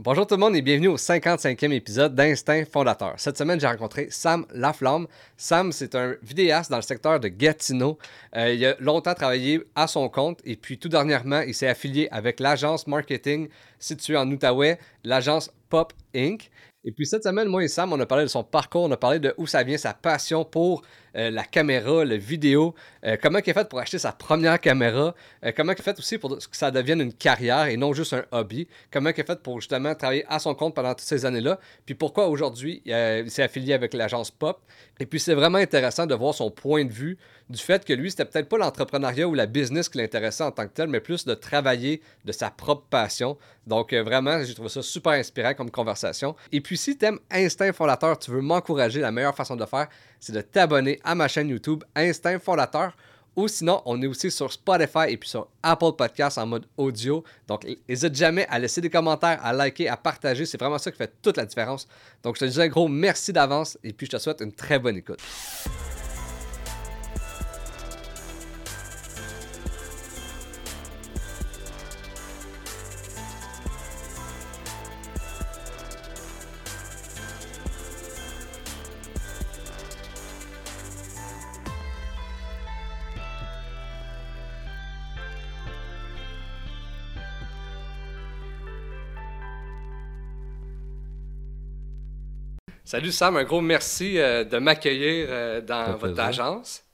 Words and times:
Bonjour 0.00 0.26
tout 0.26 0.34
le 0.34 0.40
monde 0.40 0.56
et 0.56 0.60
bienvenue 0.60 0.88
au 0.88 0.96
55e 0.96 1.70
épisode 1.70 2.16
d'Instinct 2.16 2.64
Fondateur. 2.64 3.14
Cette 3.16 3.38
semaine, 3.38 3.60
j'ai 3.60 3.68
rencontré 3.68 4.08
Sam 4.10 4.44
Laflamme. 4.52 5.06
Sam, 5.36 5.70
c'est 5.70 5.94
un 5.94 6.16
vidéaste 6.20 6.68
dans 6.68 6.78
le 6.78 6.82
secteur 6.82 7.20
de 7.20 7.28
Gatineau. 7.28 7.96
Euh, 8.34 8.52
il 8.52 8.66
a 8.66 8.74
longtemps 8.80 9.14
travaillé 9.14 9.62
à 9.76 9.86
son 9.86 10.08
compte 10.08 10.40
et 10.44 10.56
puis 10.56 10.78
tout 10.78 10.88
dernièrement, 10.88 11.42
il 11.42 11.54
s'est 11.54 11.68
affilié 11.68 12.08
avec 12.10 12.40
l'agence 12.40 12.88
marketing 12.88 13.48
située 13.78 14.16
en 14.16 14.28
Outaouais, 14.28 14.80
l'agence 15.04 15.52
Pop 15.68 15.92
Inc. 16.12 16.50
Et 16.82 16.90
puis 16.90 17.06
cette 17.06 17.22
semaine, 17.22 17.46
moi 17.46 17.62
et 17.62 17.68
Sam, 17.68 17.92
on 17.92 18.00
a 18.00 18.04
parlé 18.04 18.24
de 18.24 18.28
son 18.28 18.42
parcours, 18.42 18.82
on 18.82 18.90
a 18.90 18.96
parlé 18.96 19.20
de 19.20 19.32
où 19.38 19.46
ça 19.46 19.62
vient 19.62 19.78
sa 19.78 19.94
passion 19.94 20.44
pour 20.44 20.82
euh, 21.16 21.30
la 21.30 21.44
caméra, 21.44 22.04
le 22.04 22.16
vidéo, 22.16 22.74
euh, 23.04 23.16
comment 23.20 23.38
il 23.44 23.50
a 23.50 23.54
fait 23.54 23.68
pour 23.68 23.78
acheter 23.78 23.98
sa 23.98 24.12
première 24.12 24.60
caméra, 24.60 25.14
euh, 25.44 25.52
comment 25.56 25.72
il 25.72 25.82
fait 25.82 25.98
aussi 25.98 26.18
pour 26.18 26.38
que 26.38 26.56
ça 26.56 26.70
devienne 26.70 27.00
une 27.00 27.12
carrière 27.12 27.66
et 27.66 27.76
non 27.76 27.92
juste 27.92 28.12
un 28.12 28.24
hobby, 28.32 28.66
comment 28.90 29.10
il 29.10 29.20
a 29.20 29.24
fait 29.24 29.42
pour 29.42 29.60
justement 29.60 29.94
travailler 29.94 30.24
à 30.28 30.38
son 30.38 30.54
compte 30.54 30.74
pendant 30.74 30.90
toutes 30.90 31.00
ces 31.00 31.24
années-là, 31.24 31.58
puis 31.86 31.94
pourquoi 31.94 32.28
aujourd'hui 32.28 32.82
il 32.84 33.30
s'est 33.30 33.42
affilié 33.42 33.74
avec 33.74 33.94
l'agence 33.94 34.30
Pop? 34.30 34.60
Et 34.98 35.06
puis 35.06 35.20
c'est 35.20 35.34
vraiment 35.34 35.58
intéressant 35.58 36.06
de 36.06 36.14
voir 36.14 36.34
son 36.34 36.50
point 36.50 36.84
de 36.84 36.92
vue 36.92 37.18
du 37.50 37.58
fait 37.58 37.84
que 37.84 37.92
lui, 37.92 38.10
c'était 38.10 38.24
peut-être 38.24 38.48
pas 38.48 38.56
l'entrepreneuriat 38.56 39.28
ou 39.28 39.34
la 39.34 39.46
business 39.46 39.88
qui 39.88 39.98
l'intéressait 39.98 40.44
en 40.44 40.50
tant 40.50 40.66
que 40.66 40.72
tel, 40.72 40.88
mais 40.88 41.00
plus 41.00 41.26
de 41.26 41.34
travailler 41.34 42.00
de 42.24 42.32
sa 42.32 42.50
propre 42.50 42.86
passion. 42.88 43.36
Donc 43.66 43.92
vraiment, 43.92 44.42
j'ai 44.42 44.54
trouvé 44.54 44.70
ça 44.70 44.82
super 44.82 45.12
inspirant 45.12 45.54
comme 45.54 45.70
conversation. 45.70 46.34
Et 46.52 46.60
puis 46.60 46.76
si 46.76 46.96
tu 46.96 47.04
aimes 47.04 47.18
Instinct 47.30 47.72
Fondateur, 47.72 48.18
tu 48.18 48.30
veux 48.30 48.40
m'encourager, 48.40 49.00
la 49.00 49.12
meilleure 49.12 49.34
façon 49.34 49.56
de 49.56 49.60
le 49.60 49.66
faire, 49.66 49.88
c'est 50.24 50.32
de 50.32 50.40
t'abonner 50.40 50.98
à 51.04 51.14
ma 51.14 51.28
chaîne 51.28 51.50
YouTube 51.50 51.84
Instinct 51.94 52.38
Fondateur. 52.38 52.96
Ou 53.36 53.46
sinon, 53.46 53.82
on 53.84 54.00
est 54.00 54.06
aussi 54.06 54.30
sur 54.30 54.50
Spotify 54.50 55.10
et 55.10 55.16
puis 55.18 55.28
sur 55.28 55.48
Apple 55.62 55.92
Podcasts 55.98 56.38
en 56.38 56.46
mode 56.46 56.66
audio. 56.78 57.24
Donc, 57.46 57.66
n'hésite 57.88 58.14
jamais 58.14 58.46
à 58.48 58.58
laisser 58.58 58.80
des 58.80 58.88
commentaires, 58.88 59.44
à 59.44 59.52
liker, 59.52 59.88
à 59.88 59.96
partager. 59.98 60.46
C'est 60.46 60.58
vraiment 60.58 60.78
ça 60.78 60.90
qui 60.90 60.96
fait 60.96 61.12
toute 61.20 61.36
la 61.36 61.44
différence. 61.44 61.86
Donc, 62.22 62.36
je 62.36 62.46
te 62.46 62.50
dis 62.50 62.62
un 62.62 62.68
gros 62.68 62.88
merci 62.88 63.32
d'avance 63.32 63.76
et 63.84 63.92
puis 63.92 64.06
je 64.06 64.12
te 64.12 64.18
souhaite 64.18 64.40
une 64.40 64.52
très 64.52 64.78
bonne 64.78 64.96
écoute. 64.96 65.18
Salut 92.94 93.10
Sam, 93.10 93.36
un 93.38 93.42
gros 93.42 93.60
merci 93.60 94.20
euh, 94.20 94.44
de 94.44 94.56
m'accueillir 94.58 95.26
euh, 95.28 95.60
dans 95.60 95.96
votre 95.96 96.20
agence. 96.20 96.84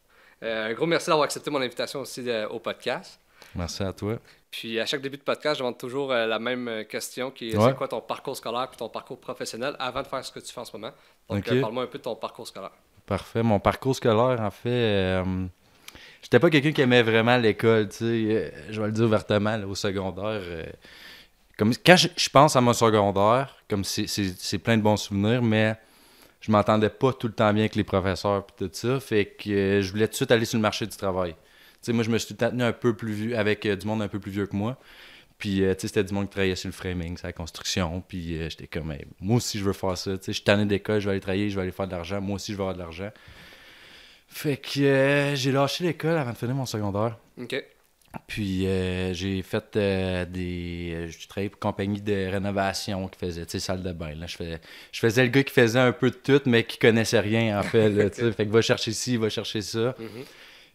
Euh, 0.42 0.70
un 0.70 0.72
gros 0.72 0.86
merci 0.86 1.08
d'avoir 1.08 1.26
accepté 1.26 1.50
mon 1.50 1.60
invitation 1.60 2.00
aussi 2.00 2.24
au 2.48 2.58
podcast. 2.58 3.20
Merci 3.54 3.82
à 3.82 3.92
toi. 3.92 4.16
Puis 4.50 4.80
à 4.80 4.86
chaque 4.86 5.02
début 5.02 5.18
de 5.18 5.22
podcast, 5.22 5.56
je 5.56 5.58
demande 5.58 5.76
toujours 5.76 6.08
la 6.08 6.38
même 6.38 6.86
question 6.88 7.30
qui 7.30 7.50
est 7.50 7.60
c'est 7.60 7.76
quoi 7.76 7.86
ton 7.86 8.00
parcours 8.00 8.34
scolaire 8.34 8.68
puis 8.68 8.78
ton 8.78 8.88
parcours 8.88 9.20
professionnel 9.20 9.76
avant 9.78 10.00
de 10.00 10.06
faire 10.06 10.24
ce 10.24 10.32
que 10.32 10.40
tu 10.40 10.50
fais 10.50 10.62
en 10.62 10.64
ce 10.64 10.74
moment? 10.74 10.94
Donc 11.28 11.44
parle-moi 11.44 11.82
un 11.82 11.86
peu 11.86 11.98
de 11.98 12.04
ton 12.04 12.16
parcours 12.16 12.48
scolaire. 12.48 12.72
Parfait. 13.04 13.42
Mon 13.42 13.60
parcours 13.60 13.94
scolaire, 13.94 14.40
en 14.40 14.50
fait, 14.50 15.22
j'étais 16.22 16.38
pas 16.38 16.48
quelqu'un 16.48 16.72
qui 16.72 16.80
aimait 16.80 17.02
vraiment 17.02 17.36
l'école, 17.36 17.90
tu 17.90 17.96
sais. 17.96 18.54
je 18.70 18.80
vais 18.80 18.86
le 18.86 18.92
dire 18.92 19.04
ouvertement, 19.04 19.60
au 19.68 19.74
secondaire. 19.74 20.40
comme, 21.58 21.74
quand 21.84 21.96
je, 21.96 22.30
pense 22.30 22.56
à 22.56 22.62
mon 22.62 22.72
secondaire, 22.72 23.54
comme 23.68 23.84
c'est 23.84 24.58
plein 24.60 24.78
de 24.78 24.82
bons 24.82 24.96
souvenirs, 24.96 25.42
mais 25.42 25.76
je 26.40 26.50
m'entendais 26.50 26.88
pas 26.88 27.12
tout 27.12 27.26
le 27.26 27.32
temps 27.32 27.52
bien 27.52 27.62
avec 27.62 27.76
les 27.76 27.84
professeurs 27.84 28.46
et 28.60 28.64
tout 28.64 28.70
ça. 28.72 28.98
Fait 29.00 29.26
que 29.26 29.50
euh, 29.50 29.82
je 29.82 29.90
voulais 29.90 30.06
tout 30.06 30.12
de 30.12 30.16
suite 30.16 30.30
aller 30.30 30.46
sur 30.46 30.58
le 30.58 30.62
marché 30.62 30.86
du 30.86 30.96
travail. 30.96 31.34
sais, 31.82 31.92
moi, 31.92 32.02
je 32.02 32.10
me 32.10 32.18
suis 32.18 32.34
tenu 32.34 32.62
un 32.62 32.72
peu 32.72 32.94
plus 32.94 33.12
vieux, 33.12 33.38
avec 33.38 33.66
euh, 33.66 33.76
du 33.76 33.86
monde 33.86 34.02
un 34.02 34.08
peu 34.08 34.18
plus 34.18 34.30
vieux 34.30 34.46
que 34.46 34.56
moi. 34.56 34.78
Puis, 35.38 35.62
euh, 35.62 35.74
tu 35.74 35.82
sais, 35.82 35.88
c'était 35.88 36.04
du 36.04 36.14
monde 36.14 36.26
qui 36.26 36.32
travaillait 36.32 36.56
sur 36.56 36.68
le 36.68 36.72
framing, 36.72 37.16
sur 37.16 37.26
la 37.26 37.32
construction. 37.32 38.02
Puis, 38.06 38.38
j'étais 38.50 38.66
comme, 38.66 38.94
moi 39.20 39.36
aussi, 39.36 39.58
je 39.58 39.64
veux 39.64 39.72
faire 39.72 39.96
ça. 39.96 40.12
Tu 40.12 40.24
sais, 40.24 40.32
je 40.32 40.36
suis 40.36 40.44
tanné 40.44 40.64
d'école, 40.64 41.00
je 41.00 41.06
vais 41.06 41.12
aller 41.12 41.20
travailler, 41.20 41.50
je 41.50 41.56
vais 41.56 41.62
aller 41.62 41.72
faire 41.72 41.86
de 41.86 41.92
l'argent. 41.92 42.20
Moi 42.20 42.36
aussi, 42.36 42.52
je 42.52 42.56
veux 42.56 42.62
avoir 42.62 42.74
de 42.74 42.80
l'argent. 42.80 43.10
Fait 44.28 44.56
que 44.56 45.32
j'ai 45.34 45.52
lâché 45.52 45.84
l'école 45.84 46.16
avant 46.16 46.32
de 46.32 46.36
finir 46.36 46.54
mon 46.54 46.66
secondaire. 46.66 47.18
Puis 48.26 48.66
euh, 48.66 49.12
j'ai 49.12 49.40
fait 49.42 49.76
euh, 49.76 50.24
des. 50.24 50.92
Euh, 50.94 51.08
je 51.08 51.28
travaillais 51.28 51.48
pour 51.48 51.58
une 51.58 51.70
compagnie 51.70 52.00
de 52.00 52.28
rénovation 52.28 53.06
qui 53.06 53.18
faisait, 53.18 53.46
tu 53.46 53.52
sais, 53.52 53.60
salle 53.60 53.82
de 53.82 53.92
bain. 53.92 54.14
Là. 54.16 54.26
Je, 54.26 54.36
faisais, 54.36 54.60
je 54.90 55.00
faisais 55.00 55.22
le 55.22 55.28
gars 55.28 55.44
qui 55.44 55.52
faisait 55.52 55.78
un 55.78 55.92
peu 55.92 56.10
de 56.10 56.16
tout, 56.16 56.40
mais 56.46 56.64
qui 56.64 56.78
connaissait 56.78 57.20
rien, 57.20 57.60
en 57.60 57.62
fait. 57.62 57.88
Là, 57.88 58.10
fait 58.32 58.46
que 58.46 58.50
va 58.50 58.62
chercher 58.62 58.92
ci, 58.92 59.16
va 59.16 59.28
chercher 59.28 59.62
ça. 59.62 59.90
Mm-hmm. 59.90 60.24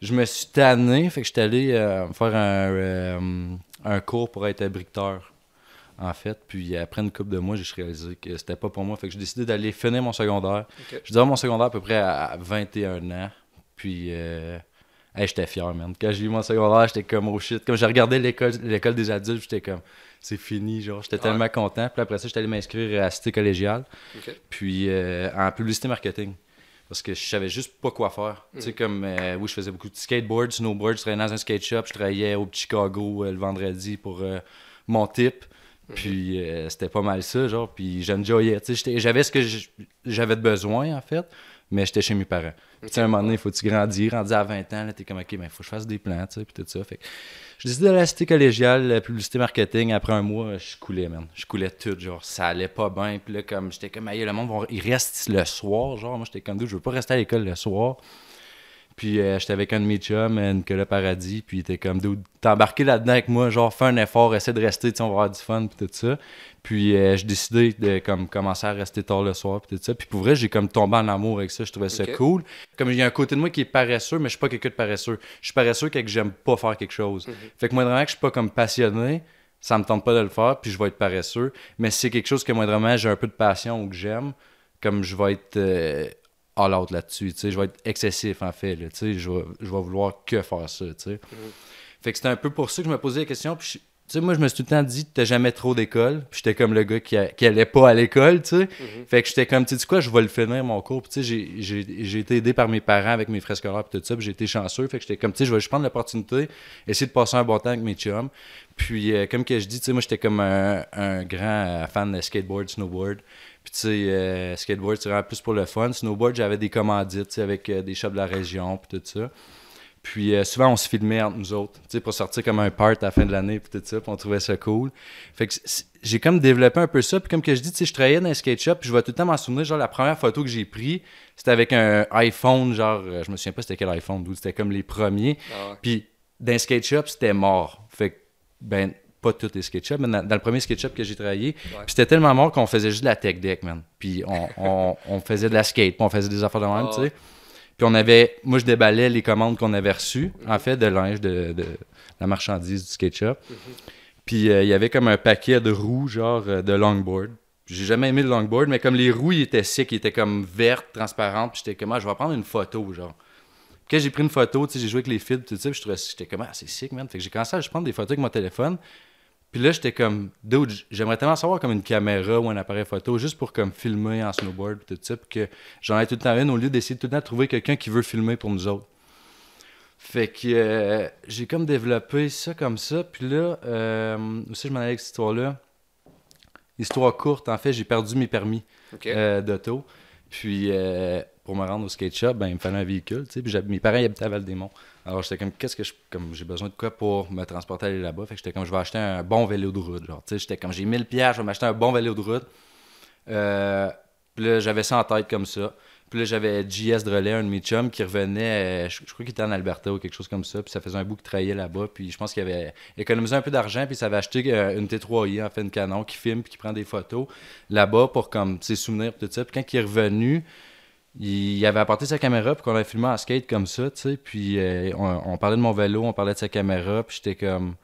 Je 0.01 0.13
me 0.13 0.23
suis 0.23 0.47
tanné, 0.47 1.09
fait 1.09 1.21
que 1.21 1.27
j'étais 1.27 1.41
allé 1.41 1.71
faire 2.13 2.35
un, 2.35 3.57
un, 3.83 3.99
cours 4.01 4.29
pour 4.31 4.47
être 4.47 4.65
briqueteur, 4.67 5.33
en 5.97 6.13
fait. 6.13 6.37
Puis 6.47 6.77
après 6.77 7.01
une 7.01 7.11
couple 7.11 7.31
de 7.31 7.39
mois, 7.39 7.55
j'ai 7.57 7.65
réalisé 7.73 8.15
que 8.15 8.37
c'était 8.37 8.55
pas 8.55 8.69
pour 8.69 8.83
moi. 8.83 8.95
Fait 8.97 9.07
que 9.07 9.13
j'ai 9.13 9.19
décidé 9.19 9.45
d'aller 9.45 9.71
finir 9.71 10.01
mon 10.03 10.13
secondaire. 10.13 10.65
Je 11.03 11.11
dirais 11.11 11.25
mon 11.25 11.37
secondaire 11.37 11.67
à 11.67 11.71
peu 11.71 11.81
près 11.81 11.97
à 11.97 12.37
21 12.39 13.11
ans. 13.11 13.31
Puis 13.75 14.11
Hey, 15.15 15.27
j'étais 15.27 15.47
fier, 15.47 15.73
man. 15.73 15.93
Quand 15.99 16.11
j'ai 16.11 16.25
eu 16.25 16.29
mon 16.29 16.41
secondaire, 16.41 16.87
j'étais 16.87 17.03
comme 17.03 17.29
oh 17.29 17.39
shit. 17.39 17.63
Comme 17.63 17.77
j'ai 17.77 17.85
regardé 17.85 18.19
l'école 18.19 18.95
des 18.95 19.11
adultes, 19.11 19.43
j'étais 19.43 19.61
comme 19.61 19.79
c'est 20.19 20.37
fini, 20.37 20.81
genre. 20.81 21.01
J'étais 21.03 21.19
tellement 21.19 21.47
content. 21.47 21.87
Puis 21.93 22.01
après 22.01 22.17
ça, 22.17 22.27
j'étais 22.27 22.39
allé 22.39 22.47
m'inscrire 22.47 23.03
à 23.03 23.09
Cité 23.09 23.31
collégiale. 23.31 23.85
Puis 24.49 24.89
euh, 24.89 25.29
en 25.35 25.51
publicité 25.51 25.87
marketing. 25.87 26.33
Parce 26.89 27.01
que 27.01 27.13
je 27.13 27.23
savais 27.23 27.49
juste 27.49 27.79
pas 27.79 27.91
quoi 27.91 28.09
faire. 28.09 28.45
Tu 28.55 28.61
sais, 28.61 28.71
mm. 28.71 28.73
comme, 28.73 29.03
euh, 29.05 29.35
oui, 29.37 29.47
je 29.47 29.53
faisais 29.53 29.71
beaucoup 29.71 29.89
de 29.89 29.95
skateboard, 29.95 30.51
snowboard. 30.51 30.97
Je 30.97 31.01
travaillais 31.01 31.27
dans 31.27 31.33
un 31.33 31.37
skate 31.37 31.63
shop. 31.63 31.83
Je 31.85 31.93
travaillais 31.93 32.35
au 32.35 32.47
Chicago 32.51 33.23
euh, 33.23 33.31
le 33.31 33.37
vendredi 33.37 33.97
pour 33.97 34.21
mon 34.87 35.07
type. 35.07 35.45
Mm-hmm. 35.45 35.93
Puis 35.93 36.45
c'était 36.69 36.89
pas 36.89 37.01
mal 37.01 37.23
ça, 37.23 37.47
genre. 37.47 37.73
Puis 37.73 38.03
j'enjoyais. 38.03 38.59
Tu 38.59 38.75
sais, 38.75 38.99
j'avais 38.99 39.23
ce 39.23 39.31
que 39.31 39.39
j'avais 40.05 40.35
de 40.35 40.41
besoin, 40.41 40.97
en 40.97 41.01
fait 41.01 41.25
mais 41.75 41.85
j'étais 41.85 42.01
chez 42.01 42.13
mes 42.13 42.25
parents. 42.25 42.53
Puis, 42.81 42.89
à 42.95 43.03
un 43.03 43.07
moment 43.07 43.21
donné, 43.21 43.33
il 43.33 43.37
faut 43.37 43.51
tu 43.51 43.67
grandir. 43.67 44.13
Rendu 44.13 44.33
à 44.33 44.43
20 44.43 44.73
ans, 44.73 44.83
là, 44.85 44.93
t'es 44.93 45.03
comme, 45.03 45.19
OK, 45.19 45.31
il 45.31 45.37
ben, 45.37 45.49
faut 45.49 45.57
que 45.57 45.63
je 45.65 45.69
fasse 45.69 45.85
des 45.85 45.99
plans, 45.99 46.25
tu 46.25 46.39
sais, 46.39 46.45
puis 46.45 46.53
tout 46.53 46.63
ça. 46.65 46.83
Fait 46.83 46.99
je 47.57 47.67
décidé 47.67 47.87
de 47.87 47.93
la 47.93 48.05
cité 48.05 48.25
collégiale, 48.25 48.87
la 48.87 49.01
publicité 49.01 49.37
marketing. 49.37 49.91
Après 49.91 50.13
un 50.13 50.21
mois, 50.21 50.57
je 50.57 50.77
coulais, 50.77 51.09
man. 51.09 51.27
Je 51.35 51.45
coulais 51.45 51.69
tout, 51.69 51.99
genre, 51.99 52.23
ça 52.23 52.47
allait 52.47 52.67
pas 52.67 52.89
bien. 52.89 53.19
Puis 53.23 53.33
là, 53.33 53.43
comme, 53.43 53.71
j'étais 53.71 53.89
comme, 53.89 54.09
le 54.09 54.31
monde, 54.31 54.65
il 54.69 54.79
reste 54.79 55.29
le 55.29 55.43
soir, 55.45 55.97
genre, 55.97 56.17
moi, 56.17 56.25
j'étais 56.25 56.41
comme, 56.41 56.59
je 56.65 56.75
veux 56.75 56.81
pas 56.81 56.91
rester 56.91 57.13
à 57.13 57.17
l'école 57.17 57.43
le 57.43 57.55
soir. 57.55 57.97
Puis 58.95 59.19
euh, 59.19 59.37
j'étais 59.39 59.51
avec 59.51 59.73
un 59.73 59.81
de 59.81 59.85
mes 59.85 59.97
chums, 59.97 60.37
euh, 60.37 60.53
Nicolas 60.53 60.85
Paradis, 60.85 61.41
puis 61.41 61.57
il 61.57 61.59
était 61.59 61.77
comme, 61.77 61.99
t'es 61.99 62.47
embarqué 62.47 62.85
là-dedans 62.85 63.11
avec 63.11 63.27
moi, 63.27 63.49
genre, 63.49 63.73
fais 63.73 63.85
un 63.85 63.97
effort, 63.97 64.33
essaie 64.35 64.53
de 64.53 64.61
rester, 64.61 64.93
tu 64.93 65.01
on 65.01 65.07
va 65.07 65.11
avoir 65.11 65.29
du 65.29 65.39
fun, 65.39 65.67
puis 65.67 65.85
tout 65.85 65.93
ça. 65.93 66.17
Puis 66.63 66.95
euh, 66.95 67.17
j'ai 67.17 67.25
décidé 67.25 67.75
de 67.77 67.99
comme, 67.99 68.29
commencer 68.29 68.67
à 68.67 68.71
rester 68.71 69.03
tard 69.03 69.23
le 69.23 69.33
soir, 69.33 69.59
puis 69.59 69.77
tout 69.77 69.83
ça. 69.83 69.93
Puis 69.93 70.07
pour 70.07 70.21
vrai, 70.21 70.35
j'ai 70.35 70.47
comme 70.47 70.69
tombé 70.69 70.95
en 70.95 71.09
amour 71.09 71.39
avec 71.39 71.51
ça, 71.51 71.65
je 71.65 71.71
trouvais 71.73 71.89
ça 71.89 72.05
cool. 72.07 72.43
Comme 72.77 72.89
il 72.89 72.95
y 72.95 73.01
a 73.01 73.05
un 73.05 73.11
côté 73.11 73.35
de 73.35 73.41
moi 73.41 73.49
qui 73.49 73.61
est 73.61 73.65
paresseux, 73.65 74.17
mais 74.17 74.25
je 74.25 74.29
suis 74.29 74.39
pas 74.39 74.47
quelqu'un 74.47 74.69
de 74.69 74.75
paresseux. 74.75 75.19
Je 75.41 75.47
suis 75.47 75.53
paresseux 75.53 75.89
quand 75.89 76.01
j'aime 76.05 76.31
pas 76.31 76.55
faire 76.55 76.77
quelque 76.77 76.93
chose. 76.93 77.27
Mhm. 77.27 77.33
Fait 77.57 77.67
que 77.67 77.75
moi, 77.75 77.83
vraiment, 77.83 78.01
que 78.01 78.07
je 78.07 78.15
suis 78.15 78.21
pas 78.21 78.31
comme 78.31 78.49
passionné, 78.49 79.23
ça 79.59 79.77
me 79.77 79.83
tente 79.83 80.05
pas 80.05 80.13
de 80.13 80.21
le 80.21 80.29
faire, 80.29 80.61
puis 80.61 80.71
je 80.71 80.79
vais 80.79 80.87
être 80.87 80.97
paresseux. 80.97 81.51
Mais 81.79 81.91
si 81.91 81.99
c'est 81.99 82.09
quelque 82.09 82.27
chose 82.27 82.45
que 82.45 82.53
moi, 82.53 82.65
vraiment, 82.65 82.95
j'ai 82.95 83.09
un 83.09 83.17
peu 83.17 83.27
de 83.27 83.33
passion 83.33 83.83
ou 83.83 83.89
que 83.89 83.95
j'aime, 83.95 84.31
comme 84.81 85.03
je 85.03 85.17
vais 85.17 85.33
être 85.33 85.57
out 86.57 86.91
là-dessus. 86.91 87.33
Je 87.43 87.57
vais 87.57 87.65
être 87.65 87.79
excessif 87.85 88.41
en 88.41 88.51
fait. 88.51 88.75
Là, 88.75 88.87
je, 89.01 89.07
vais, 89.07 89.45
je 89.59 89.65
vais 89.65 89.81
vouloir 89.81 90.23
que 90.25 90.41
faire 90.41 90.69
ça. 90.69 90.85
Mm-hmm. 90.85 91.17
Fait 92.01 92.11
que 92.11 92.17
c'était 92.17 92.29
un 92.29 92.35
peu 92.35 92.49
pour 92.49 92.69
ça 92.69 92.81
que 92.81 92.87
je 92.87 92.91
me 92.91 92.97
posais 92.97 93.21
la 93.21 93.25
question. 93.25 93.55
Puis 93.55 93.81
sais, 94.07 94.21
moi, 94.21 94.33
je 94.33 94.39
me 94.39 94.47
suis 94.47 94.57
tout 94.57 94.63
le 94.63 94.69
temps 94.69 94.83
dit, 94.83 95.05
t'as 95.05 95.25
jamais 95.25 95.51
trop 95.51 95.73
d'école. 95.73 96.25
Puis 96.29 96.41
j'étais 96.43 96.55
comme 96.55 96.73
le 96.73 96.83
gars 96.83 96.99
qui, 96.99 97.17
qui 97.37 97.45
allait 97.45 97.65
pas 97.65 97.89
à 97.89 97.93
l'école, 97.93 98.41
tu 98.41 98.49
sais. 98.49 98.63
Mm-hmm. 98.65 99.05
Fait 99.07 99.21
que 99.23 99.27
j'étais 99.27 99.45
comme, 99.45 99.65
tu 99.65 99.77
sais 99.77 99.85
quoi, 99.85 99.99
je 99.99 100.09
vais 100.09 100.21
le 100.21 100.27
finir, 100.27 100.63
mon 100.63 100.81
cours. 100.81 101.01
Puis 101.01 101.11
tu 101.11 101.23
sais, 101.23 102.03
j'ai 102.03 102.19
été 102.19 102.37
aidé 102.37 102.53
par 102.53 102.67
mes 102.69 102.81
parents 102.81 103.09
avec 103.09 103.29
mes 103.29 103.39
frais 103.39 103.55
scolaires, 103.55 103.83
puis 103.83 103.99
tout 103.99 104.05
ça. 104.05 104.15
Puis 104.15 104.25
j'ai 104.25 104.31
été 104.31 104.47
chanceux. 104.47 104.87
Fait 104.87 104.97
que 104.97 105.03
j'étais 105.03 105.17
comme, 105.17 105.31
tu 105.31 105.39
sais, 105.39 105.45
je 105.45 105.51
vais 105.51 105.59
juste 105.59 105.69
prendre 105.69 105.83
l'opportunité, 105.83 106.47
essayer 106.87 107.07
de 107.07 107.11
passer 107.11 107.37
un 107.37 107.43
bon 107.43 107.57
temps 107.59 107.69
avec 107.69 107.81
mes 107.81 107.95
chums. 107.95 108.29
Puis, 108.75 109.15
euh, 109.15 109.25
comme 109.25 109.45
que 109.45 109.59
je 109.59 109.67
dis, 109.67 109.79
tu 109.79 109.85
sais, 109.85 109.93
moi, 109.93 110.01
j'étais 110.01 110.17
comme 110.17 110.39
un, 110.39 110.83
un, 110.91 111.23
grand 111.23 111.85
fan 111.91 112.11
de 112.11 112.21
skateboard, 112.21 112.69
snowboard. 112.69 113.19
Puis, 113.65 113.71
tu 113.73 113.79
sais, 113.79 113.87
euh, 113.87 114.55
skateboard, 114.55 114.97
c'est 115.01 115.09
vraiment 115.09 115.23
plus 115.23 115.41
pour 115.41 115.53
le 115.53 115.65
fun. 115.65 115.91
Snowboard, 115.91 116.35
j'avais 116.35 116.59
des 116.59 116.69
commandites, 116.69 117.39
avec 117.39 117.67
euh, 117.69 117.81
des 117.81 117.95
shops 117.95 118.11
de 118.11 118.17
la 118.17 118.27
région, 118.27 118.77
puis 118.77 118.99
tout 118.99 119.03
ça. 119.03 119.31
Puis, 120.03 120.35
euh, 120.35 120.43
souvent, 120.43 120.71
on 120.71 120.75
se 120.75 120.87
filmait 120.87 121.23
entre 121.23 121.37
nous 121.37 121.51
autres, 121.51 121.73
tu 121.73 121.79
sais, 121.89 121.99
pour 121.99 122.13
sortir 122.13 122.43
comme 122.43 122.59
un 122.59 122.69
part 122.69 122.89
à 122.89 122.95
la 123.01 123.09
fin 123.09 123.25
de 123.25 123.31
l'année, 123.31 123.59
puis 123.59 123.71
tout 123.71 123.83
ça, 123.83 123.99
puis 123.99 124.11
on 124.11 124.15
trouvait 124.17 124.39
ça 124.39 124.55
cool. 124.55 124.91
Fait 125.33 125.47
que 125.47 125.55
j'ai 126.03 126.19
comme 126.19 126.39
développé 126.39 126.79
un 126.79 126.87
peu 126.87 127.01
ça. 127.01 127.19
Puis, 127.19 127.27
comme 127.27 127.41
que 127.41 127.55
je 127.55 127.61
dis, 127.61 127.71
tu 127.71 127.77
sais, 127.77 127.85
je 127.85 127.93
travaillais 127.93 128.21
dans 128.21 128.29
un 128.29 128.35
skate 128.35 128.61
shop, 128.61 128.75
puis 128.75 128.87
je 128.87 128.93
vais 128.93 129.01
tout 129.01 129.09
le 129.09 129.15
temps 129.15 129.25
m'en 129.25 129.35
souvenir, 129.35 129.65
genre, 129.65 129.79
la 129.79 129.87
première 129.87 130.19
photo 130.19 130.43
que 130.43 130.49
j'ai 130.49 130.63
prise, 130.63 130.99
c'était 131.35 131.49
avec 131.49 131.73
un 131.73 132.05
iPhone, 132.11 132.71
genre, 132.75 133.01
je 133.03 133.31
me 133.31 133.35
souviens 133.35 133.51
pas 133.51 133.63
c'était 133.63 133.77
quel 133.77 133.89
iPhone, 133.89 134.23
c'était 134.35 134.53
comme 134.53 134.71
les 134.71 134.83
premiers. 134.83 135.39
Ah 135.51 135.75
puis, 135.81 136.05
dans 136.39 136.53
un 136.53 136.59
skate 136.59 136.85
shop, 136.85 137.07
c'était 137.07 137.33
mort. 137.33 137.87
Fait 137.89 138.11
que, 138.11 138.15
ben, 138.61 138.93
pas 139.25 139.33
tous 139.33 139.55
les 139.55 139.63
SketchUp, 139.63 139.97
mais 139.99 140.07
dans, 140.07 140.23
dans 140.23 140.35
le 140.35 140.41
premier 140.41 140.59
SketchUp 140.59 140.93
que 140.93 141.03
j'ai 141.03 141.15
travaillé, 141.15 141.53
puis 141.53 141.71
c'était 141.87 142.05
tellement 142.05 142.33
mort 142.35 142.51
qu'on 142.51 142.67
faisait 142.67 142.91
juste 142.91 143.01
de 143.01 143.09
la 143.09 143.15
tech 143.15 143.39
deck, 143.39 143.63
man. 143.63 143.81
Puis 143.97 144.23
on, 144.27 144.47
on, 144.57 144.97
on 145.07 145.19
faisait 145.19 145.49
de 145.49 145.53
la 145.55 145.63
skate, 145.63 145.95
puis 145.95 146.05
on 146.05 146.09
faisait 146.09 146.29
des 146.29 146.43
affaires 146.43 146.61
de 146.61 146.67
même, 146.67 146.87
tu 146.89 147.01
sais. 147.01 147.11
Puis 147.77 147.85
on 147.85 147.93
avait, 147.93 148.37
moi 148.43 148.59
je 148.59 148.65
déballais 148.65 149.09
les 149.09 149.21
commandes 149.21 149.57
qu'on 149.57 149.73
avait 149.73 149.91
reçues, 149.91 150.31
en 150.47 150.59
fait, 150.59 150.77
de 150.77 150.85
linge, 150.85 151.19
de, 151.19 151.53
de 151.53 151.65
la 152.19 152.27
marchandise 152.27 152.85
du 152.85 152.91
SketchUp. 152.91 153.37
Puis 154.25 154.49
euh, 154.49 154.63
il 154.63 154.69
y 154.69 154.73
avait 154.73 154.89
comme 154.89 155.07
un 155.07 155.17
paquet 155.17 155.59
de 155.59 155.71
roues, 155.71 156.07
genre 156.07 156.43
euh, 156.47 156.61
de 156.61 156.73
longboard. 156.73 157.31
J'ai 157.67 157.85
jamais 157.85 158.09
aimé 158.09 158.21
le 158.21 158.29
longboard, 158.29 158.69
mais 158.69 158.79
comme 158.79 158.95
les 158.95 159.11
roues, 159.11 159.31
ils 159.31 159.41
étaient 159.41 159.63
secs, 159.63 159.91
ils 159.91 159.95
étaient 159.95 160.11
comme 160.11 160.45
vertes, 160.45 160.87
transparentes. 160.93 161.53
Puis 161.53 161.61
j'étais 161.65 161.75
comme, 161.75 161.91
ah, 161.93 161.99
je 161.99 162.07
vais 162.07 162.13
prendre 162.13 162.33
une 162.33 162.43
photo, 162.43 162.93
genre. 162.93 163.15
Puis 163.87 163.97
quand 163.97 163.99
j'ai 163.99 164.09
pris 164.11 164.23
une 164.23 164.29
photo, 164.29 164.67
tu 164.67 164.73
sais, 164.73 164.79
j'ai 164.79 164.87
joué 164.87 164.99
avec 164.99 165.07
les 165.07 165.19
fils, 165.19 165.39
tout 165.45 165.57
ça, 165.57 165.69
puis 165.69 165.79
j'étais 166.09 166.25
comme, 166.25 166.41
ah, 166.41 166.49
c'est 166.53 166.69
sick, 166.69 166.91
man. 166.91 167.07
Fait 167.07 167.17
que 167.17 167.23
j'ai 167.23 167.29
commencé 167.29 167.55
à 167.55 167.59
prendre 167.61 167.85
des 167.85 167.91
photos 167.91 168.11
avec 168.11 168.19
mon 168.19 168.29
téléphone. 168.29 168.77
Puis 169.55 169.63
là, 169.63 169.71
j'étais 169.71 169.93
comme, 169.93 170.31
dude, 170.43 170.73
j'aimerais 170.91 171.15
tellement 171.15 171.37
savoir 171.37 171.61
comme 171.61 171.71
une 171.71 171.81
caméra 171.81 172.41
ou 172.41 172.49
un 172.49 172.57
appareil 172.57 172.83
photo, 172.83 173.17
juste 173.17 173.37
pour 173.37 173.53
comme 173.53 173.71
filmer 173.71 174.21
en 174.21 174.33
snowboard, 174.33 174.79
tout 174.85 174.97
ça, 175.01 175.15
puis 175.15 175.27
que 175.29 175.49
j'en 175.79 175.97
ai 175.97 176.05
tout 176.05 176.15
le 176.15 176.19
temps 176.19 176.37
une 176.37 176.49
au 176.49 176.57
lieu 176.57 176.69
d'essayer 176.69 176.99
tout 176.99 177.07
le 177.07 177.11
temps 177.11 177.19
de 177.19 177.23
trouver 177.23 177.47
quelqu'un 177.47 177.77
qui 177.77 177.89
veut 177.89 178.01
filmer 178.01 178.35
pour 178.35 178.49
nous 178.49 178.67
autres. 178.67 178.85
Fait 179.97 180.27
que 180.27 180.49
euh, 180.49 181.07
j'ai 181.29 181.47
comme 181.47 181.65
développé 181.65 182.27
ça 182.27 182.53
comme 182.53 182.77
ça. 182.77 183.05
Puis 183.05 183.29
là, 183.29 183.57
euh, 183.63 184.41
aussi, 184.51 184.67
je 184.67 184.73
m'en 184.73 184.79
allais 184.79 184.87
avec 184.87 184.99
cette 184.99 185.11
histoire-là. 185.11 185.57
Histoire 186.77 187.15
courte, 187.15 187.47
en 187.47 187.57
fait, 187.57 187.71
j'ai 187.71 187.85
perdu 187.85 188.17
mes 188.17 188.27
permis 188.27 188.61
euh, 189.05 189.41
d'auto. 189.41 189.85
Puis 190.29 190.69
pour 191.45 191.55
me 191.55 191.65
rendre 191.65 191.85
au 191.85 191.87
skate 191.87 192.13
shop, 192.13 192.33
ben, 192.33 192.49
il 192.49 192.55
me 192.55 192.59
fallait 192.59 192.79
un 192.79 192.83
véhicule. 192.83 193.23
Puis 193.23 193.41
mes 193.67 193.79
parents 193.79 193.99
ils 193.99 194.03
habitaient 194.03 194.25
à 194.25 194.29
Val-des-Monts. 194.29 194.71
Alors 195.05 195.21
j'étais 195.21 195.37
comme, 195.37 195.51
qu'est-ce 195.51 195.75
que 195.75 195.83
je. 195.83 195.93
Comme 196.09 196.33
j'ai 196.33 196.45
besoin 196.45 196.69
de 196.69 196.73
quoi 196.73 196.89
pour 196.89 197.31
me 197.31 197.43
transporter 197.45 197.85
aller 197.87 198.01
là-bas? 198.01 198.25
Fait 198.25 198.33
que 198.35 198.39
j'étais 198.39 198.51
comme, 198.51 198.65
je 198.65 198.71
vais 198.71 198.77
acheter 198.77 198.97
un 198.97 199.23
bon 199.23 199.45
vélo 199.45 199.71
de 199.71 199.79
route. 199.79 200.05
Genre, 200.05 200.23
tu 200.25 200.35
sais, 200.35 200.39
j'étais 200.39 200.57
comme, 200.57 200.73
j'ai 200.73 200.85
1000 200.85 201.05
pièces, 201.05 201.35
je 201.35 201.41
vais 201.41 201.45
m'acheter 201.45 201.67
un 201.67 201.73
bon 201.73 201.91
vélo 201.91 202.13
de 202.15 202.21
route. 202.21 202.47
Euh, 203.29 203.89
puis 204.35 204.45
là, 204.45 204.59
j'avais 204.59 204.83
ça 204.83 204.97
en 204.97 205.03
tête 205.03 205.29
comme 205.29 205.45
ça. 205.45 205.73
Puis 206.09 206.19
là, 206.19 206.25
j'avais 206.25 206.69
JS 206.69 207.03
relais, 207.05 207.33
un 207.33 207.43
de 207.43 207.49
mes 207.49 207.59
chums, 207.59 207.89
qui 207.89 208.03
revenait, 208.03 208.85
euh, 208.85 208.89
je, 208.89 209.03
crois 209.13 209.25
qu'il 209.25 209.29
était 209.29 209.43
en 209.43 209.51
Alberta 209.51 209.91
ou 209.91 209.99
quelque 209.99 210.13
chose 210.13 210.27
comme 210.27 210.43
ça. 210.43 210.61
Puis 210.61 210.71
ça 210.71 210.79
faisait 210.79 210.97
un 210.97 211.03
bout 211.03 211.15
qu'il 211.15 211.23
travaillait 211.23 211.55
là-bas. 211.55 211.87
Puis 211.93 212.11
je 212.11 212.17
pense 212.17 212.33
qu'il 212.33 212.43
avait 212.43 212.73
économisé 212.97 213.35
un 213.35 213.41
peu 213.41 213.51
d'argent. 213.51 213.85
Puis 213.85 213.95
ça 213.95 214.07
avait 214.07 214.17
acheté 214.17 214.43
euh, 214.53 214.77
une 214.77 214.87
T3i, 214.87 215.43
en 215.45 215.49
fait, 215.49 215.61
une 215.61 215.71
canon, 215.71 216.03
qui 216.03 216.17
filme 216.17 216.41
puis 216.41 216.51
qui 216.51 216.57
prend 216.57 216.73
des 216.73 216.83
photos 216.83 217.27
là-bas 217.69 218.09
pour 218.09 218.29
comme 218.29 218.59
ses 218.61 218.75
souvenirs 218.75 219.13
tout 219.19 219.27
ça. 219.31 219.45
Puis 219.45 219.53
quand 219.53 219.73
il 219.73 219.77
est 219.77 219.83
revenu, 219.83 220.43
il 221.19 221.65
avait 221.65 221.79
apporté 221.79 222.05
sa 222.05 222.19
caméra 222.19 222.55
puis 222.55 222.63
qu'on 222.63 222.75
avait 222.75 222.83
filmé 222.83 223.07
en 223.07 223.17
skate 223.17 223.47
comme 223.47 223.67
ça, 223.67 223.89
tu 223.89 224.01
sais. 224.01 224.17
Puis 224.17 224.59
euh, 224.59 224.91
on, 224.97 225.33
on 225.33 225.37
parlait 225.37 225.55
de 225.57 225.61
mon 225.61 225.71
vélo, 225.71 226.03
on 226.03 226.13
parlait 226.13 226.33
de 226.33 226.37
sa 226.39 226.49
caméra. 226.49 227.03
Puis 227.03 227.21
j'étais 227.23 227.35
comme... 227.35 227.75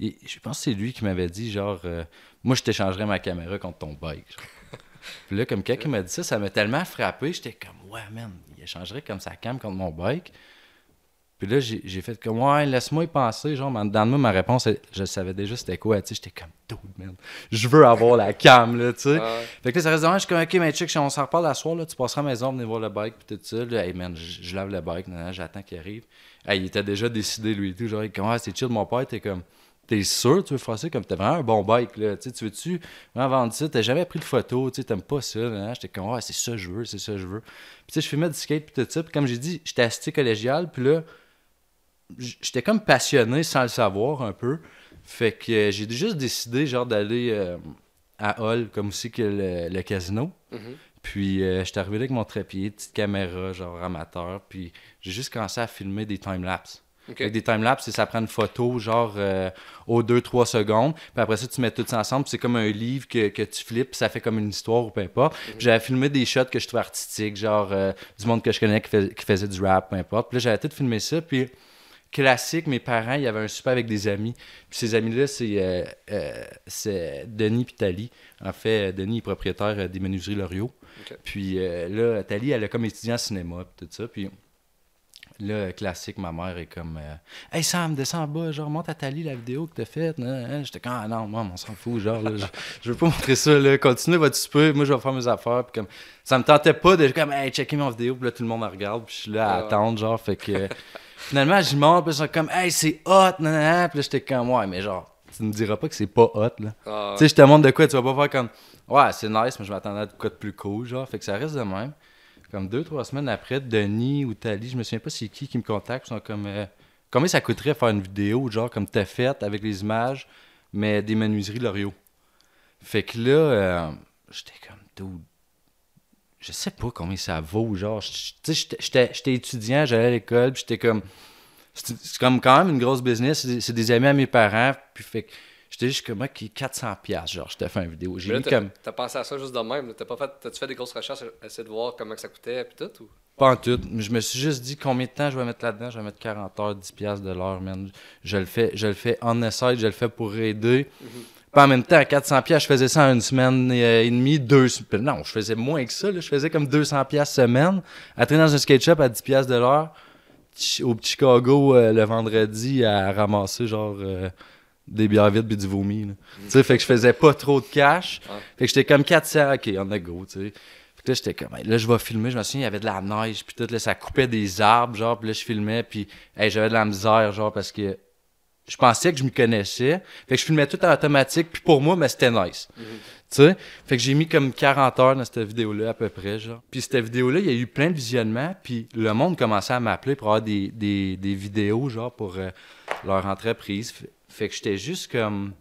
je 0.00 0.38
pense 0.40 0.58
que 0.58 0.64
c'est 0.64 0.74
lui 0.74 0.92
qui 0.92 1.04
m'avait 1.04 1.28
dit, 1.28 1.50
genre... 1.50 1.80
euh, 1.84 2.04
moi, 2.42 2.54
je 2.56 2.62
t'échangerais 2.62 3.06
ma 3.06 3.18
caméra 3.18 3.58
contre 3.58 3.78
ton 3.78 3.94
bike. 3.94 4.26
genre. 4.30 4.80
Puis 5.28 5.36
là, 5.36 5.46
comme 5.46 5.62
quelqu'un 5.62 5.88
m'a 5.88 6.02
dit 6.02 6.12
ça, 6.12 6.22
ça 6.22 6.38
m'a 6.38 6.50
tellement 6.50 6.84
frappé. 6.84 7.32
J'étais 7.32 7.52
comme, 7.52 7.90
ouais, 7.90 8.02
man, 8.12 8.30
il 8.56 8.62
échangerait 8.64 9.02
comme 9.02 9.20
sa 9.20 9.36
cam 9.36 9.58
contre 9.58 9.76
mon 9.76 9.90
bike. 9.90 10.32
Puis 11.38 11.48
là, 11.48 11.58
j'ai 11.58 12.00
fait 12.00 12.22
comme, 12.22 12.40
ouais, 12.40 12.64
laisse-moi 12.64 13.04
y 13.04 13.06
penser. 13.08 13.56
Genre, 13.56 13.70
dans 13.70 14.06
moi, 14.06 14.18
ma 14.18 14.30
réponse, 14.30 14.68
je 14.92 15.04
savais 15.04 15.34
déjà 15.34 15.56
c'était 15.56 15.78
quoi. 15.78 16.00
Tu 16.00 16.14
sais, 16.14 16.14
j'étais 16.14 16.30
comme, 16.30 16.50
dude, 16.68 16.78
man, 16.96 17.16
je 17.50 17.66
veux 17.66 17.84
avoir 17.84 18.16
la 18.16 18.32
cam, 18.32 18.78
là, 18.78 18.92
tu 18.92 19.00
sais. 19.00 19.18
Ah. 19.20 19.40
Fait 19.62 19.72
que 19.72 19.78
là, 19.78 19.82
ça 19.82 19.90
reste 19.90 20.04
même, 20.04 20.14
je 20.14 20.18
suis 20.20 20.28
comme, 20.28 20.40
ok, 20.40 20.54
mais 20.54 20.72
check, 20.72 20.90
on 20.96 21.10
s'en 21.10 21.22
reparle 21.22 21.44
la 21.44 21.54
soir, 21.54 21.74
là, 21.74 21.86
tu 21.86 21.96
passeras 21.96 22.20
à 22.20 22.24
la 22.24 22.30
maison, 22.30 22.52
venir 22.52 22.68
voir 22.68 22.78
le 22.78 22.88
bike, 22.88 23.14
puis 23.18 23.36
tout 23.36 23.42
ça. 23.44 23.64
Là, 23.64 23.84
hey, 23.84 23.92
man, 23.92 24.14
je, 24.16 24.54
lave 24.54 24.70
le 24.70 24.80
bike, 24.80 25.06
j'attends 25.32 25.62
qu'il 25.62 25.78
arrive. 25.78 26.04
Hey, 26.46 26.60
il 26.60 26.66
était 26.66 26.84
déjà 26.84 27.08
décidé, 27.08 27.52
lui 27.52 27.70
et 27.70 27.74
tout. 27.74 27.88
Genre, 27.88 28.04
comment 28.14 28.30
ah, 28.30 28.38
c'est 28.38 28.56
chill, 28.56 28.68
mon 28.68 28.86
père, 28.86 29.04
t'es 29.04 29.18
comme, 29.18 29.42
t'es 29.88 30.02
sûr, 30.04 30.44
tu 30.44 30.54
veux 30.54 30.58
faire 30.58 30.78
ça, 30.78 30.88
comme, 30.88 31.04
t'as 31.04 31.16
vraiment 31.16 31.38
un 31.38 31.42
bon 31.42 31.62
bike, 31.64 31.96
là, 31.96 32.16
tu 32.16 32.28
sais, 32.28 32.32
tu 32.32 32.44
veux-tu 32.44 32.80
vraiment 33.12 33.28
vendre 33.28 33.52
ça, 33.52 33.68
t'as 33.68 33.82
jamais 33.82 34.04
pris 34.04 34.20
de 34.20 34.24
photo, 34.24 34.70
tu 34.70 34.76
sais, 34.76 34.84
t'aimes 34.84 35.02
pas 35.02 35.20
ça, 35.20 35.40
nan. 35.40 35.74
J'étais 35.74 35.88
comme, 35.88 36.10
ouais, 36.10 36.20
c'est 36.20 36.32
ça 36.32 36.52
que 36.52 36.58
je 36.58 36.70
veux, 36.70 36.84
c'est 36.84 36.98
ça 36.98 37.12
que 37.12 37.18
je 37.18 37.26
veux. 37.26 37.40
Puis, 37.40 37.88
tu 37.88 37.94
sais, 37.94 38.00
je 38.00 38.08
filmais 38.08 38.28
du 38.28 38.34
skate, 38.34 38.66
puis 38.66 38.84
tout 38.84 38.90
ça, 38.90 39.02
puis 39.02 39.12
comme 39.12 39.26
j'ai 39.26 39.38
dit, 39.38 39.60
j'étais 39.64 39.82
assisté 39.82 40.12
collégial, 40.12 40.70
puis 40.70 40.84
là, 40.84 41.02
j'étais 42.18 42.62
comme 42.62 42.80
passionné 42.80 43.42
sans 43.42 43.62
le 43.62 43.68
savoir 43.68 44.22
un 44.22 44.32
peu. 44.32 44.58
Fait 45.02 45.32
que 45.32 45.52
euh, 45.52 45.70
j'ai 45.70 45.88
juste 45.88 46.16
décidé 46.16 46.66
genre 46.66 46.86
d'aller 46.86 47.30
euh, 47.30 47.56
à 48.18 48.42
Hall, 48.42 48.68
comme 48.72 48.88
aussi 48.88 49.10
que 49.10 49.22
le, 49.22 49.68
le 49.74 49.82
casino. 49.82 50.32
Mhm. 50.50 50.76
Puis 51.02 51.42
euh, 51.42 51.64
j'étais 51.64 51.80
arrivé 51.80 51.98
là 51.98 52.02
avec 52.02 52.10
mon 52.10 52.24
trépied, 52.24 52.70
petite 52.70 52.94
caméra 52.94 53.52
genre 53.52 53.82
amateur, 53.82 54.40
puis 54.48 54.72
j'ai 55.00 55.10
juste 55.10 55.32
commencé 55.32 55.60
à 55.60 55.66
filmer 55.66 56.06
des 56.06 56.18
timelapses. 56.18 56.82
OK. 57.10 57.20
Avec 57.20 57.34
des 57.34 57.42
timelapses, 57.42 57.84
c'est 57.84 57.92
ça 57.92 58.06
prend 58.06 58.20
une 58.20 58.28
photo 58.28 58.78
genre 58.78 59.14
euh, 59.18 59.50
aux 59.86 60.02
2-3 60.02 60.46
secondes. 60.46 60.94
Puis 60.94 61.04
après 61.16 61.36
ça, 61.36 61.46
tu 61.46 61.60
mets 61.60 61.70
tout 61.70 61.84
ça 61.86 61.98
ensemble. 61.98 62.24
puis 62.24 62.30
C'est 62.30 62.38
comme 62.38 62.56
un 62.56 62.70
livre 62.70 63.06
que, 63.06 63.28
que 63.28 63.42
tu 63.42 63.62
flippes, 63.62 63.90
puis 63.90 63.98
ça 63.98 64.08
fait 64.08 64.22
comme 64.22 64.38
une 64.38 64.48
histoire 64.48 64.86
ou 64.86 64.90
peu 64.90 65.02
importe. 65.02 65.36
Puis 65.44 65.56
j'avais 65.58 65.80
filmé 65.80 66.08
des 66.08 66.24
shots 66.24 66.46
que 66.46 66.58
je 66.58 66.66
trouvais 66.66 66.80
artistiques, 66.80 67.36
genre 67.36 67.68
euh, 67.72 67.92
du 68.18 68.26
monde 68.26 68.42
que 68.42 68.50
je 68.50 68.58
connais 68.58 68.80
qui, 68.80 69.14
qui 69.14 69.24
faisait 69.26 69.48
du 69.48 69.62
rap, 69.62 69.90
peu 69.90 69.96
importe. 69.96 70.30
Puis 70.30 70.36
là, 70.36 70.40
j'avais 70.40 70.58
tout 70.58 70.74
filmé 70.74 70.98
ça. 70.98 71.20
Puis 71.20 71.50
classique, 72.14 72.68
mes 72.68 72.78
parents, 72.78 73.14
il 73.14 73.22
y 73.22 73.26
avait 73.26 73.40
un 73.40 73.48
super 73.48 73.72
avec 73.72 73.86
des 73.86 74.06
amis. 74.06 74.34
Puis 74.70 74.78
ces 74.78 74.94
amis-là, 74.94 75.26
c'est 75.26 75.60
euh, 75.60 75.84
euh, 76.12 76.44
c'est 76.66 77.26
Denis 77.26 77.64
puis 77.64 77.74
Tali. 77.74 78.10
En 78.40 78.52
fait, 78.52 78.88
euh, 78.88 78.92
Denis 78.92 79.18
est 79.18 79.22
propriétaire 79.22 79.88
des 79.90 80.00
menuiseries 80.00 80.36
Loriot. 80.36 80.70
Puis 81.24 81.58
euh, 81.58 81.88
là, 81.88 82.22
Tali, 82.22 82.52
elle 82.52 82.62
a 82.62 82.68
comme 82.68 82.84
étudié 82.84 83.12
en 83.12 83.18
cinéma, 83.18 83.64
puis 83.64 83.86
tout 83.86 83.92
ça. 83.92 84.06
Puis 84.06 84.30
là, 85.40 85.72
classique, 85.72 86.18
ma 86.18 86.30
mère 86.30 86.56
est 86.56 86.66
comme 86.66 87.00
Hey 87.50 87.64
Sam, 87.64 87.96
descends 87.96 88.22
en 88.22 88.28
bas, 88.28 88.52
genre, 88.52 88.70
monte 88.70 88.88
à 88.88 88.94
Tali 88.94 89.24
la 89.24 89.34
vidéo 89.34 89.66
que 89.66 89.74
t'as 89.74 89.84
faite. 89.84 90.18
Nan, 90.18 90.46
nan. 90.48 90.64
J'étais 90.64 90.78
comme 90.78 90.92
Ah 90.94 91.08
non, 91.08 91.26
maman, 91.26 91.50
on 91.54 91.56
s'en 91.56 91.74
fout, 91.74 91.98
genre, 91.98 92.22
là, 92.22 92.36
je, 92.36 92.46
je 92.80 92.92
veux 92.92 92.96
pas 92.96 93.06
montrer 93.06 93.34
ça, 93.34 93.58
là. 93.58 93.76
Continuez 93.76 94.18
votre 94.18 94.36
souper, 94.36 94.72
moi, 94.72 94.84
je 94.84 94.94
vais 94.94 95.00
faire 95.00 95.12
mes 95.12 95.26
affaires. 95.26 95.64
Puis 95.64 95.80
comme, 95.80 95.88
ça 96.22 96.38
me 96.38 96.44
tentait 96.44 96.74
pas 96.74 96.96
de 96.96 97.08
comme 97.08 97.32
Hey, 97.32 97.50
checker 97.50 97.76
mon 97.76 97.90
vidéo, 97.90 98.14
puis 98.14 98.26
là, 98.26 98.30
tout 98.30 98.44
le 98.44 98.48
monde 98.48 98.60
me 98.60 98.68
regarde, 98.68 99.04
puis 99.04 99.16
je 99.16 99.20
suis 99.22 99.32
là 99.32 99.50
à 99.50 99.58
ouais. 99.58 99.66
attendre, 99.66 99.98
genre, 99.98 100.20
fait 100.20 100.36
que. 100.36 100.68
Finalement, 101.28 101.60
je 101.60 101.76
monte, 101.76 102.04
puis 102.04 102.12
ils 102.14 102.16
sont 102.18 102.28
comme, 102.28 102.50
hey, 102.52 102.70
c'est 102.70 103.00
hot, 103.04 103.32
nan, 103.40 103.52
nan, 103.52 103.62
nan. 103.62 103.88
Puis 103.88 103.98
là, 103.98 104.02
j'étais 104.02 104.20
comme, 104.20 104.50
ouais, 104.50 104.66
mais 104.66 104.80
genre, 104.82 105.10
tu 105.36 105.42
me 105.42 105.52
diras 105.52 105.76
pas 105.76 105.88
que 105.88 105.94
c'est 105.94 106.06
pas 106.06 106.30
hot, 106.34 106.50
là. 106.58 106.74
Ah, 106.86 107.14
Tu 107.16 107.20
sais, 107.24 107.28
je 107.28 107.34
te 107.34 107.42
montre 107.42 107.64
de 107.64 107.70
quoi, 107.70 107.86
tu 107.88 107.96
vas 107.96 108.02
pas 108.02 108.14
faire 108.22 108.30
comme, 108.30 108.48
ouais, 108.88 109.12
c'est 109.12 109.28
nice, 109.28 109.58
mais 109.58 109.64
je 109.64 109.72
m'attendais 109.72 110.00
à 110.00 110.06
de 110.06 110.12
quoi 110.12 110.30
de 110.30 110.34
plus 110.34 110.52
cool, 110.52 110.86
genre. 110.86 111.08
Fait 111.08 111.18
que 111.18 111.24
ça 111.24 111.36
reste 111.36 111.54
de 111.54 111.62
même. 111.62 111.92
Comme 112.50 112.68
deux, 112.68 112.84
trois 112.84 113.04
semaines 113.04 113.28
après, 113.28 113.58
Denis 113.60 114.24
ou 114.24 114.34
Tali, 114.34 114.68
je 114.68 114.76
me 114.76 114.82
souviens 114.84 115.00
pas 115.00 115.10
c'est 115.10 115.28
qui 115.28 115.48
qui 115.48 115.58
me 115.58 115.62
contacte, 115.62 116.06
ils 116.06 116.10
sont 116.10 116.20
comme, 116.20 116.46
euh, 116.46 116.66
combien 117.10 117.26
ça 117.26 117.40
coûterait 117.40 117.74
faire 117.74 117.88
une 117.88 118.02
vidéo, 118.02 118.48
genre, 118.50 118.70
comme 118.70 118.86
t'as 118.86 119.04
faite 119.04 119.42
avec 119.42 119.62
les 119.62 119.80
images, 119.82 120.28
mais 120.72 121.02
des 121.02 121.14
menuiseries 121.16 121.58
Loriot. 121.58 121.92
Fait 122.82 123.02
que 123.02 123.18
là, 123.18 123.30
euh, 123.30 123.90
j'étais 124.30 124.52
comme, 124.68 124.76
dude, 125.08 125.20
je 126.46 126.52
sais 126.52 126.70
pas 126.70 126.90
combien 126.90 127.16
ça 127.16 127.40
vaut, 127.40 127.74
genre, 127.74 128.02
tu 128.02 128.54
sais, 128.54 128.68
j'étais- 128.78 129.32
étudiant, 129.34 129.86
j'allais 129.86 130.06
à 130.06 130.10
l'école, 130.10 130.52
puis 130.52 130.60
j'étais 130.60 130.78
comme, 130.78 131.00
c'est 131.72 132.18
comme 132.18 132.40
quand 132.40 132.58
même 132.58 132.74
une 132.74 132.78
grosse 132.78 133.02
business, 133.02 133.46
c'est 133.60 133.72
des- 133.72 133.90
amis 133.90 134.06
à 134.08 134.12
mes 134.12 134.26
parents, 134.26 134.72
puis 134.92 135.02
fait 135.02 135.22
que 135.22 135.32
j'étais 135.70 135.88
juste 135.88 136.06
comme, 136.06 136.20
ok, 136.22 136.44
400 136.54 136.94
pièces 137.02 137.32
genre, 137.32 137.48
je 137.50 137.56
te 137.56 137.66
fais 137.66 137.84
une 137.84 137.92
vidéo. 137.92 138.18
J'ai 138.18 138.36
mis 138.36 138.42
comme, 138.42 138.70
t'as 138.82 138.92
pensé 138.92 139.18
à 139.18 139.24
ça 139.24 139.38
juste 139.38 139.54
de 139.54 139.60
même. 139.60 139.94
T'as 139.94 140.04
pas 140.04 140.16
fait, 140.16 140.30
t'as-tu 140.40 140.58
fait 140.58 140.66
des 140.66 140.74
grosses 140.74 140.92
recherches, 140.92 141.24
essayer 141.42 141.64
de 141.64 141.68
voir 141.72 141.96
comment 141.96 142.14
que 142.14 142.20
ça 142.20 142.28
coûtait 142.28 142.64
puis 142.64 142.76
tout 142.76 143.04
ou? 143.04 143.08
pas 143.36 143.50
en 143.50 143.56
tout, 143.56 143.80
mais 143.90 144.00
je 144.02 144.12
me 144.12 144.20
suis 144.20 144.38
juste 144.38 144.62
dit 144.62 144.76
combien 144.76 145.06
de 145.06 145.10
temps 145.10 145.28
je 145.28 145.36
vais 145.36 145.44
mettre 145.44 145.64
là-dedans, 145.64 145.90
je 145.90 145.98
vais 145.98 146.04
mettre 146.04 146.20
40 146.20 146.60
heures, 146.60 146.74
10 146.76 146.92
pièces 146.92 147.20
de 147.20 147.32
l'heure, 147.32 147.60
man. 147.60 147.90
Je 148.22 148.36
le 148.36 148.44
fais, 148.44 148.70
je 148.74 148.86
le 148.86 148.92
fais 148.92 149.18
on 149.22 149.34
je 149.40 149.86
le 149.86 149.90
fais 149.90 150.08
pour 150.08 150.36
aider. 150.36 150.88
Puis 151.54 151.62
en 151.62 151.68
même 151.68 151.84
temps, 151.84 151.98
à 151.98 152.04
400 152.04 152.42
pièces, 152.42 152.62
je 152.64 152.66
faisais 152.66 152.88
ça 152.88 153.06
en 153.06 153.12
une 153.12 153.20
semaine 153.20 153.70
et, 153.70 153.84
euh, 153.84 154.04
demie, 154.06 154.40
deux... 154.40 154.66
Non, 154.98 155.22
je 155.22 155.30
faisais 155.30 155.54
moins 155.54 155.84
que 155.84 155.92
ça, 155.92 156.10
là. 156.10 156.18
je 156.18 156.26
faisais 156.26 156.50
comme 156.50 156.66
200 156.66 157.04
pièces 157.04 157.32
semaine, 157.32 157.80
à 158.16 158.26
traîner 158.26 158.42
dans 158.42 158.52
un 158.52 158.58
skate 158.58 158.82
shop 158.82 159.00
à 159.00 159.08
10 159.08 159.22
pièces 159.22 159.46
de 159.46 159.54
l'heure, 159.54 159.92
au 160.82 160.96
Chicago 161.00 161.76
euh, 161.76 161.92
le 161.92 162.02
vendredi 162.02 162.84
à 162.84 163.12
ramasser 163.12 163.68
genre 163.68 163.94
euh, 164.00 164.28
des 164.88 165.06
bières 165.06 165.30
vides 165.30 165.46
puis 165.46 165.56
du 165.56 165.68
vomi. 165.68 166.06
Tu 166.06 166.50
sais, 166.50 166.64
fait 166.64 166.76
que 166.76 166.82
je 166.82 166.86
faisais 166.86 167.12
pas 167.12 167.34
trop 167.34 167.60
de 167.60 167.66
cash. 167.66 168.20
Ouais. 168.28 168.34
Fait 168.58 168.64
que 168.64 168.68
j'étais 168.70 168.84
comme 168.84 169.04
400, 169.04 169.54
ok, 169.54 169.70
on 169.78 169.90
a 169.92 169.98
go, 170.00 170.26
tu 170.28 170.32
sais. 170.32 170.44
Fait 170.96 171.02
que 171.04 171.10
là, 171.12 171.14
j'étais 171.14 171.34
comme, 171.34 171.56
hey, 171.56 171.62
là, 171.62 171.78
je 171.78 171.86
vais 171.86 171.98
filmer. 172.00 172.32
Je 172.32 172.38
me 172.38 172.42
souviens, 172.42 172.62
il 172.62 172.64
y 172.64 172.66
avait 172.66 172.80
de 172.80 172.84
la 172.84 173.00
neige, 173.00 173.44
puis 173.44 173.54
tout, 173.54 173.72
là, 173.72 173.78
ça 173.78 173.94
coupait 173.94 174.26
des 174.26 174.60
arbres, 174.60 174.96
genre, 174.96 175.16
puis 175.20 175.28
là, 175.28 175.32
je 175.34 175.44
filmais, 175.44 175.84
puis 175.84 176.08
hey, 176.36 176.50
j'avais 176.50 176.68
de 176.68 176.74
la 176.74 176.84
misère, 176.84 177.30
genre, 177.30 177.52
parce 177.52 177.70
que 177.70 177.96
je 178.66 178.76
pensais 178.76 179.12
que 179.12 179.18
je 179.18 179.24
me 179.24 179.30
connaissais. 179.30 180.02
Fait 180.26 180.36
que 180.36 180.40
je 180.40 180.44
filmais 180.46 180.66
tout 180.66 180.82
en 180.84 180.92
automatique, 180.92 181.48
puis 181.52 181.62
pour 181.62 181.80
moi, 181.80 181.96
mais 181.96 182.08
c'était 182.08 182.30
nice. 182.30 182.68
Tu 182.76 182.84
sais? 183.30 183.56
Fait 183.86 183.96
que 183.96 184.02
j'ai 184.02 184.14
mis 184.14 184.26
comme 184.26 184.52
40 184.52 185.00
heures 185.00 185.16
dans 185.16 185.24
cette 185.24 185.40
vidéo-là, 185.40 185.90
à 185.90 185.94
peu 185.94 186.08
près, 186.08 186.38
genre. 186.38 186.62
Puis 186.70 186.80
cette 186.80 186.96
vidéo-là, 187.04 187.40
il 187.40 187.46
y 187.46 187.50
a 187.50 187.52
eu 187.52 187.66
plein 187.66 187.90
de 187.90 187.94
visionnements, 187.94 188.54
puis 188.62 188.88
le 188.94 189.12
monde 189.12 189.36
commençait 189.36 189.74
à 189.74 189.80
m'appeler 189.80 190.16
pour 190.16 190.28
avoir 190.28 190.42
des, 190.42 190.68
des, 190.68 191.16
des 191.16 191.34
vidéos, 191.34 191.88
genre, 191.88 192.14
pour 192.14 192.36
euh, 192.38 192.50
leur 193.04 193.26
entreprise. 193.26 193.92
Fait, 194.28 194.48
que 194.48 194.54
j'étais 194.54 194.76
juste 194.76 195.10
comme... 195.12 195.52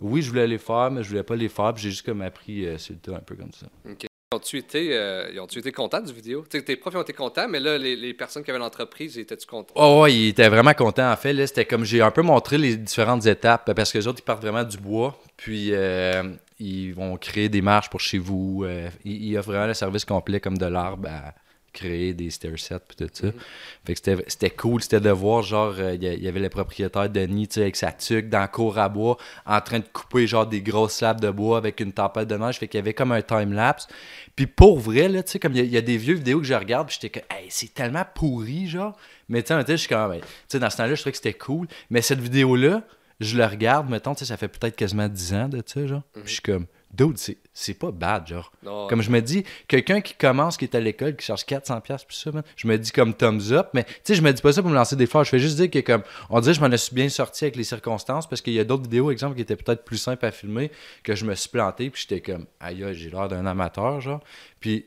Oui, 0.00 0.22
je 0.22 0.30
voulais 0.30 0.46
les 0.46 0.58
faire, 0.58 0.90
mais 0.90 1.02
je 1.02 1.08
voulais 1.10 1.22
pas 1.22 1.36
les 1.36 1.48
faire, 1.48 1.72
puis 1.74 1.82
j'ai 1.82 1.90
juste 1.90 2.06
comme 2.06 2.22
appris 2.22 2.66
euh, 2.66 2.78
sur 2.78 2.94
le 3.06 3.14
un 3.14 3.20
peu 3.20 3.34
comme 3.34 3.52
ça. 3.52 3.66
Ont-tu 4.32 4.58
été, 4.58 4.90
euh, 4.92 5.28
ils 5.32 5.40
ont 5.40 5.46
été 5.46 5.72
contents 5.72 6.00
du 6.00 6.12
vidéo? 6.12 6.44
T'sais, 6.48 6.62
tes 6.62 6.76
profs 6.76 6.94
ont 6.94 7.02
été 7.02 7.12
contents, 7.12 7.48
mais 7.48 7.58
là, 7.58 7.76
les, 7.76 8.14
personnes 8.14 8.44
qui 8.44 8.50
avaient 8.50 8.60
l'entreprise, 8.60 9.18
étaient-tu 9.18 9.44
contents? 9.44 9.74
Oh, 9.74 10.02
ouais, 10.02 10.14
ils 10.14 10.28
étaient 10.28 10.48
vraiment 10.48 10.72
contents. 10.72 11.10
En 11.10 11.16
fait, 11.16 11.32
là, 11.32 11.48
c'était 11.48 11.64
comme 11.64 11.84
j'ai 11.84 12.00
un 12.00 12.12
peu 12.12 12.22
montré 12.22 12.56
les 12.56 12.76
différentes 12.76 13.26
étapes 13.26 13.72
parce 13.74 13.90
que 13.90 13.98
les 13.98 14.06
autres, 14.06 14.20
ils 14.20 14.24
partent 14.24 14.42
vraiment 14.42 14.62
du 14.62 14.78
bois. 14.78 15.18
Puis, 15.36 15.70
euh, 15.72 16.22
ils 16.60 16.92
vont 16.92 17.16
créer 17.16 17.48
des 17.48 17.60
marches 17.60 17.90
pour 17.90 17.98
chez 17.98 18.18
vous. 18.18 18.62
euh, 18.64 18.88
ils, 19.04 19.30
ils 19.30 19.36
offrent 19.36 19.48
vraiment 19.48 19.66
le 19.66 19.74
service 19.74 20.04
complet 20.04 20.38
comme 20.38 20.58
de 20.58 20.66
l'arbre 20.66 21.08
à 21.08 21.34
créer 21.80 22.14
des 22.14 22.30
stair 22.30 22.58
sets 22.58 22.78
puis 22.86 22.96
tout 22.96 23.08
ça. 23.12 23.26
Mhm. 23.28 23.32
Fait 23.86 23.94
que 23.94 24.22
c'était- 24.28 24.50
cool, 24.50 24.82
c'était 24.82 25.00
de 25.00 25.10
voir 25.10 25.42
genre 25.42 25.74
euh, 25.78 25.94
il 25.94 26.02
y, 26.04 26.28
avait 26.28 26.40
le 26.40 26.48
propriétaire 26.48 27.08
Denis 27.08 27.48
tu 27.48 27.54
sais 27.54 27.62
avec 27.62 27.76
sa 27.76 27.92
tuque 27.92 28.28
dans 28.28 28.40
la 28.40 28.48
cour 28.48 28.78
à 28.78 28.88
bois 28.88 29.16
en 29.46 29.60
train 29.60 29.78
de 29.78 29.84
couper 29.92 30.26
genre 30.26 30.46
des 30.46 30.60
grosses 30.62 30.94
slabs 30.94 31.20
de 31.20 31.30
bois 31.30 31.58
avec 31.58 31.80
une 31.80 31.92
tempête 31.92 32.28
de 32.28 32.36
neige, 32.36 32.58
fait 32.58 32.68
qu'il 32.68 32.78
y 32.78 32.82
avait 32.82 32.94
comme 32.94 33.12
un 33.12 33.22
time 33.22 33.52
lapse. 33.52 33.86
Puis 34.36 34.46
pour 34.46 34.78
vrai 34.78 35.08
là, 35.08 35.22
tu 35.22 35.32
sais 35.32 35.38
comme 35.38 35.52
il 35.52 35.58
y, 35.58 35.60
a- 35.60 35.64
il 35.64 35.72
y 35.72 35.76
a 35.76 35.82
des 35.82 35.96
vieux 35.96 36.14
vidéos 36.14 36.38
que 36.40 36.46
je 36.46 36.54
regarde, 36.54 36.88
puis 36.88 36.98
j'étais 37.00 37.20
comme 37.20 37.36
hey, 37.38 37.46
c'est 37.48 37.72
tellement 37.74 38.04
pourri 38.14 38.68
genre. 38.68 38.96
Mais 39.28 39.42
tu 39.42 39.48
sais 39.48 39.56
même 39.56 39.64
je 39.66 39.74
suis 39.76 39.88
comme 39.88 40.10
ben, 40.10 40.20
tu 40.20 40.26
sais 40.48 40.58
dans 40.58 40.70
ce 40.70 40.76
temps-là, 40.76 40.94
je 40.94 41.00
trouvais 41.00 41.12
que 41.12 41.16
c'était 41.18 41.34
cool, 41.34 41.66
mais 41.90 42.02
cette 42.02 42.20
vidéo 42.20 42.56
là, 42.56 42.82
je 43.20 43.36
le 43.36 43.44
regarde, 43.44 43.88
mettons, 43.90 44.14
tu 44.14 44.20
sais 44.20 44.24
ça 44.26 44.36
fait 44.36 44.48
peut-être 44.48 44.76
quasiment 44.76 45.08
10 45.08 45.34
ans 45.34 45.48
de 45.48 45.62
ça 45.64 45.86
genre. 45.86 46.02
Puis 46.14 46.22
je 46.26 46.32
suis 46.32 46.40
comme 46.42 46.66
dude, 46.92 47.18
c'est 47.18 47.38
c'est 47.52 47.74
pas 47.74 47.90
bad 47.90 48.26
genre. 48.26 48.52
Non. 48.62 48.86
Comme 48.86 49.02
je 49.02 49.10
me 49.10 49.20
dis, 49.20 49.44
quelqu'un 49.68 50.00
qui 50.00 50.14
commence, 50.14 50.56
qui 50.56 50.64
est 50.64 50.74
à 50.74 50.80
l'école, 50.80 51.16
qui 51.16 51.26
cherche 51.26 51.44
400$ 51.44 51.80
pièces 51.82 52.04
plus 52.04 52.16
ça, 52.16 52.32
man, 52.32 52.42
je 52.56 52.66
me 52.66 52.78
dis 52.78 52.90
comme 52.90 53.12
thumbs 53.12 53.52
up, 53.52 53.68
mais 53.74 53.84
tu 53.84 53.90
sais, 54.04 54.14
je 54.14 54.22
me 54.22 54.32
dis 54.32 54.40
pas 54.40 54.52
ça 54.52 54.62
pour 54.62 54.70
me 54.70 54.76
lancer 54.76 54.96
des 54.96 55.06
fleurs. 55.06 55.24
Je 55.24 55.30
fais 55.30 55.38
juste 55.38 55.56
dire 55.56 55.70
que, 55.70 55.80
comme, 55.80 56.02
on 56.30 56.40
dirait 56.40 56.54
que 56.54 56.60
je 56.60 56.66
m'en 56.66 56.76
suis 56.76 56.94
bien 56.94 57.08
sorti 57.08 57.44
avec 57.44 57.56
les 57.56 57.64
circonstances 57.64 58.28
parce 58.28 58.40
qu'il 58.40 58.54
y 58.54 58.60
a 58.60 58.64
d'autres 58.64 58.84
vidéos, 58.84 59.10
exemple, 59.10 59.36
qui 59.36 59.42
étaient 59.42 59.56
peut-être 59.56 59.84
plus 59.84 59.98
simples 59.98 60.24
à 60.24 60.30
filmer, 60.30 60.70
que 61.02 61.14
je 61.14 61.24
me 61.24 61.34
suis 61.34 61.50
planté, 61.50 61.90
puis 61.90 62.06
j'étais 62.08 62.20
comme, 62.20 62.46
aïe, 62.60 62.84
j'ai 62.92 63.10
l'air 63.10 63.28
d'un 63.28 63.44
amateur, 63.46 64.00
genre. 64.00 64.20
Puis, 64.60 64.86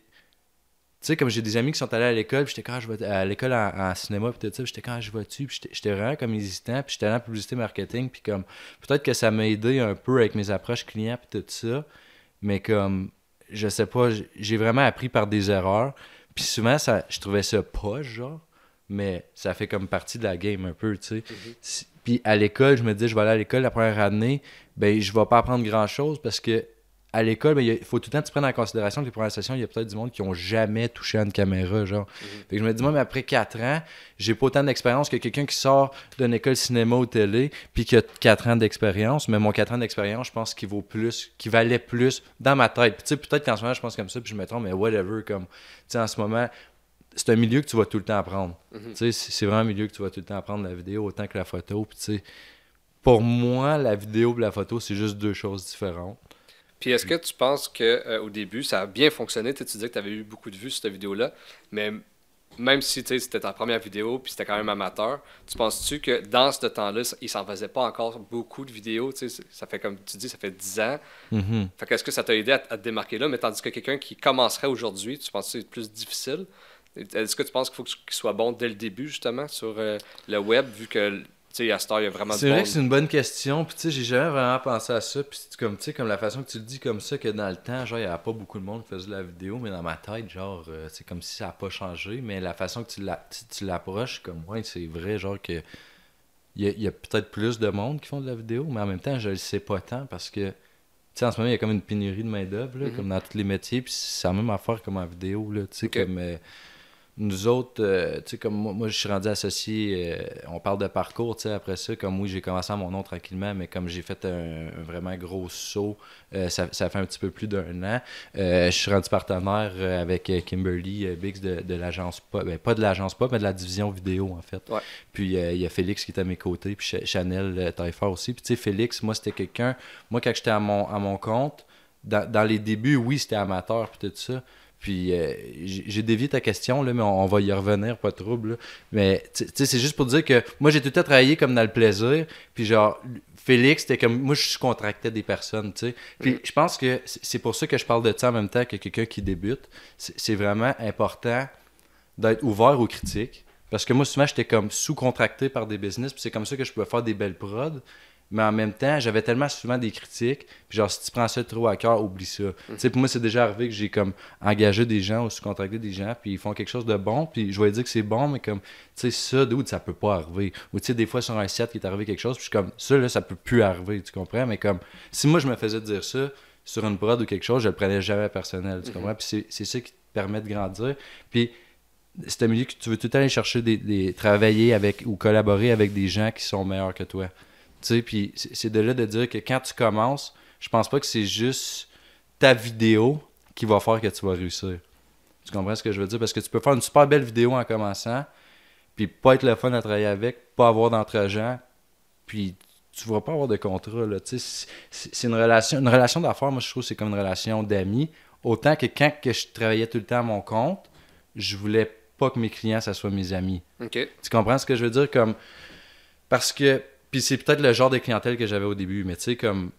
sais, 1.07 1.17
comme 1.17 1.29
j'ai 1.29 1.41
des 1.41 1.57
amis 1.57 1.72
qui 1.72 1.77
sont 1.77 1.93
allés 1.93 2.05
à 2.05 2.12
l'école, 2.12 2.45
puis 2.45 2.53
j'étais 2.55 2.63
quand 2.72 2.79
je 2.79 2.88
vais 2.91 3.03
à 3.05 3.25
l'école 3.25 3.53
en, 3.53 3.72
en 3.77 3.95
cinéma, 3.95 4.31
puis 4.31 4.50
tout 4.50 4.55
ça, 4.55 4.65
j'étais 4.65 4.81
quand 4.81 5.00
je 5.01 5.12
vais 5.12 5.24
dessus, 5.24 5.45
puis 5.48 5.60
j'étais- 5.72 5.91
vraiment 5.93 6.15
comme 6.15 6.33
hésitant, 6.33 6.81
puis 6.83 6.93
j'étais 6.93 7.05
allé 7.07 7.15
en 7.15 7.19
publicité 7.19 7.55
marketing, 7.55 8.10
puis 8.10 8.22
comme, 8.22 8.43
peut-être 8.86 9.03
que 9.03 9.13
ça 9.13 9.31
m'a 9.31 9.48
aidé 9.48 9.79
un 9.79 9.95
peu 9.95 10.17
avec 10.19 10.36
mes 10.36 10.50
approches 10.51 10.86
clients, 10.86 11.17
puis 11.17 11.41
tout 11.41 11.45
ça, 11.48 11.86
mais 12.41 12.60
comme, 12.60 13.12
je 13.50 13.67
sais 13.67 13.86
pas, 13.86 14.10
j'ai 14.36 14.57
vraiment 14.57 14.81
appris 14.86 15.10
par 15.10 15.27
des 15.27 15.51
erreurs, 15.51 15.93
puis 16.36 16.43
souvent, 16.43 16.77
ça, 16.77 17.05
je 17.10 17.19
trouvais 17.19 17.43
ça 17.43 17.62
poche, 17.62 18.07
genre, 18.07 18.39
mais 18.89 19.25
ça 19.36 19.53
fait 19.53 19.67
comme 19.67 19.88
partie 19.88 20.17
de 20.17 20.24
la 20.24 20.38
game 20.38 20.65
un 20.65 20.74
peu, 20.74 20.98
tu 20.98 21.07
sais. 21.07 21.24
Si- 21.62 21.88
Puis 22.03 22.19
à 22.25 22.36
l'école, 22.36 22.75
je 22.77 22.83
me 22.83 22.93
dis, 22.93 23.07
je 23.07 23.15
vais 23.15 23.22
aller 23.22 23.29
à 23.31 23.38
l'école 23.38 23.62
la 23.62 23.72
première 23.72 23.98
année, 24.00 24.41
ben, 24.75 25.00
je 25.00 25.13
vais 25.13 25.25
pas 25.25 25.38
apprendre 25.38 25.63
grand-chose 25.65 26.19
parce 26.22 26.39
que 26.41 26.65
à 27.13 27.22
l'école, 27.22 27.62
il 27.62 27.86
faut 27.86 28.00
tout 28.00 28.10
le 28.10 28.13
temps 28.13 28.22
que 28.22 28.25
tu 28.25 28.32
prennes 28.32 28.46
en 28.46 28.51
considération 28.51 29.01
que 29.01 29.05
les 29.05 29.12
premières 29.12 29.32
sessions, 29.32 29.53
il 29.53 29.62
y 29.62 29.63
a 29.63 29.67
peut-être 29.67 29.88
du 29.88 29.96
monde 29.96 30.12
qui 30.12 30.24
ont 30.24 30.34
jamais 30.34 30.89
touché 30.89 31.20
à 31.20 31.22
une 31.22 31.32
caméra, 31.32 31.86
genre. 31.86 32.08
Fait 32.50 32.55
que 32.55 32.58
je 32.58 32.63
me 32.63 32.74
dis, 32.74 32.82
moi, 32.82 32.91
mais 32.91 33.00
après 33.00 33.22
4 33.22 33.62
ans, 33.62 33.82
j'ai 34.17 34.34
pas 34.34 34.48
autant 34.48 34.63
d'expérience 34.63 35.10
que 35.10 35.17
quelqu'un 35.17 35.46
qui 35.46 35.55
sort 35.55 35.93
d'une 36.17 36.34
école 36.34 36.55
cinéma 36.55 36.96
ou 36.96 37.05
télé, 37.05 37.51
puis 37.74 37.86
qui 37.86 37.96
a 37.96 38.01
4 38.01 38.48
ans 38.48 38.55
d'expérience. 38.55 39.27
Mais 39.27 39.38
mon 39.38 39.51
4 39.51 39.74
ans 39.74 39.77
d'expérience, 39.77 40.27
je 40.27 40.32
pense 40.32 40.55
qu'il 40.55 40.70
vaut 40.70 40.82
plus, 40.82 41.32
qu'il 41.38 41.51
valait 41.51 41.77
plus 41.77 42.24
dans 42.39 42.55
ma 42.55 42.67
tête. 42.67 42.96
Puis 42.96 43.03
tu 43.03 43.10
sais, 43.10 43.17
peut-être 43.17 43.46
qu'en 43.46 43.58
ce 43.58 43.62
moment, 43.62 43.75
je 43.75 43.82
pense 43.82 43.96
comme 43.96 44.10
ça, 44.10 44.20
puis 44.20 44.32
je 44.32 44.36
me 44.36 44.48
trompe, 44.48 44.63
mais 44.63 44.74
whatever, 44.74 45.22
comme, 45.24 45.46
tu 45.46 45.51
sais, 45.89 46.00
en 46.00 46.08
ce 46.08 46.20
moment, 46.20 46.50
c'est 47.15 47.29
un 47.29 47.36
milieu 47.36 47.62
que 47.62 47.67
tu 47.67 47.77
vas 47.77 47.86
tout 47.86 48.00
le 48.00 48.03
temps 48.05 48.17
apprendre. 48.17 48.58
Tu 48.72 48.96
sais, 48.96 49.12
c'est 49.12 49.32
c'est 49.32 49.46
vraiment 49.46 49.62
un 49.62 49.65
milieu 49.65 49.86
que 49.86 49.93
tu 49.93 50.01
vas 50.01 50.10
tout 50.10 50.20
le 50.20 50.25
temps 50.25 50.38
apprendre, 50.38 50.63
la 50.63 50.74
vidéo 50.74 51.05
autant 51.05 51.27
que 51.27 51.38
la 51.38 51.46
photo. 51.46 51.86
Puis 51.86 51.98
tu 51.98 52.03
sais, 52.03 52.24
pour 53.03 53.22
moi, 53.22 53.77
la 53.77 53.96
vidéo 53.96 54.36
et 54.36 54.41
la 54.41 54.51
photo, 54.51 54.79
c'est 54.79 54.96
juste 54.96 55.17
deux 55.17 55.34
choses 55.34 55.65
différentes. 55.65 56.17
Puis 56.83 56.91
est-ce 56.91 57.05
que 57.05 57.13
tu 57.13 57.33
penses 57.33 57.69
que 57.69 58.03
euh, 58.05 58.21
au 58.21 58.29
début, 58.29 58.61
ça 58.61 58.81
a 58.81 58.85
bien 58.85 59.09
fonctionné? 59.09 59.53
Tu 59.53 59.59
sais, 59.59 59.65
tu 59.65 59.71
disais 59.77 59.87
que 59.87 59.93
tu 59.93 59.99
avais 59.99 60.11
eu 60.11 60.23
beaucoup 60.25 60.51
de 60.51 60.57
vues 60.57 60.69
sur 60.69 60.81
cette 60.81 60.91
vidéo-là, 60.91 61.33
mais 61.71 61.93
même 62.57 62.81
si 62.81 63.01
c'était 63.05 63.39
ta 63.39 63.53
première 63.53 63.79
vidéo 63.79 64.19
puis 64.19 64.31
c'était 64.31 64.43
quand 64.43 64.57
même 64.57 64.67
amateur, 64.67 65.21
tu 65.47 65.57
penses-tu 65.57 66.01
que 66.01 66.19
dans 66.25 66.51
ce 66.51 66.67
temps-là, 66.67 67.03
il 67.21 67.29
s'en 67.29 67.45
faisait 67.45 67.69
pas 67.69 67.83
encore 67.85 68.19
beaucoup 68.19 68.65
de 68.65 68.71
vidéos? 68.73 69.13
Ça 69.49 69.65
fait 69.65 69.79
comme 69.79 69.95
tu 70.03 70.17
dis, 70.17 70.27
ça 70.27 70.37
fait 70.37 70.51
10 70.51 70.79
ans. 70.81 70.99
Mhm. 71.31 71.69
Fait 71.77 71.85
que 71.85 71.93
est-ce 71.93 72.03
que 72.03 72.11
ça 72.11 72.21
t'a 72.21 72.35
aidé 72.35 72.51
à, 72.51 72.61
à 72.69 72.77
te 72.77 72.83
démarquer 72.83 73.17
là? 73.17 73.29
Mais 73.29 73.37
tandis 73.37 73.61
que 73.61 73.69
quelqu'un 73.69 73.97
qui 73.97 74.17
commencerait 74.17 74.67
aujourd'hui, 74.67 75.17
tu 75.17 75.31
penses 75.31 75.53
que 75.53 75.61
c'est 75.61 75.69
plus 75.69 75.89
difficile? 75.89 76.45
Est-ce 76.97 77.37
que 77.37 77.43
tu 77.43 77.51
penses 77.53 77.69
qu'il 77.69 77.77
faut 77.77 77.83
qu'il 77.85 77.95
soit 78.09 78.33
bon 78.33 78.51
dès 78.51 78.67
le 78.67 78.75
début, 78.75 79.07
justement, 79.07 79.47
sur 79.47 79.75
euh, 79.77 79.97
le 80.27 80.37
web, 80.37 80.67
vu 80.67 80.87
que, 80.87 81.23
sais, 81.57 81.72
à 81.72 81.79
cette 81.79 81.91
heure, 81.91 82.01
il 82.01 82.05
y 82.05 82.07
a 82.07 82.10
vraiment 82.10 82.33
C'est 82.33 82.48
vrai 82.48 82.57
monde. 82.57 82.63
que 82.65 82.69
c'est 82.69 82.79
une 82.79 82.89
bonne 82.89 83.07
question. 83.07 83.63
Puis 83.65 83.75
tu 83.75 83.81
sais, 83.81 83.91
j'ai 83.91 84.03
jamais 84.03 84.29
vraiment 84.31 84.60
pensé 84.60 84.91
à 84.93 85.01
ça. 85.01 85.24
Puis 85.24 85.39
comme, 85.57 85.77
tu 85.77 85.83
sais, 85.83 85.93
comme 85.93 86.07
la 86.07 86.17
façon 86.17 86.43
que 86.43 86.50
tu 86.50 86.57
le 86.60 86.63
dis 86.65 86.79
comme 86.79 87.00
ça, 87.00 87.17
que 87.17 87.27
dans 87.29 87.50
le 87.50 87.55
temps, 87.55 87.86
genre, 87.86 88.00
il 88.00 88.03
n'y 88.03 88.07
avait 88.07 88.22
pas 88.24 88.31
beaucoup 88.31 88.60
de 88.60 88.63
monde 88.65 88.83
qui 88.83 88.89
faisait 88.89 89.07
de 89.07 89.12
la 89.12 89.24
vidéo, 89.24 89.60
mais 89.60 89.69
dans 89.69 89.83
ma 89.83 89.95
tête, 89.98 90.29
genre, 90.29 90.65
euh, 90.67 90.88
c'est 90.91 91.05
comme 91.05 91.22
si 91.22 91.36
ça 91.36 91.45
n'a 91.48 91.51
pas 91.51 91.69
changé. 91.69 92.22
Mais 92.22 92.39
la 92.41 92.53
façon 92.53 92.83
que 92.83 92.91
tu 92.91 93.01
la- 93.01 93.25
tu- 93.29 93.45
tu 93.57 93.65
l'approches, 93.65 94.22
comme, 94.24 94.43
ouais, 94.48 94.63
c'est 94.63 94.86
vrai, 94.88 95.17
genre, 95.19 95.41
que 95.41 95.62
il 96.55 96.65
y 96.65 96.67
a, 96.67 96.72
il 96.72 96.81
y 96.81 96.88
a 96.88 96.91
peut-être 96.91 97.31
plus 97.31 97.57
de 97.60 97.67
monde 97.69 98.00
qui 98.01 98.07
font 98.07 98.22
de 98.22 98.27
la 98.27 98.36
vidéo, 98.36 98.65
mais 98.69 98.81
en 98.81 98.86
même 98.86 99.00
temps, 99.00 99.17
je 99.19 99.29
le 99.29 99.36
sais 99.36 99.60
pas 99.60 99.79
tant 99.81 100.05
parce 100.05 100.29
que, 100.29 100.50
tu 100.50 100.55
sais, 101.15 101.25
en 101.25 101.31
ce 101.31 101.38
moment, 101.39 101.50
il 101.50 101.53
y 101.53 101.55
a 101.55 101.57
comme 101.60 101.72
une 101.72 101.81
pénurie 101.81 102.24
de 102.24 102.29
main-d'œuvre, 102.29 102.77
là, 102.79 102.88
Mhm. 102.88 102.95
comme 102.95 103.10
dans 103.10 103.19
tous 103.22 103.38
les 103.38 103.43
métiers. 103.43 103.81
Puis 103.81 103.91
c'est 103.95 104.27
la 104.27 104.33
même 104.33 104.50
affaire 104.50 104.81
comme 104.81 104.98
en 104.98 105.05
vidéo, 105.05 105.51
là, 105.51 105.62
tu 105.62 105.67
sais, 105.77 105.89
comme. 105.89 106.17
euh, 106.17 106.38
nous 107.15 107.46
autres, 107.46 107.84
euh, 107.84 108.15
tu 108.17 108.32
sais, 108.32 108.38
comme 108.39 108.55
moi, 108.55 108.74
moi, 108.74 108.88
je 108.88 108.98
suis 108.98 109.08
rendu 109.08 109.27
associé, 109.27 110.13
euh, 110.17 110.24
on 110.48 110.60
parle 110.60 110.79
de 110.79 110.88
parcours, 110.88 111.36
tu 111.36 111.43
sais, 111.43 111.51
après 111.51 111.75
ça, 111.75 111.96
comme 111.96 112.20
oui, 112.20 112.27
j'ai 112.27 112.41
commencé 112.41 112.74
à 112.74 112.75
mon 112.75 112.89
nom 112.89 113.03
tranquillement, 113.03 113.53
mais 113.53 113.67
comme 113.67 113.88
j'ai 113.88 114.01
fait 114.01 114.25
un, 114.25 114.70
un 114.79 114.82
vraiment 114.82 115.15
gros 115.15 115.48
saut, 115.48 115.96
euh, 116.34 116.50
ça, 116.50 116.67
ça 116.72 116.89
fait 116.89 116.98
un 116.98 117.05
petit 117.05 117.20
peu 117.20 117.29
plus 117.29 117.48
d'un 117.48 117.84
an. 117.84 118.01
Je 118.34 118.70
suis 118.72 118.89
rendu 118.91 119.10
partenaire 119.10 119.74
avec 120.01 120.32
Kimberly 120.46 121.05
Biggs 121.15 121.39
de, 121.39 121.62
de 121.62 121.75
l'agence 121.75 122.20
Pop, 122.20 122.43
ben, 122.46 122.58
pas 122.58 122.74
de 122.74 122.82
l'agence 122.82 123.13
Pop, 123.13 123.32
mais 123.32 123.38
de 123.38 123.43
la 123.43 123.53
division 123.53 123.91
vidéo, 123.91 124.32
en 124.36 124.41
fait. 124.41 124.67
Ouais. 124.70 124.82
Puis 125.12 125.36
il 125.36 125.58
y 125.58 125.65
a 125.67 125.70
Félix 125.70 126.05
qui 126.05 126.12
est 126.12 126.20
à 126.20 126.24
mes 126.24 126.38
côtés, 126.38 126.75
puis 126.75 126.88
Ch- 126.88 127.05
Chanel 127.05 127.74
Taillefer 127.75 128.08
aussi. 128.08 128.34
Puis 128.34 128.41
tu 128.41 128.48
sais, 128.48 128.55
Félix, 128.55 129.03
moi, 129.03 129.13
c'était 129.13 129.32
quelqu'un, 129.34 129.75
moi, 130.10 130.20
quand 130.20 130.34
j'étais 130.36 130.50
à 130.50 130.60
mon, 130.60 130.88
à 130.88 130.98
mon 130.98 131.17
compte, 131.17 131.63
dans, 132.03 132.29
dans 132.29 132.43
les 132.43 132.58
débuts, 132.60 132.96
oui, 132.96 133.20
c'était 133.20 133.36
amateur, 133.36 133.89
puis 133.89 134.10
tout 134.10 134.15
ça. 134.17 134.41
Puis 134.83 135.13
euh, 135.13 135.33
j'ai 135.63 136.03
dévié 136.03 136.27
ta 136.27 136.41
question, 136.41 136.83
là, 136.83 136.93
mais 136.93 137.01
on, 137.01 137.23
on 137.23 137.25
va 137.25 137.39
y 137.39 137.53
revenir, 137.53 137.97
pas 137.97 138.11
de 138.11 138.17
trouble. 138.17 138.49
là. 138.49 138.55
Mais 138.91 139.23
tu 139.33 139.45
tu 139.45 139.51
sais, 139.55 139.65
c'est 139.65 139.79
juste 139.79 139.95
pour 139.95 140.05
dire 140.05 140.25
que 140.25 140.43
moi, 140.59 140.71
j'ai 140.71 140.81
tout 140.81 140.87
le 140.87 140.91
temps 140.91 141.03
travaillé 141.03 141.37
comme 141.37 141.55
dans 141.55 141.61
le 141.61 141.71
plaisir. 141.71 142.25
Puis 142.53 142.65
genre, 142.65 143.01
Félix, 143.37 143.83
c'était 143.83 143.97
comme. 143.97 144.19
Moi, 144.19 144.35
je 144.35 144.57
contractais 144.57 145.09
des 145.09 145.23
personnes, 145.23 145.71
tu 145.71 145.87
sais. 145.87 145.95
Puis 146.19 146.37
je 146.43 146.51
pense 146.51 146.75
que 146.77 146.99
c'est 147.05 147.39
pour 147.39 147.55
ça 147.55 147.65
que 147.65 147.77
je 147.77 147.85
parle 147.85 148.03
de 148.03 148.13
ça 148.15 148.27
en 148.27 148.33
même 148.33 148.49
temps 148.49 148.65
que 148.65 148.75
quelqu'un 148.75 149.05
qui 149.05 149.21
débute. 149.21 149.69
C'est 149.97 150.19
c'est 150.19 150.35
vraiment 150.35 150.73
important 150.79 151.47
d'être 152.17 152.43
ouvert 152.43 152.77
aux 152.77 152.87
critiques. 152.87 153.45
Parce 153.69 153.85
que 153.85 153.93
moi, 153.93 154.03
souvent, 154.03 154.25
j'étais 154.25 154.45
comme 154.45 154.69
sous-contracté 154.69 155.47
par 155.47 155.65
des 155.65 155.77
business, 155.77 156.11
puis 156.11 156.21
c'est 156.21 156.29
comme 156.29 156.45
ça 156.45 156.57
que 156.57 156.65
je 156.65 156.73
pouvais 156.73 156.85
faire 156.85 157.03
des 157.03 157.13
belles 157.13 157.37
prods. 157.37 157.79
Mais 158.33 158.43
en 158.43 158.51
même 158.51 158.73
temps, 158.73 158.99
j'avais 158.99 159.21
tellement 159.21 159.47
souvent 159.47 159.77
des 159.77 159.91
critiques. 159.91 160.45
Puis 160.67 160.77
genre, 160.77 160.91
si 160.91 161.05
tu 161.05 161.11
prends 161.11 161.27
ça 161.27 161.43
trop 161.43 161.67
à 161.67 161.77
cœur, 161.77 162.03
oublie 162.03 162.25
ça. 162.25 162.43
Tu 162.67 162.73
sais, 162.79 162.89
pour 162.89 162.99
moi, 162.99 163.07
c'est 163.07 163.21
déjà 163.21 163.43
arrivé 163.45 163.67
que 163.69 163.73
j'ai 163.73 163.89
comme 163.89 164.11
engagé 164.41 164.85
des 164.85 164.99
gens 165.01 165.25
ou 165.25 165.29
sous-contracté 165.29 165.79
des 165.79 165.91
gens, 165.93 166.13
puis 166.21 166.31
ils 166.31 166.37
font 166.37 166.53
quelque 166.53 166.67
chose 166.69 166.85
de 166.85 166.97
bon, 166.97 167.25
puis 167.27 167.53
je 167.53 167.61
vais 167.61 167.71
dire 167.71 167.83
que 167.83 167.89
c'est 167.89 168.01
bon, 168.01 168.27
mais 168.27 168.39
comme, 168.39 168.59
tu 168.59 168.65
sais, 168.95 169.11
ça, 169.11 169.45
d'où 169.45 169.65
ça 169.65 169.79
peut 169.79 169.93
pas 169.93 170.15
arriver. 170.15 170.51
Ou 170.73 170.79
tu 170.79 170.87
sais, 170.87 170.93
des 170.93 171.05
fois, 171.05 171.21
sur 171.21 171.37
un 171.37 171.47
set, 171.47 171.71
il 171.75 171.77
est 171.77 171.85
arrivé 171.85 172.05
quelque 172.05 172.19
chose, 172.19 172.35
puis 172.37 172.45
je 172.45 172.49
suis 172.49 172.51
comme, 172.51 172.71
ça, 172.77 172.97
là, 172.97 173.07
ça 173.07 173.21
peut 173.21 173.35
plus 173.35 173.61
arriver, 173.61 174.01
tu 174.01 174.11
comprends? 174.11 174.45
Mais 174.47 174.57
comme, 174.57 174.79
si 175.11 175.27
moi, 175.27 175.39
je 175.39 175.47
me 175.47 175.55
faisais 175.55 175.79
dire 175.79 176.03
ça 176.03 176.29
sur 176.65 176.85
une 176.85 176.97
prod 176.97 177.21
ou 177.21 177.25
quelque 177.25 177.43
chose, 177.43 177.61
je 177.63 177.69
le 177.69 177.75
prenais 177.75 178.01
jamais 178.01 178.29
personnel, 178.29 178.81
tu 178.83 178.91
comprends? 178.91 179.13
Puis 179.15 179.25
c'est- 179.29 179.45
c'est 179.49 179.65
ça 179.65 179.79
qui 179.79 179.91
te 179.91 179.97
permet 180.13 180.41
de 180.41 180.47
grandir. 180.49 180.95
Puis 181.29 181.51
c'est 182.27 182.43
un 182.43 182.47
milieu 182.47 182.65
que 182.65 182.73
tu 182.79 182.89
veux 182.89 182.97
tout 182.97 183.07
le 183.07 183.09
temps 183.11 183.19
aller 183.19 183.29
chercher 183.29 183.61
des, 183.61 183.77
des- 183.77 184.13
travailler 184.13 184.73
avec 184.73 185.03
ou 185.05 185.15
collaborer 185.15 185.71
avec 185.71 185.93
des 185.93 186.07
gens 186.07 186.31
qui 186.31 186.43
sont 186.43 186.63
meilleurs 186.65 186.93
que 186.93 187.03
toi. 187.03 187.27
Tu 187.83 187.95
sais, 187.95 188.01
puis 188.01 188.31
c'est 188.35 188.69
de 188.69 188.79
là 188.79 188.93
de 188.93 189.05
dire 189.05 189.27
que 189.27 189.37
quand 189.37 189.59
tu 189.59 189.73
commences, 189.73 190.33
je 190.61 190.69
pense 190.69 190.87
pas 190.87 191.01
que 191.01 191.05
c'est 191.05 191.25
juste 191.25 191.89
ta 192.39 192.53
vidéo 192.53 193.21
qui 193.55 193.65
va 193.65 193.81
faire 193.81 193.99
que 193.99 194.07
tu 194.07 194.25
vas 194.25 194.31
réussir. 194.31 194.79
Tu 195.43 195.51
comprends 195.51 195.75
ce 195.75 195.83
que 195.83 195.91
je 195.91 195.99
veux 195.99 196.07
dire? 196.07 196.17
Parce 196.17 196.31
que 196.31 196.39
tu 196.39 196.49
peux 196.49 196.61
faire 196.61 196.73
une 196.73 196.81
super 196.81 197.05
belle 197.05 197.23
vidéo 197.23 197.51
en 197.51 197.63
commençant, 197.65 198.23
puis 198.95 199.07
pas 199.07 199.35
être 199.35 199.43
le 199.43 199.55
fun 199.55 199.73
à 199.73 199.81
travailler 199.81 200.05
avec, 200.05 200.55
pas 200.55 200.69
avoir 200.69 200.89
d'entre-gens, 200.91 201.59
puis 202.25 202.55
tu 202.93 203.09
vas 203.09 203.19
pas 203.19 203.33
avoir 203.33 203.49
de 203.49 203.57
contrat. 203.57 204.05
Là. 204.05 204.21
Tu 204.21 204.39
sais, 204.39 204.67
C'est 204.89 205.27
une 205.27 205.35
relation, 205.35 205.79
une 205.79 205.89
relation 205.89 206.21
d'affaires, 206.21 206.51
moi 206.51 206.61
je 206.61 206.69
trouve 206.69 206.83
que 206.83 206.87
c'est 206.87 206.95
comme 206.95 207.09
une 207.09 207.19
relation 207.19 207.63
d'amis. 207.63 208.09
Autant 208.45 208.77
que 208.77 208.85
quand 208.85 209.11
que 209.21 209.33
je 209.33 209.47
travaillais 209.47 209.87
tout 209.87 209.97
le 209.97 210.05
temps 210.05 210.19
à 210.19 210.23
mon 210.23 210.39
compte, 210.39 210.89
je 211.35 211.57
voulais 211.57 211.91
pas 212.17 212.29
que 212.29 212.39
mes 212.39 212.49
clients, 212.49 212.79
ça 212.79 212.93
soit 212.93 213.09
mes 213.09 213.33
amis. 213.33 213.61
Tu 214.21 214.29
comprends 214.31 214.57
ce 214.57 214.65
que 214.65 214.75
je 214.77 214.85
veux 214.85 214.91
dire? 214.91 215.11
Comme... 215.11 215.35
Parce 216.29 216.53
que. 216.53 216.81
Puis 217.13 217.22
c'est 217.22 217.38
peut-être 217.38 217.62
le 217.62 217.74
genre 217.74 217.91
de 217.91 218.00
clientèle 218.00 218.38
que 218.38 218.48
j'avais 218.48 218.65
au 218.65 218.74
début, 218.74 219.03
mais 219.03 219.15
tu 219.15 219.22
sais, 219.22 219.36
comme. 219.36 219.70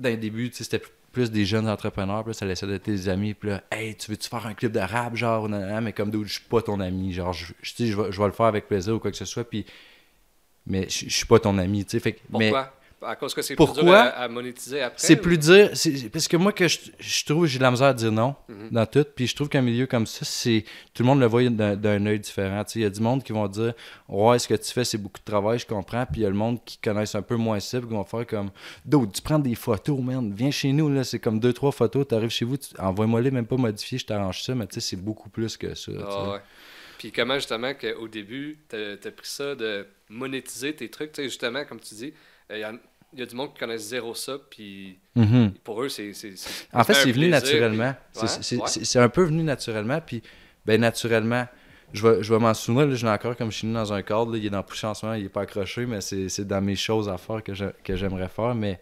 Le 0.00 0.16
début, 0.16 0.48
tu 0.48 0.58
sais, 0.58 0.64
c'était 0.64 0.80
plus 1.10 1.32
des 1.32 1.44
jeunes 1.44 1.68
entrepreneurs, 1.68 2.26
là, 2.26 2.32
ça 2.32 2.46
laissait 2.46 2.68
d'être 2.68 2.84
tes 2.84 3.08
amis, 3.08 3.34
puis 3.34 3.50
là, 3.50 3.64
hey, 3.72 3.96
tu 3.96 4.12
veux-tu 4.12 4.28
faire 4.28 4.46
un 4.46 4.54
clip 4.54 4.70
de 4.70 4.78
rap, 4.78 5.16
genre, 5.16 5.48
mais 5.48 5.92
comme 5.92 6.10
d'où 6.12 6.24
je 6.24 6.34
suis 6.34 6.48
pas 6.48 6.62
ton 6.62 6.78
ami, 6.78 7.12
genre, 7.12 7.32
je, 7.32 7.52
je, 7.60 7.74
je, 7.84 8.00
vais, 8.00 8.12
je 8.12 8.18
vais 8.20 8.26
le 8.26 8.32
faire 8.32 8.46
avec 8.46 8.68
plaisir 8.68 8.94
ou 8.94 9.00
quoi 9.00 9.10
que 9.10 9.16
ce 9.16 9.24
soit, 9.24 9.44
puis. 9.44 9.66
Mais 10.64 10.88
je, 10.88 11.08
suis 11.08 11.26
pas 11.26 11.40
ton 11.40 11.58
ami, 11.58 11.84
tu 11.84 11.90
sais. 11.90 12.00
Fait 12.00 12.12
que- 12.12 12.20
mais 12.30 12.50
Pourquoi? 12.50 12.72
À 13.04 13.16
cause 13.16 13.34
que 13.34 13.42
c'est 13.42 13.56
plus 13.56 13.72
dur 13.72 13.92
à, 13.92 14.00
à 14.10 14.28
monétiser 14.28 14.80
après. 14.82 14.98
C'est 14.98 15.18
ou- 15.18 15.22
plus 15.22 15.38
dire. 15.38 15.70
c'est- 15.74 16.08
Parce 16.10 16.28
que 16.28 16.36
moi, 16.36 16.52
que 16.52 16.68
je, 16.68 16.78
je 17.00 17.24
trouve, 17.24 17.46
j'ai 17.46 17.58
de 17.58 17.62
la 17.62 17.70
misère 17.70 17.88
à 17.88 17.94
dire 17.94 18.12
non 18.12 18.34
Mhm. 18.48 18.68
dans 18.70 18.86
tout. 18.86 19.04
Puis 19.16 19.26
je 19.26 19.34
trouve 19.34 19.48
qu'un 19.48 19.60
milieu 19.62 19.86
comme 19.86 20.06
ça, 20.06 20.24
c'est 20.24 20.64
tout 20.94 21.02
le 21.02 21.08
monde 21.08 21.20
le 21.20 21.26
voit 21.26 21.42
d'un 21.48 22.06
œil 22.06 22.20
différent. 22.20 22.62
Tu 22.64 22.78
Il 22.78 22.82
y 22.82 22.84
a 22.84 22.90
du 22.90 23.00
monde 23.00 23.22
qui 23.24 23.32
vont 23.32 23.48
dire 23.48 23.74
Ouais, 24.08 24.38
ce 24.38 24.46
que 24.46 24.54
tu 24.54 24.72
fais, 24.72 24.84
c'est 24.84 24.98
beaucoup 24.98 25.18
de 25.18 25.24
travail, 25.24 25.58
je 25.58 25.66
comprends. 25.66 26.04
Puis 26.06 26.20
il 26.20 26.22
y 26.24 26.26
a 26.26 26.30
le 26.30 26.36
monde 26.36 26.58
qui 26.64 26.78
connaissent 26.78 27.14
un 27.14 27.22
peu 27.22 27.36
moins 27.36 27.58
ça, 27.60 27.78
puis 27.78 27.88
qui 27.88 27.94
vont 27.94 28.04
faire 28.04 28.26
comme 28.26 28.50
D'autres, 28.84 29.12
tu 29.12 29.22
prends 29.22 29.38
des 29.38 29.54
photos, 29.54 29.98
man. 30.00 30.32
Viens 30.34 30.50
chez 30.50 30.72
nous, 30.72 30.88
là. 30.88 31.02
C'est 31.04 31.18
comme 31.18 31.40
deux, 31.40 31.52
trois 31.52 31.72
photos. 31.72 32.06
Tu 32.08 32.14
arrives 32.14 32.30
chez 32.30 32.44
vous, 32.44 32.56
tu- 32.56 32.68
envoie-moi 32.78 33.20
les, 33.20 33.30
même 33.30 33.46
pas 33.46 33.56
modifié, 33.56 33.98
je 33.98 34.06
t'arrange 34.06 34.42
ça. 34.42 34.54
Mais 34.54 34.66
tu 34.66 34.74
sais, 34.74 34.80
c'est 34.80 34.96
beaucoup 35.02 35.28
plus 35.30 35.56
que 35.56 35.74
ça. 35.74 35.90
tu 35.92 35.98
ouais. 35.98 36.38
Puis 36.98 37.10
comment 37.10 37.34
justement 37.34 37.72
qu'au 37.74 38.06
début, 38.06 38.60
t'as 38.68 38.92
as 38.92 39.10
pris 39.10 39.26
ça 39.26 39.56
de 39.56 39.86
monétiser 40.08 40.72
tes 40.76 40.88
trucs, 40.88 41.10
tu 41.12 41.22
sais, 41.22 41.28
justement, 41.28 41.64
comme 41.64 41.80
tu 41.80 41.94
dis, 41.96 42.12
il 42.50 42.58
y, 42.58 42.64
a- 43.16 43.20
y 43.20 43.22
a 43.22 43.26
du 43.26 43.34
monde 43.36 43.52
qui 43.52 43.60
connaissent 43.60 43.88
zéro 43.88 44.14
ça, 44.14 44.38
puis 44.50 44.98
Mhm. 45.16 45.52
pour 45.64 45.82
eux, 45.82 45.88
c'est... 45.88 46.12
En 46.72 46.84
fait, 46.84 46.94
c'est 46.94 47.12
venu 47.12 47.28
naturellement. 47.28 47.94
puis- 47.94 48.02
C'est- 48.12 48.22
Ouais, 48.22 48.42
C'est 48.42 48.56
ouais. 48.56 48.62
c'est- 48.66 48.84
c'est 48.84 48.98
un 48.98 49.08
peu 49.08 49.22
venu 49.24 49.42
naturellement. 49.42 50.00
Puis, 50.00 50.22
ben, 50.66 50.80
naturellement, 50.80 51.46
je 51.92 52.06
vais, 52.06 52.22
je 52.22 52.32
vais 52.32 52.38
m'en 52.40 52.54
souvenir. 52.54 52.86
Là, 52.86 52.94
je 52.94 53.04
l'ai 53.04 53.12
encore 53.12 53.36
comme 53.36 53.50
je 53.52 53.58
suis 53.58 53.66
venu 53.66 53.74
dans 53.76 53.92
un 53.92 54.02
cadre. 54.02 54.32
là, 54.32 54.38
il 54.38 54.46
est 54.46 54.50
dans 54.50 54.58
le 54.66 54.86
en 54.88 54.94
ce 54.94 55.04
moment, 55.06 55.16
il 55.18 55.26
est 55.26 55.28
pas 55.28 55.42
accroché, 55.42 55.84
mais 55.86 56.00
c'est 56.00 56.46
dans 56.46 56.60
mes 56.62 56.76
choses 56.76 57.08
à 57.08 57.18
faire 57.18 57.42
que 57.42 57.96
j'aimerais 57.96 58.28
faire. 58.28 58.54
Mais, 58.54 58.76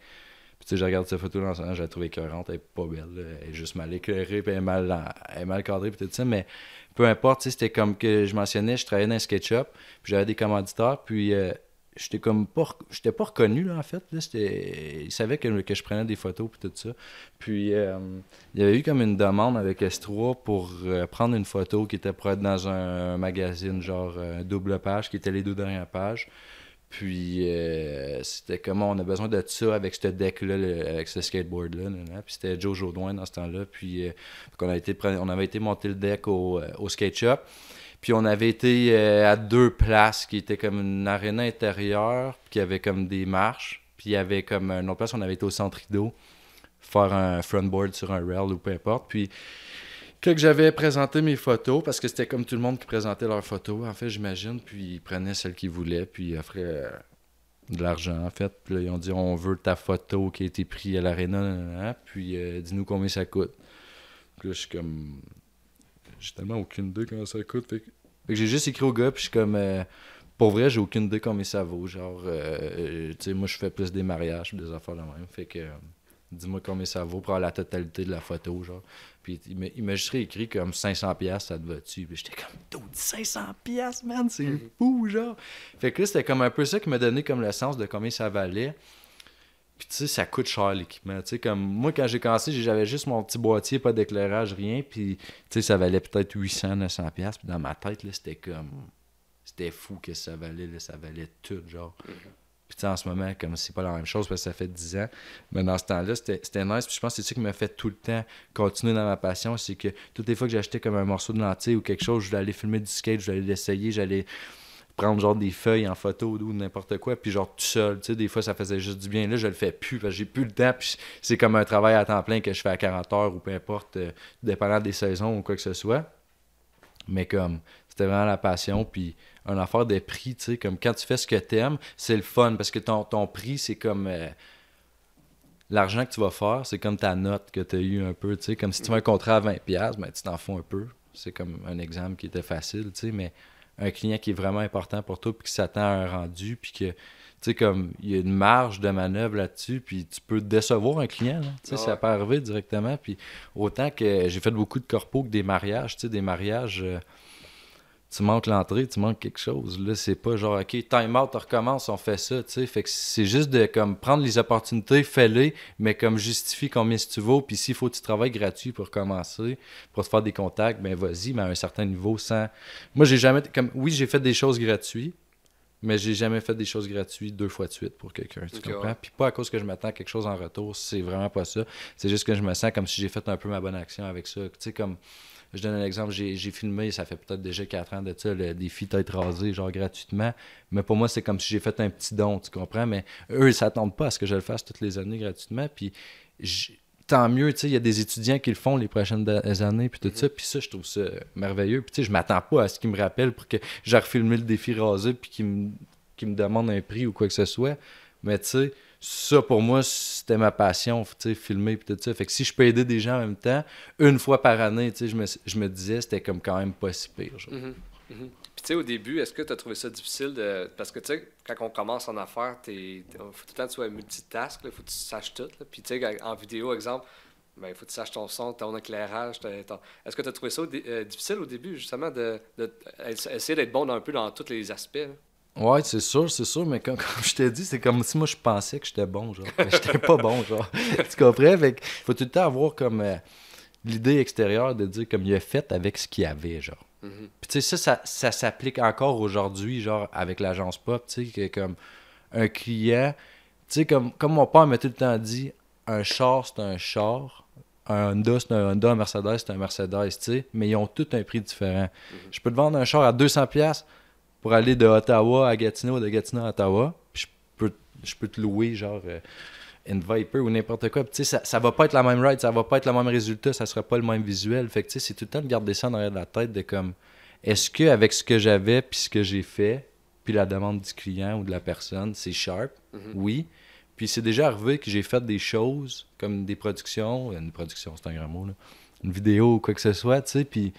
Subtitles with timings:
[0.59, 2.47] puis, tu sais, je regarde cette photo dans ce je la trouve écœurante.
[2.51, 3.07] Elle est pas belle.
[3.17, 3.23] là.
[3.43, 6.13] Elle est juste mal éclairée, puis elle est mal, elle est mal cadrée, puis tout
[6.15, 6.25] ça.
[6.25, 6.47] Mais
[6.95, 9.65] peu importe, tu sais, c'était comme que je mentionnais, je travaillais dans un SketchUp,
[10.03, 11.35] puis j'avais des commanditaires, puis.
[11.35, 11.53] euh,
[12.01, 14.03] J'étais comme pas, j'étais pas reconnu là en fait.
[14.11, 16.91] Là, C'était- ils savaient que, que je prenais des photos puis tout ça.
[17.39, 17.99] Puis euh,
[18.55, 21.97] il y avait eu comme une demande avec S3 pour euh, prendre une photo qui
[21.97, 25.87] était pour être dans un, magazine, genre euh, double page, qui était les deux dernières
[25.87, 26.29] pages.
[26.89, 27.47] Puis
[28.23, 31.85] c'était comment on a besoin de ça avec ce deck-là, le- avec ce skateboard-là.
[31.85, 32.23] nan, nan.
[32.25, 33.65] Puis c'était Joe Jodoin dans ce temps-là.
[33.71, 37.37] Puis a été, on avait été monter le deck au, au skate shop.
[38.01, 42.51] Puis on avait été euh, à deux places qui étaient comme une aréna intérieure, puis
[42.51, 43.83] qui avait comme des marches.
[43.97, 46.15] Puis il y avait comme une autre place, on avait été au centre rideau
[46.81, 49.09] faire un frontboard sur un rail ou peu importe.
[49.09, 49.31] Puis
[50.23, 53.45] quand j'avais présenté mes photos, parce que c'était comme tout le monde qui présentait leurs
[53.45, 56.91] photos, en fait, j'imagine, puis ils prenaient celles qu'ils voulaient, puis ils offraient euh,
[57.71, 58.53] de l'argent, en fait.
[58.65, 61.95] Puis là, ils ont dit, on veut ta photo qui a été prise à l'aréna,
[62.05, 63.53] puis euh, dis-nous combien ça coûte.
[64.39, 65.21] Puis là, je suis comme...
[66.21, 67.69] J'ai tellement aucune idée comment ça coûte.
[67.69, 67.93] Fait que, fait
[68.29, 69.55] que j'ai juste écrit au gars, puis je suis comme...
[69.57, 69.83] euh,
[70.39, 71.87] pour vrai, j'ai aucune idée combien ça vaut.
[71.87, 75.27] Genre, euh, euh, tu sais, moi, je fais plus des mariages, des affaires de même.
[75.31, 75.67] Fait que...
[76.33, 78.85] Dis-moi combien ça vaut pour avoir la totalité de la photo, genre.
[79.21, 82.07] Puis il m'a- il m'a juste écrit comme 500$, piastres, ça te va-tu?
[82.07, 84.47] Puis j'étais comme, dude, 500$, piastres, man, c'est
[84.79, 85.37] fou, genre.
[85.81, 87.85] Fait que là, c'était comme un peu ça qui m'a donné comme le sens de
[87.85, 88.77] combien ça valait.
[89.81, 91.23] Puis tu sais, ça coûte cher l'équipement.
[91.23, 94.83] Tu sais, comme moi, quand j'ai commencé, j'avais juste mon petit boîtier, pas d'éclairage, rien.
[94.83, 97.11] Puis tu sais, ça valait peut-être 800, 900$.
[97.13, 97.39] piastres.
[97.39, 98.69] Puis dans ma tête, là, c'était comme.
[99.43, 101.97] C'était fou que ça valait, là, ça valait tout, genre.
[102.05, 104.53] Puis tu sais, en ce moment, comme c'est pas la même chose parce que ça
[104.53, 105.09] fait 10 ans,
[105.51, 106.85] mais dans ce temps-là, c'était nice.
[106.85, 109.17] Puis je pense que c'est ça qui m'a fait tout le temps continuer dans ma
[109.17, 109.57] passion.
[109.57, 112.23] C'est que toutes les fois que j'achetais comme un morceau de lentille ou quelque chose,
[112.25, 114.27] je voulais aller filmer du skate, je voulais l'essayer, j'allais
[115.01, 118.01] prendre genre des feuilles en photo ou n'importe quoi, puis genre tout seul.
[118.01, 119.27] Tu sais, des fois, ça faisait juste du bien.
[119.29, 120.73] Là, je le fais plus parce que j'ai plus le temps.
[120.79, 123.39] Puis c'est comme un travail à temps plein que je fais à 40 heures ou
[123.39, 126.05] peu importe, euh, dépendant des saisons ou quoi que ce soit.
[127.09, 128.85] Mais comme, c'était vraiment la passion.
[128.85, 132.17] Puis un affaire de prix, tu sais, comme quand tu fais ce que t'aimes, c'est
[132.17, 134.07] le fun parce que ton, ton prix, c'est comme.
[134.07, 134.29] euh,
[135.71, 138.37] L'argent que tu vas faire, c'est comme ta note que tu as eu un peu,
[138.37, 140.63] tu sais, comme si tu as un contrat à 20$, ben, tu t'en fous un
[140.69, 140.87] peu.
[141.15, 143.33] C'est comme un exemple qui était facile, tu sais, mais
[143.81, 146.73] un client qui est vraiment important pour toi, puis qui s'attend à un rendu, puis
[146.73, 146.95] que, tu
[147.41, 151.07] sais, comme, il y a une marge de manœuvre là-dessus, puis tu peux décevoir un
[151.07, 151.49] client, là.
[151.65, 151.97] tu sais, Ah ça ouais.
[151.97, 153.17] peut arriver directement, puis
[153.55, 156.99] autant que j'ai fait beaucoup de corpos que des mariages, tu sais, des mariages, euh,
[158.11, 161.39] tu manques l'entrée, tu manques quelque chose, là, c'est pas genre, OK, time out, on
[161.39, 165.05] recommence, on fait ça, tu sais, fait que c'est juste de, comme, prendre les opportunités,
[165.05, 168.73] fais-les, mais comme, justifie combien si tu vaux, puis s'il faut que tu travailles gratuit
[168.73, 169.59] pour commencer,
[169.93, 172.49] pour te faire des contacts, ben vas-y, mais à un certain niveau, sans...
[172.97, 175.15] Moi, j'ai jamais, comme, oui, j'ai fait des choses gratuites,
[175.83, 178.89] mais j'ai jamais fait des choses gratuites deux fois de suite pour quelqu'un, tu comprends?
[178.89, 178.95] ouais.
[179.01, 181.45] Puis pas à cause que je m'attends à quelque chose en retour, c'est vraiment pas
[181.45, 181.65] ça.
[181.97, 184.05] C'est juste que je me sens comme si j'ai fait un peu ma bonne action
[184.05, 184.43] avec ça.
[184.43, 184.97] Tu sais, comme,
[185.53, 188.55] je donne un exemple, j'ai filmé, ça fait peut-être déjà 4 ans de ça, le
[188.55, 190.33] défi tête rasée, genre gratuitement.
[190.71, 192.87] Mais pour moi, c'est comme si j'ai fait un petit don, tu comprends?
[192.87, 195.69] Mais eux, ils s'attendent pas à ce que je le fasse toutes les années gratuitement.
[195.75, 195.93] Puis
[197.09, 199.89] tant mieux, tu sais, il y a des étudiants qui le font les prochaines années,
[199.89, 200.29] puis tout ça.
[200.29, 201.03] Puis ça, je trouve ça
[201.35, 201.83] merveilleux.
[201.83, 204.37] Puis tu sais, je m'attends pas à ce qu'ils me rappellent pour que j'ai refilmé
[204.37, 205.71] le défi rasé, puis qu'ils me,
[206.17, 207.77] qu'ils me demandent un prix ou quoi que ce soit.
[208.23, 212.13] Mais tu sais, ça pour moi, c'était ma passion, filmer puis tout ça.
[212.13, 213.65] Fait que si je peux aider des gens en même temps,
[213.99, 217.09] une fois par année, je me, je me disais, c'était comme quand même pas si
[217.09, 217.33] pire.
[217.51, 217.75] Mhm,
[218.11, 218.31] mhm.
[218.55, 220.71] Puis tu sais, au début, est-ce que tu as trouvé ça difficile de.
[220.77, 223.69] Parce que tu sais, quand on commence en affaires, il faut tout le temps que
[223.71, 225.49] tu sois multitask, il faut que tu saches tout.
[225.71, 227.07] Puis tu sais, en vidéo, exemple,
[227.63, 229.41] il faut que tu saches ton son, ton éclairage.
[229.41, 232.39] ton- Est-ce que tu as trouvé ça euh, difficile au début, justement, de,
[233.07, 235.09] essayer d'être bon un peu dans tous les aspects?
[235.57, 238.27] Ouais, c'est sûr, c'est sûr, mais comme, comme je t'ai dit, c'est comme si moi
[238.27, 239.47] je pensais que j'étais bon, genre.
[239.59, 240.71] J'étais pas bon, genre.
[240.73, 241.57] tu comprends?
[241.57, 243.17] Fait que faut tout le temps avoir comme euh,
[243.85, 246.85] l'idée extérieure de dire comme il a fait avec ce qu'il y avait, genre.
[247.03, 247.29] Mhm.
[247.41, 251.31] Puis tu sais, ça, ça, ça s'applique encore aujourd'hui, genre, avec l'agence pop, tu sais,
[251.31, 251.75] que comme
[252.33, 253.15] un client,
[253.71, 255.53] sais, comme, comme mon père m'a tout le temps dit,
[255.87, 257.45] un char, c'est un char.
[257.87, 258.91] Un Honda, c'est un Honda.
[258.91, 260.47] Un Mercedes, c'est un Mercedes, tu sais.
[260.53, 261.89] Mais ils ont tous un prix différent.
[262.31, 263.85] Je peux te vendre un char à 200$
[264.41, 266.95] pour aller de Ottawa à Gatineau, de Gatineau à Ottawa.
[267.13, 267.27] Puis je
[267.57, 267.73] peux,
[268.03, 269.21] je peux te louer, genre, euh,
[269.87, 271.05] une Viper ou n'importe quoi.
[271.05, 272.87] Puis, tu sais, ça, ça va pas être la même ride, ça va pas être
[272.87, 274.69] le même résultat, ça sera pas le même visuel.
[274.69, 276.93] Fait que, c'est tout le temps de garder ça dans la tête de comme,
[277.43, 279.87] est-ce que avec ce que j'avais, puis ce que j'ai fait,
[280.25, 282.73] puis la demande du client ou de la personne, c'est sharp?
[283.15, 283.47] Oui.
[283.97, 288.09] Puis c'est déjà arrivé que j'ai fait des choses comme des productions, une production, c'est
[288.09, 288.55] un grand mot, là,
[289.05, 290.73] une vidéo ou quoi que ce soit, tu sais, puis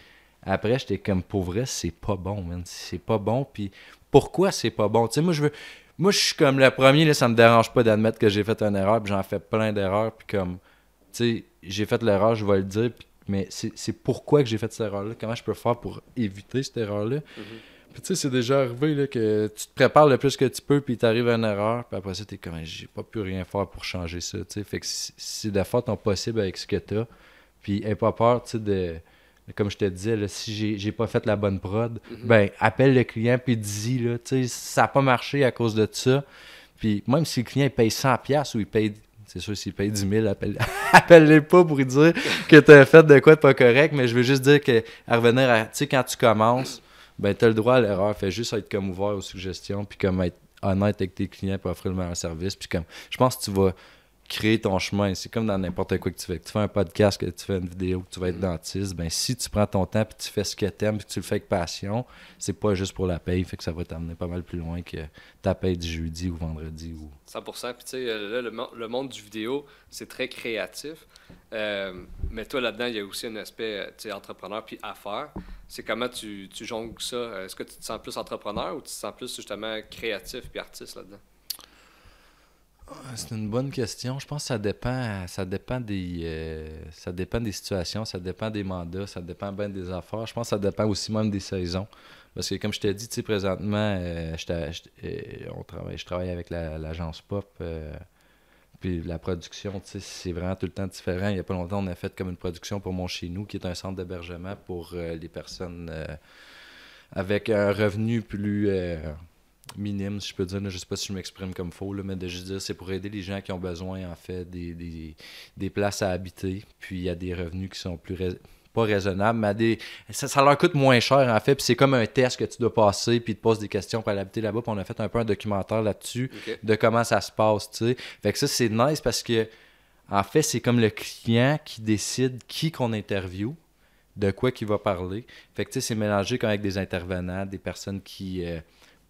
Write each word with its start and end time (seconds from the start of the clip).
après, 0.43 0.79
j'étais 0.79 0.97
comme, 0.97 1.21
pour 1.23 1.43
vrai, 1.43 1.65
c'est 1.65 1.91
pas 1.91 2.15
bon, 2.15 2.41
man. 2.41 2.61
C'est 2.65 2.99
pas 3.01 3.17
bon, 3.17 3.45
puis 3.51 3.71
pourquoi 4.09 4.51
c'est 4.51 4.71
pas 4.71 4.87
bon? 4.87 5.07
Tu 5.07 5.15
sais, 5.15 5.21
moi, 5.21 5.33
je 5.33 5.43
veux... 5.43 5.51
Moi, 5.97 6.11
je 6.11 6.17
suis 6.17 6.35
comme 6.35 6.57
le 6.57 6.71
premier, 6.71 7.05
là, 7.05 7.13
ça 7.13 7.27
me 7.27 7.35
dérange 7.35 7.71
pas 7.73 7.83
d'admettre 7.83 8.17
que 8.17 8.27
j'ai 8.27 8.43
fait 8.43 8.59
une 8.63 8.75
erreur, 8.75 9.03
puis 9.03 9.13
j'en 9.13 9.21
fais 9.21 9.39
plein 9.39 9.71
d'erreurs, 9.71 10.11
puis 10.13 10.25
comme, 10.35 10.57
tu 11.13 11.37
sais, 11.37 11.45
j'ai 11.61 11.85
fait 11.85 12.01
l'erreur, 12.01 12.33
je 12.33 12.43
vais 12.43 12.57
le 12.57 12.63
dire, 12.63 12.91
puis- 12.91 13.07
mais 13.27 13.47
c'est 13.49 13.93
pourquoi 13.93 14.41
que 14.41 14.49
j'ai 14.49 14.57
fait 14.57 14.71
cette 14.73 14.87
erreur-là, 14.87 15.13
comment 15.19 15.35
je 15.35 15.43
peux 15.43 15.53
faire 15.53 15.75
pour 15.79 16.01
éviter 16.17 16.63
cette 16.63 16.77
erreur-là? 16.77 17.19
Puis 17.93 18.01
tu 18.01 18.07
sais, 18.07 18.15
c'est 18.15 18.29
déjà 18.31 18.61
arrivé 18.61 18.95
là, 18.95 19.05
que 19.05 19.47
tu 19.55 19.67
te 19.67 19.73
prépares 19.75 20.07
le 20.07 20.17
plus 20.17 20.35
que 20.37 20.45
tu 20.45 20.61
peux, 20.61 20.81
puis 20.81 20.97
t'arrives 20.97 21.27
à 21.29 21.35
une 21.35 21.43
erreur, 21.43 21.85
puis 21.85 21.97
après 21.97 22.13
ça, 22.15 22.25
t'es 22.25 22.37
comme, 22.37 22.55
j'ai 22.63 22.87
pas 22.87 23.03
pu 23.03 23.19
rien 23.19 23.43
faire 23.45 23.67
pour 23.67 23.83
changer 23.83 24.21
ça, 24.21 24.39
tu 24.39 24.45
sais. 24.49 24.63
Fait 24.63 24.79
que 24.79 24.85
c'est- 24.87 25.13
c'est 25.17 25.51
de 25.51 25.61
faire 25.61 25.83
ton 25.83 25.95
possible 25.97 26.39
avec 26.39 26.57
ce 26.57 26.65
que 26.65 26.77
t'as, 26.77 27.05
puis 27.61 27.83
aie 27.85 27.95
pas 27.95 28.11
peur, 28.13 28.41
tu 28.43 28.51
sais, 28.51 28.59
de... 28.59 28.95
Comme 29.55 29.69
je 29.69 29.77
te 29.77 29.85
disais, 29.85 30.15
là, 30.15 30.27
si 30.27 30.53
j'ai 30.53 30.77
j'ai 30.77 30.91
pas 30.91 31.07
fait 31.07 31.25
la 31.25 31.35
bonne 31.35 31.59
prod, 31.59 31.99
ben 32.23 32.49
appelle 32.59 32.93
le 32.93 33.03
client 33.03 33.37
puis 33.43 33.57
dis 33.57 33.99
là, 33.99 34.17
ça 34.47 34.85
a 34.85 34.87
pas 34.87 35.01
marché 35.01 35.43
à 35.43 35.51
cause 35.51 35.75
de 35.75 35.87
ça. 35.91 36.23
Puis 36.77 37.03
même 37.07 37.25
si 37.25 37.41
le 37.41 37.45
client 37.45 37.65
il 37.65 37.71
paye 37.71 37.89
100$ 37.89 38.55
ou 38.55 38.59
il 38.59 38.65
paye, 38.65 38.93
c'est 39.25 39.39
sûr, 39.39 39.55
s'il 39.57 39.73
paye 39.73 39.91
10 39.91 40.07
000, 40.09 40.27
appelle, 40.27 40.57
appelle-les 40.93 41.41
pas 41.41 41.65
pour 41.65 41.77
lui 41.77 41.85
dire 41.85 42.13
que 42.47 42.59
tu 42.59 42.71
as 42.71 42.85
fait 42.85 43.03
de 43.03 43.19
quoi 43.19 43.35
de 43.35 43.41
pas 43.41 43.53
correct, 43.53 43.93
mais 43.93 44.07
je 44.07 44.15
veux 44.15 44.23
juste 44.23 44.41
dire 44.41 44.61
que 44.61 44.83
à 45.07 45.17
revenir 45.17 45.49
à, 45.49 45.63
tu 45.63 45.69
sais, 45.73 45.87
quand 45.87 46.03
tu 46.03 46.17
commences, 46.17 46.81
ben 47.19 47.35
tu 47.35 47.45
as 47.45 47.49
le 47.49 47.53
droit 47.53 47.75
à 47.75 47.81
l'erreur. 47.81 48.15
Fais 48.15 48.31
juste 48.31 48.53
être 48.53 48.69
comme 48.69 48.89
ouvert 48.89 49.15
aux 49.15 49.21
suggestions, 49.21 49.85
puis 49.85 49.97
comme 49.97 50.21
être 50.21 50.37
honnête 50.61 50.95
avec 50.99 51.15
tes 51.15 51.27
clients 51.27 51.57
pour 51.57 51.71
offrir 51.71 51.91
le 51.91 51.97
meilleur 51.97 52.17
service. 52.17 52.55
Puis 52.55 52.67
comme, 52.67 52.83
je 53.09 53.17
pense 53.17 53.37
que 53.37 53.43
tu 53.43 53.51
vas 53.51 53.73
créer 54.31 54.61
ton 54.61 54.79
chemin. 54.79 55.13
C'est 55.13 55.27
comme 55.27 55.45
dans 55.45 55.57
n'importe 55.57 55.97
quoi 55.97 56.09
que 56.09 56.17
tu 56.17 56.25
fais. 56.25 56.39
Que 56.39 56.45
tu 56.45 56.51
fais 56.53 56.59
un 56.59 56.69
podcast, 56.69 57.19
que 57.19 57.25
tu 57.25 57.43
fais 57.43 57.57
une 57.57 57.67
vidéo, 57.67 57.99
que 57.99 58.13
tu 58.13 58.19
vas 58.21 58.29
être 58.29 58.39
dentiste, 58.39 58.95
ben 58.95 59.09
si 59.09 59.35
tu 59.35 59.49
prends 59.49 59.67
ton 59.67 59.85
temps 59.85 60.05
puis 60.05 60.15
tu 60.17 60.29
fais 60.29 60.45
ce 60.45 60.55
que 60.55 60.65
tu 60.67 60.85
aimes 60.85 60.97
puis 60.97 61.05
que 61.05 61.11
tu 61.11 61.19
le 61.19 61.23
fais 61.23 61.35
avec 61.35 61.49
passion, 61.49 62.05
c'est 62.39 62.53
pas 62.53 62.73
juste 62.73 62.93
pour 62.93 63.07
la 63.07 63.19
paye, 63.19 63.43
fait 63.43 63.57
que 63.57 63.63
ça 63.63 63.73
va 63.73 63.83
t'amener 63.83 64.15
pas 64.15 64.27
mal 64.27 64.43
plus 64.43 64.57
loin 64.57 64.81
que 64.81 64.97
ta 65.41 65.53
paye 65.53 65.77
du 65.77 65.87
jeudi 65.87 66.29
ou 66.29 66.37
vendredi 66.37 66.93
ou 66.93 67.11
100%. 67.29 67.73
Puis 67.73 67.83
tu 67.83 67.89
sais, 67.91 68.09
euh, 68.09 68.41
là, 68.41 68.49
le, 68.49 68.79
le 68.79 68.87
monde 68.87 69.09
du 69.09 69.21
vidéo, 69.21 69.65
c'est 69.89 70.07
très 70.07 70.29
créatif. 70.29 71.05
Euh, 71.51 72.05
mais 72.29 72.45
toi, 72.45 72.61
là-dedans, 72.61 72.85
il 72.85 72.95
y 72.95 72.99
a 72.99 73.05
aussi 73.05 73.27
un 73.27 73.35
aspect, 73.35 73.79
euh, 73.79 73.91
tu 73.97 74.09
entrepreneur 74.13 74.63
puis 74.63 74.79
affaires. 74.81 75.29
C'est 75.67 75.83
comment 75.83 76.07
tu, 76.07 76.49
tu 76.53 76.65
jongles 76.65 77.01
ça? 77.01 77.43
Est-ce 77.43 77.55
que 77.55 77.63
tu 77.63 77.75
te 77.75 77.83
sens 77.83 78.01
plus 78.01 78.15
entrepreneur 78.15 78.75
ou 78.77 78.79
tu 78.79 78.85
te 78.85 78.89
sens 78.91 79.13
plus 79.13 79.35
justement 79.35 79.77
créatif 79.89 80.49
puis 80.49 80.59
artiste 80.59 80.95
là-dedans? 80.95 81.19
C'est 83.15 83.31
une 83.35 83.49
bonne 83.49 83.69
question. 83.71 84.19
Je 84.19 84.25
pense 84.25 84.43
que 84.43 84.47
ça 84.47 84.57
dépend, 84.57 85.25
ça 85.27 85.45
dépend 85.45 85.79
des, 85.79 86.21
euh, 86.23 86.67
ça 86.91 87.11
dépend 87.11 87.39
des 87.39 87.51
situations, 87.51 88.05
ça 88.05 88.19
dépend 88.19 88.49
des 88.49 88.63
mandats, 88.63 89.07
ça 89.07 89.21
dépend 89.21 89.51
bien 89.51 89.69
des 89.69 89.91
affaires. 89.91 90.25
Je 90.25 90.33
pense 90.33 90.47
que 90.47 90.49
ça 90.51 90.59
dépend 90.59 90.85
aussi 90.87 91.11
même 91.11 91.29
des 91.29 91.39
saisons. 91.39 91.87
Parce 92.33 92.49
que 92.49 92.55
comme 92.55 92.71
je 92.73 92.79
t'ai 92.79 92.93
dit, 92.93 93.07
tu 93.07 93.15
sais, 93.15 93.21
présentement, 93.23 93.97
euh, 93.99 94.35
j'étais- 94.37 94.71
euh, 95.03 95.49
on 95.55 95.63
travaille, 95.63 95.97
je 95.97 96.05
travaille 96.05 96.29
avec 96.29 96.49
la- 96.49 96.77
l'agence 96.77 97.21
Pop. 97.21 97.61
puis 98.79 99.01
la 99.03 99.19
production, 99.19 99.73
tu 99.79 99.89
sais, 99.91 99.99
c'est 99.99 100.31
vraiment 100.31 100.55
tout 100.55 100.65
le 100.65 100.71
temps 100.71 100.87
différent. 100.87 101.27
Il 101.29 101.33
n'y 101.35 101.39
a 101.39 101.43
pas 101.43 101.53
longtemps, 101.53 101.83
on 101.83 101.87
a 101.87 101.93
fait 101.95 102.15
comme 102.15 102.29
une 102.29 102.37
production 102.37 102.79
pour 102.79 102.93
Mon 102.93 103.05
Chez 103.07 103.29
Nous, 103.29 103.45
qui 103.45 103.57
est 103.57 103.65
un 103.67 103.75
centre 103.75 103.95
d'hébergement 103.95 104.55
pour 104.65 104.93
les 104.95 105.27
personnes 105.29 105.91
avec 107.11 107.49
un 107.49 107.71
revenu 107.73 108.21
plus 108.23 108.69
minime, 109.77 110.19
si 110.21 110.29
je 110.29 110.35
peux 110.35 110.45
dire. 110.45 110.59
là. 110.61 110.69
je 110.69 110.77
sais 110.77 110.85
pas 110.85 110.95
si 110.95 111.07
je 111.07 111.13
m'exprime 111.13 111.53
comme 111.53 111.71
faux, 111.71 111.93
là, 111.93 112.03
mais 112.03 112.15
de 112.15 112.27
juste 112.27 112.45
dire 112.45 112.61
c'est 112.61 112.73
pour 112.73 112.91
aider 112.91 113.09
les 113.09 113.21
gens 113.21 113.41
qui 113.41 113.51
ont 113.51 113.59
besoin, 113.59 114.09
en 114.09 114.15
fait, 114.15 114.49
des, 114.49 114.73
des, 114.73 115.15
des 115.57 115.69
places 115.69 116.01
à 116.01 116.11
habiter. 116.11 116.63
Puis 116.79 116.97
il 116.97 117.03
y 117.03 117.09
a 117.09 117.15
des 117.15 117.33
revenus 117.33 117.69
qui 117.69 117.79
sont 117.79 117.97
plus 117.97 118.15
rais- 118.15 118.39
pas 118.73 118.83
raisonnables, 118.83 119.37
mais 119.37 119.47
à 119.47 119.53
des, 119.53 119.79
ça, 120.11 120.27
ça 120.29 120.41
leur 120.41 120.57
coûte 120.57 120.75
moins 120.75 120.99
cher, 121.01 121.27
en 121.33 121.39
fait. 121.41 121.55
Puis 121.55 121.63
c'est 121.65 121.75
comme 121.75 121.93
un 121.93 122.05
test 122.05 122.37
que 122.37 122.45
tu 122.45 122.57
dois 122.59 122.73
passer, 122.73 123.19
puis 123.19 123.33
ils 123.33 123.35
te 123.35 123.41
poses 123.41 123.59
des 123.59 123.67
questions 123.67 124.01
pour 124.01 124.09
aller 124.11 124.21
habiter 124.21 124.39
là-bas. 124.41 124.61
Puis 124.61 124.71
on 124.73 124.77
a 124.77 124.83
fait 124.85 124.99
un 125.01 125.09
peu 125.09 125.19
un 125.19 125.25
documentaire 125.25 125.81
là-dessus 125.81 126.31
de 126.63 126.75
comment 126.75 127.03
ça 127.03 127.19
se 127.19 127.31
passe, 127.31 127.69
tu 127.71 127.77
sais. 127.89 127.97
Fait 128.23 128.31
que 128.31 128.39
ça, 128.39 128.47
c'est 128.47 128.69
nice 128.69 129.01
parce 129.01 129.23
que, 129.23 129.47
en 130.09 130.23
fait, 130.23 130.41
c'est 130.41 130.61
comme 130.61 130.79
le 130.79 130.89
client 130.89 131.59
qui 131.65 131.81
décide 131.81 132.41
qui 132.47 132.71
qu'on 132.71 132.93
interviewe, 132.93 133.53
de 134.17 134.31
quoi 134.31 134.51
qu'il 134.51 134.67
va 134.67 134.77
parler. 134.77 135.25
Fait 135.55 135.63
que, 135.65 135.69
tu 135.71 135.75
sais, 135.81 135.87
c'est 135.87 135.95
mélangé 135.95 136.37
comme 136.37 136.49
avec 136.49 136.61
des 136.61 136.77
intervenants, 136.77 137.45
des 137.45 137.57
personnes 137.57 138.01
qui 138.01 138.45
euh, 138.45 138.59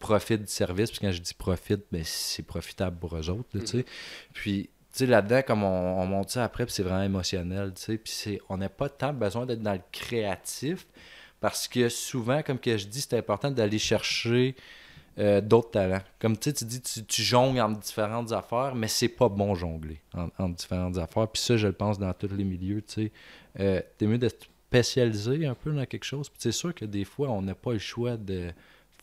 profitent 0.01 0.41
du 0.41 0.51
service. 0.51 0.91
Puis 0.91 0.99
quand 0.99 1.11
je 1.13 1.21
dis 1.21 1.33
profite, 1.33 1.85
ben, 1.91 2.01
c'est 2.03 2.43
profitable 2.43 2.97
pour 2.99 3.15
eux 3.15 3.29
autres, 3.29 3.47
là, 3.53 3.61
tu 3.61 3.67
sais. 3.67 3.85
Puis, 4.33 4.63
tu 4.91 4.97
sais, 4.99 5.05
là-dedans, 5.05 5.41
comme 5.47 5.63
on, 5.63 6.01
on 6.01 6.05
monte 6.05 6.31
ça 6.31 6.43
après, 6.43 6.65
c'est 6.67 6.83
vraiment 6.83 7.03
émotionnel, 7.03 7.73
tu 7.73 7.81
sais. 7.83 7.97
Puis 7.97 8.11
c'est- 8.11 8.41
on 8.49 8.57
n'a 8.57 8.67
pas 8.67 8.89
tant 8.89 9.13
besoin 9.13 9.45
d'être 9.45 9.61
dans 9.61 9.73
le 9.73 9.81
créatif 9.93 10.85
parce 11.39 11.67
que 11.67 11.87
souvent, 11.89 12.41
comme 12.43 12.59
que 12.59 12.77
je 12.77 12.85
dis, 12.87 12.99
c'est 13.01 13.17
important 13.17 13.49
d'aller 13.49 13.79
chercher 13.79 14.55
euh, 15.17 15.41
d'autres 15.41 15.71
talents. 15.71 16.01
Comme 16.19 16.37
tu 16.37 16.49
sais, 16.49 16.53
tu 16.53 16.63
dis, 16.65 16.81
tu, 16.81 17.03
tu 17.03 17.21
jongles 17.21 17.59
entre 17.59 17.79
différentes 17.81 18.31
affaires, 18.31 18.75
mais 18.75 18.87
c'est 18.87 19.09
pas 19.09 19.27
bon 19.27 19.55
jongler 19.55 19.99
en- 20.13 20.29
entre 20.37 20.55
différentes 20.55 20.97
affaires. 20.97 21.27
Puis 21.27 21.41
ça, 21.41 21.57
je 21.57 21.67
le 21.67 21.73
pense 21.73 21.99
dans 21.99 22.13
tous 22.13 22.33
les 22.33 22.45
milieux, 22.45 22.81
tu 22.81 22.93
sais. 22.93 23.11
Euh, 23.59 23.81
T'es 23.97 24.05
mieux 24.07 24.17
de 24.17 24.29
spécialiser 24.29 25.45
un 25.45 25.53
peu 25.53 25.71
dans 25.73 25.85
quelque 25.85 26.05
chose. 26.05 26.29
Puis 26.29 26.37
c'est 26.39 26.53
sûr 26.53 26.73
que 26.73 26.85
des 26.85 27.03
fois, 27.03 27.29
on 27.29 27.41
n'a 27.41 27.55
pas 27.55 27.73
le 27.73 27.79
choix 27.79 28.15
de 28.15 28.51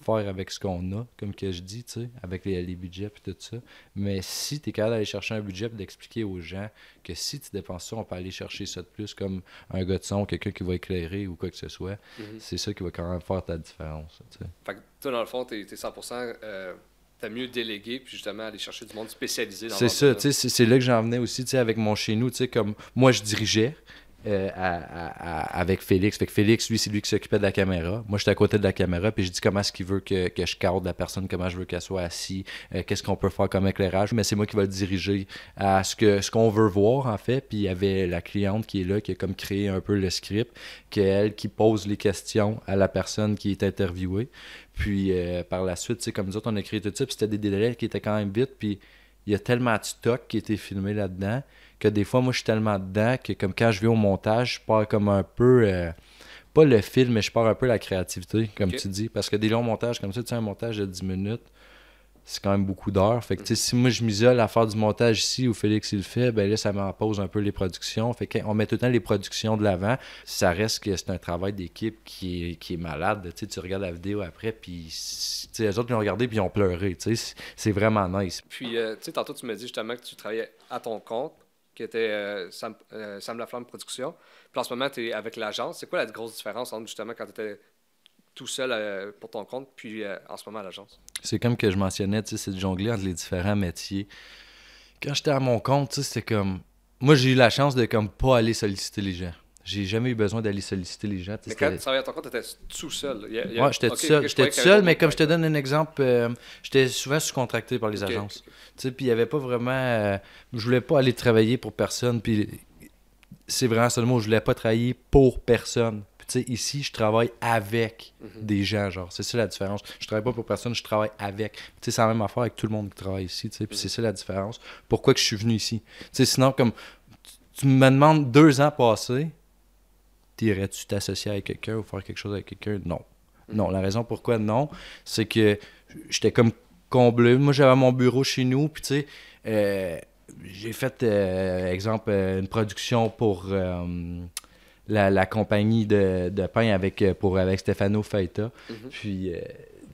faire 0.01 0.29
avec 0.29 0.51
ce 0.51 0.61
qu'on 0.61 0.93
a, 0.99 1.07
comme 1.19 1.35
que 1.35 1.51
je 1.51 1.61
dis, 1.61 1.83
tu 1.85 1.93
sais, 2.03 2.11
avec 2.23 2.45
les, 2.45 2.63
les 2.63 2.77
budgets 2.77 3.07
et 3.07 3.21
tout 3.21 3.35
ça. 3.39 3.57
Mais 3.97 4.21
si 4.23 4.61
tu 4.61 4.71
es 4.71 4.73
capable 4.73 4.95
d'aller 4.95 5.05
chercher 5.05 5.35
un 5.35 5.41
budget 5.41 5.67
et 5.67 5.71
d'expliquer 5.71 6.25
aux 6.25 6.41
gens 6.41 6.71
que 7.03 7.15
si 7.15 7.41
tu 7.41 7.51
dépenses 7.53 7.89
ça, 7.91 7.97
on 7.97 8.05
peut 8.05 8.15
aller 8.15 8.31
chercher 8.31 8.65
ça 8.67 8.81
de 8.83 8.87
plus, 8.87 9.13
comme 9.15 9.43
un 9.71 9.85
gars 9.85 9.99
de 9.99 10.05
son, 10.05 10.25
quelqu'un 10.25 10.53
qui 10.53 10.63
va 10.63 10.75
éclairer 10.77 11.27
ou 11.27 11.35
quoi 11.37 11.51
que 11.51 11.57
ce 11.57 11.69
soit, 11.69 11.99
Mhm. 12.19 12.39
c'est 12.39 12.59
ça 12.59 12.73
qui 12.73 12.83
va 12.83 12.91
quand 12.91 13.11
même 13.11 13.21
faire 13.21 13.45
ta 13.45 13.59
différence. 13.59 14.19
tu 14.31 14.39
sais. 14.39 14.45
Fait 14.65 14.75
que 14.75 14.81
toi, 15.01 15.11
dans 15.13 15.21
le 15.21 15.27
fond, 15.27 15.45
t'es 15.45 15.61
es 15.61 15.65
100%, 15.77 16.33
euh, 16.43 16.75
t'as 17.21 17.29
mieux 17.29 17.49
délégué 17.49 17.99
puis 17.99 18.13
justement 18.13 18.45
aller 18.45 18.59
chercher 18.59 18.85
du 18.87 18.95
monde 18.95 19.09
spécialisé 19.09 19.67
dans 19.69 19.75
C'est 19.77 19.89
ça, 19.89 20.15
tu 20.15 20.21
sais, 20.23 20.33
c'est 20.33 20.49
c'est 20.49 20.67
là 20.67 20.77
que 20.77 20.85
j'en 20.85 21.03
venais 21.03 21.19
aussi, 21.19 21.43
tu 21.45 21.51
sais, 21.51 21.59
avec 21.59 21.77
mon 21.77 21.95
chez 21.97 22.15
nous, 22.15 22.31
tu 22.31 22.37
sais, 22.37 22.49
comme 22.49 22.75
moi 22.95 23.11
je 23.11 23.23
dirigeais 23.23 23.77
euh, 24.27 24.51
avec 24.55 25.81
Félix. 25.81 26.19
Fait 26.19 26.27
que 26.27 26.33
Félix, 26.33 26.69
lui, 26.69 26.77
c'est 26.77 26.91
lui 26.91 27.01
qui 27.01 27.09
s'occupait 27.09 27.39
de 27.39 27.43
la 27.43 27.53
caméra. 27.53 28.05
Moi, 28.09 28.19
j'étais 28.19 28.33
à 28.33 28.35
côté 28.35 28.59
de 28.59 28.65
la 28.65 28.73
caméra, 28.73 29.13
puis 29.13 29.25
je 29.25 29.31
dis 29.31 29.41
comment 29.41 29.61
est-ce 29.61 29.73
qu'il 29.73 29.87
veut 29.87 30.01
que, 30.01 30.29
je 30.37 30.57
cadre 30.57 30.85
la 30.85 30.93
personne, 30.93 31.29
comment 31.29 31.49
je 31.49 31.57
veux 31.57 31.65
qu'elle 31.65 31.81
soit 31.81 32.03
assise, 32.03 32.43
euh, 32.75 32.83
qu'est-ce 32.85 33.05
qu'on 33.05 33.15
peut 33.15 33.29
faire 33.29 33.49
comme 33.49 33.69
éclairage. 33.69 34.13
Mais 34.13 34.25
c'est 34.25 34.35
moi 34.35 34.47
qui 34.47 34.57
va 34.57 34.63
le 34.63 34.69
diriger 34.69 35.29
à 35.57 35.85
ce 35.85 35.95
que 35.95 36.21
ce 36.21 36.33
qu'on 36.33 36.51
veut 36.51 36.67
voir, 36.67 37.07
en 37.07 37.17
fait. 37.17 37.49
Puis 37.49 37.59
il 37.59 37.63
y 37.63 37.69
avait 37.69 38.09
la 38.09 38.21
cliente 38.21 38.67
qui 38.67 38.81
est 38.81 38.85
là, 38.85 39.01
qui 39.01 39.13
a 39.13 39.15
comme 39.15 39.37
créé 39.37 39.69
un 39.69 39.81
peu 39.81 39.97
le 39.97 40.11
script, 40.11 40.51
qui 40.91 40.99
est 40.99 41.05
elle 41.05 41.35
qui 41.37 41.47
pose 41.47 41.87
les 41.87 41.97
questions 41.97 42.61
à 42.67 42.75
la 42.75 42.89
personne 42.89 43.37
qui 43.37 43.53
est 43.53 43.63
interviewée. 43.63 44.29
Puis 44.75 45.13
euh, 45.13 45.45
par 45.45 45.63
la 45.65 45.77
suite, 45.77 46.13
comme 46.13 46.27
nous 46.27 46.37
autres, 46.37 46.51
on 46.51 46.57
a 46.57 46.63
créé 46.63 46.81
tout 46.81 46.93
ça, 46.93 47.07
puis 47.07 47.13
c'était 47.13 47.29
des 47.29 47.39
délais 47.39 47.77
qui 47.77 47.85
étaient 47.85 48.01
quand 48.01 48.17
même 48.17 48.33
vite, 48.33 48.57
puis 48.59 48.81
il 49.27 49.33
y 49.33 49.35
a 49.35 49.39
tellement 49.39 49.77
de 49.77 49.85
stock 49.85 50.23
qui 50.27 50.39
été 50.39 50.57
filmé 50.57 50.95
là-dedans 50.95 51.43
que 51.79 51.89
des 51.89 52.05
fois, 52.05 52.21
moi, 52.21 52.33
je 52.33 52.39
suis 52.39 52.45
tellement 52.45 52.79
dedans 52.79 53.17
que 53.23 53.33
comme 53.33 53.55
quand 53.55 53.71
je 53.71 53.81
vais 53.81 53.87
au 53.87 53.95
montage, 53.95 54.55
je 54.55 54.61
pars 54.67 54.87
comme 54.89 55.09
un 55.09 55.23
peu... 55.23 55.63
euh, 55.65 55.91
pas 56.55 56.65
le 56.65 56.81
film, 56.81 57.13
mais 57.13 57.23
je 57.23 57.31
pars 57.31 57.47
un 57.47 57.55
peu 57.55 57.67
la 57.67 57.79
créativité, 57.79 58.51
comme 58.57 58.73
tu 58.73 58.89
dis. 58.89 59.09
Parce 59.09 59.29
que 59.31 59.37
des 59.37 59.49
longs 59.49 59.63
montages 59.63 60.01
comme 60.01 60.13
ça, 60.13 60.23
tu 60.23 60.29
sais, 60.31 60.35
un 60.35 60.41
montage 60.41 60.79
de 60.79 60.87
10 60.87 61.03
minutes, 61.05 61.43
c'est 62.25 62.43
quand 62.43 62.51
même 62.51 62.65
beaucoup 62.67 62.91
d'heures. 62.91 63.23
Fait 63.25 63.37
que, 63.37 63.43
tu 63.43 63.49
sais, 63.49 63.55
si 63.55 63.77
moi, 63.77 63.89
je 63.91 64.03
m'isole 64.03 64.39
à 64.41 64.49
faire 64.49 64.67
du 64.67 64.77
montage 64.77 65.21
ici 65.21 65.47
où 65.49 65.55
Félix, 65.55 65.93
il 65.93 65.99
le 65.99 66.03
fait, 66.05 66.31
ben 66.33 66.51
là, 66.51 66.57
ça 66.59 66.73
m'en 66.73 66.93
pose 66.93 67.21
un 67.21 67.29
peu 67.29 67.39
les 67.39 67.53
productions. 67.53 68.13
Fait 68.13 68.27
qu'on 68.27 68.53
met 68.55 68.67
tout 68.67 68.75
le 68.75 68.81
temps 68.81 68.89
les 68.89 69.01
productions 69.01 69.57
de 69.57 69.63
l'avant. 69.65 69.97
Ça 70.25 70.51
reste 70.51 70.83
que 70.83 70.95
c'est 70.97 71.09
un 71.11 71.17
travail 71.19 71.53
d'équipe 71.55 71.99
qui 72.05 72.51
est, 72.51 72.55
qui 72.57 72.75
est 72.75 72.79
malade. 72.79 73.23
Tu 73.35 73.41
sais, 73.41 73.47
tu 73.47 73.61
regardes 73.61 73.83
la 73.83 73.93
vidéo 73.93 74.21
après, 74.23 74.53
puis, 74.53 74.87
tu 74.89 74.91
sais, 74.93 75.63
les 75.63 75.79
autres, 75.79 75.91
ils 75.91 75.95
ont 75.95 75.99
regardé, 76.01 76.29
puis 76.29 76.37
ils 76.37 76.41
ont 76.41 76.51
pleuré. 76.51 76.97
Tu 76.97 77.15
sais, 77.17 77.35
c'est- 77.57 77.73
vraiment 77.73 78.09
nice. 78.09 78.43
Puis, 78.49 78.77
euh, 78.77 78.95
tu 78.97 79.05
sais, 79.05 79.13
tantôt, 79.13 79.33
tu 79.33 79.47
m'as 79.47 79.55
dit 79.55 79.63
justement 79.63 79.95
que 79.97 80.03
tu 80.03 80.17
travaillais 80.17 80.51
à 80.71 80.81
ton 80.81 80.99
compte, 81.01 81.33
qui 81.79 81.85
était 81.85 82.11
euh, 82.11 82.51
Sam, 82.51 82.75
euh, 82.93 83.21
Sam 83.21 83.39
Laflamme 83.39 83.65
Production. 83.65 84.13
Puis 84.51 84.59
en 84.59 84.65
ce 84.65 84.75
moment, 84.75 84.91
tu 84.91 85.07
es 85.07 85.13
avec 85.13 85.37
l'agence. 85.37 85.79
C'est 85.79 85.89
quoi 85.89 86.01
la 86.01 86.07
grosse 86.07 86.37
différence 86.37 86.73
entre 86.73 86.89
justement 86.89 87.13
quand 87.17 87.25
tu 87.27 87.31
étais 87.31 87.61
tout 88.35 88.49
seul 88.49 88.73
euh, 88.73 89.13
pour 89.21 89.31
ton 89.31 89.45
compte, 89.45 89.69
puis 89.77 90.03
en 90.29 90.37
ce 90.37 90.43
moment 90.49 90.59
à 90.59 90.65
l'agence? 90.65 91.01
C'est 91.23 91.39
comme 91.39 91.57
que 91.57 91.71
je 91.71 91.77
mentionnais, 91.77 92.21
tu 92.25 92.31
sais, 92.31 92.37
c'est 92.37 92.51
de 92.51 92.59
jongler 92.59 92.91
entre 92.91 93.05
les 93.05 93.15
différents 93.15 93.55
métiers. 93.55 94.09
quand 95.01 95.15
j'étais 95.15 95.31
à 95.31 95.39
mon 95.39 95.61
compte, 95.61 95.93
c'était 95.93 96.23
comme. 96.23 96.63
Moi, 96.99 97.15
j'ai 97.15 97.31
eu 97.31 97.35
la 97.37 97.49
chance 97.49 97.77
de 97.77 97.87
comme 97.87 98.11
pas 98.11 98.39
aller 98.39 98.55
solliciter 98.55 99.01
les 99.01 99.13
gens. 99.13 99.35
J'ai 99.69 99.85
jamais 99.85 100.11
eu 100.11 100.15
besoin 100.15 100.41
d'aller 100.41 100.63
solliciter 100.63 101.07
les 101.07 101.19
gens. 101.19 101.37
Mais 101.47 101.55
quand 101.55 101.71
tu 101.71 101.77
travaillais 101.77 102.01
à 102.01 102.03
ton 102.03 102.13
compte, 102.13 102.31
tu 102.31 102.37
étais 102.37 102.47
tout 102.69 102.91
seul. 102.91 103.25
Ouais, 103.31 103.73
j'étais 103.73 103.91
tout 103.91 103.97
seul. 103.97 104.27
J'étais 104.27 104.49
tout 104.49 104.61
seul, 104.61 104.83
mais 104.83 104.97
comme 104.97 105.11
je 105.11 105.17
te 105.19 105.25
donne 105.25 105.45
un 105.45 105.53
exemple, 105.53 106.01
euh, 106.01 106.31
j'étais 106.63 106.89
souvent 106.89 107.21
sous-contracté 107.21 107.79
par 107.79 107.91
les 107.91 108.03
agences. 108.03 108.43
Puis 108.79 108.95
il 109.01 109.05
n'y 109.05 109.11
avait 109.11 109.27
pas 109.27 109.37
vraiment. 109.37 109.71
Euh, 109.71 110.17
je 110.55 110.65
voulais 110.65 110.81
pas 110.81 111.01
aller 111.01 111.13
travailler 111.13 111.59
pour 111.59 111.75
personne. 111.75 112.23
Puis 112.23 112.49
c'est 113.47 113.67
vraiment 113.67 113.91
ça 113.91 114.01
le 114.01 114.07
mot. 114.07 114.21
Je 114.21 114.25
voulais 114.25 114.41
pas 114.41 114.55
travailler 114.55 114.95
pour 114.95 115.39
personne. 115.39 116.03
Puis 116.17 116.41
ici, 116.49 116.83
je 116.83 116.93
travaille 116.93 117.31
avec 117.43 118.15
mhm. 118.23 118.47
des 118.47 118.65
gens, 118.65 118.89
genre. 118.89 119.13
C'est 119.13 119.23
ça 119.23 119.37
la 119.37 119.49
différence. 119.49 119.83
Je 120.01 120.07
travaille 120.07 120.25
pas 120.25 120.33
pour 120.33 120.47
personne, 120.47 120.75
je 120.75 120.83
travaille 120.83 121.11
avec. 121.19 121.53
Tu 121.53 121.61
sais, 121.83 121.91
c'est 121.91 122.01
la 122.01 122.09
même 122.09 122.23
affaire 122.23 122.43
avec 122.43 122.57
tout 122.57 122.67
le 122.67 122.73
monde 122.73 122.89
qui 122.89 122.97
travaille 122.97 123.27
ici, 123.27 123.51
tu. 123.51 123.67
Puis 123.67 123.77
c'est 123.77 123.91
ça 123.91 124.01
la 124.01 124.13
différence. 124.13 124.61
Pourquoi 124.89 125.13
que 125.13 125.21
je 125.21 125.27
suis 125.27 125.37
venu 125.37 125.53
ici? 125.53 125.83
Sinon, 126.13 126.53
comme 126.53 126.73
tu 127.53 127.67
me 127.67 127.91
demandes 127.91 128.31
deux 128.31 128.63
ans 128.63 128.71
passés, 128.71 129.29
irais-tu 130.47 130.87
t'associer 130.87 131.31
avec 131.31 131.45
quelqu'un 131.45 131.77
ou 131.77 131.83
faire 131.83 132.03
quelque 132.03 132.19
chose 132.19 132.33
avec 132.33 132.47
quelqu'un? 132.47 132.81
Non. 132.85 133.01
Non, 133.53 133.71
la 133.71 133.81
raison 133.81 134.05
pourquoi 134.05 134.39
non, 134.39 134.69
c'est 135.05 135.27
que 135.27 135.59
j'étais 136.11 136.33
comme 136.33 136.53
comblé. 136.89 137.37
Moi, 137.37 137.53
j'avais 137.53 137.77
mon 137.77 137.93
bureau 137.93 138.25
chez 138.25 138.45
nous, 138.45 138.69
puis 138.69 138.83
tu 138.83 138.89
sais, 138.89 139.07
euh, 139.47 139.99
j'ai 140.45 140.73
fait, 140.73 141.03
euh, 141.03 141.73
exemple, 141.73 142.11
euh, 142.11 142.41
une 142.41 142.49
production 142.49 143.09
pour 143.09 143.47
la, 144.89 145.27
compagnie 145.27 145.87
de, 145.87 146.47
pain 146.53 146.71
avec, 146.71 147.05
pour, 147.19 147.39
avec 147.39 147.61
Stefano 147.61 148.03
Feita. 148.03 148.51
Mm-hmm. 148.71 148.89
Puis, 148.91 149.33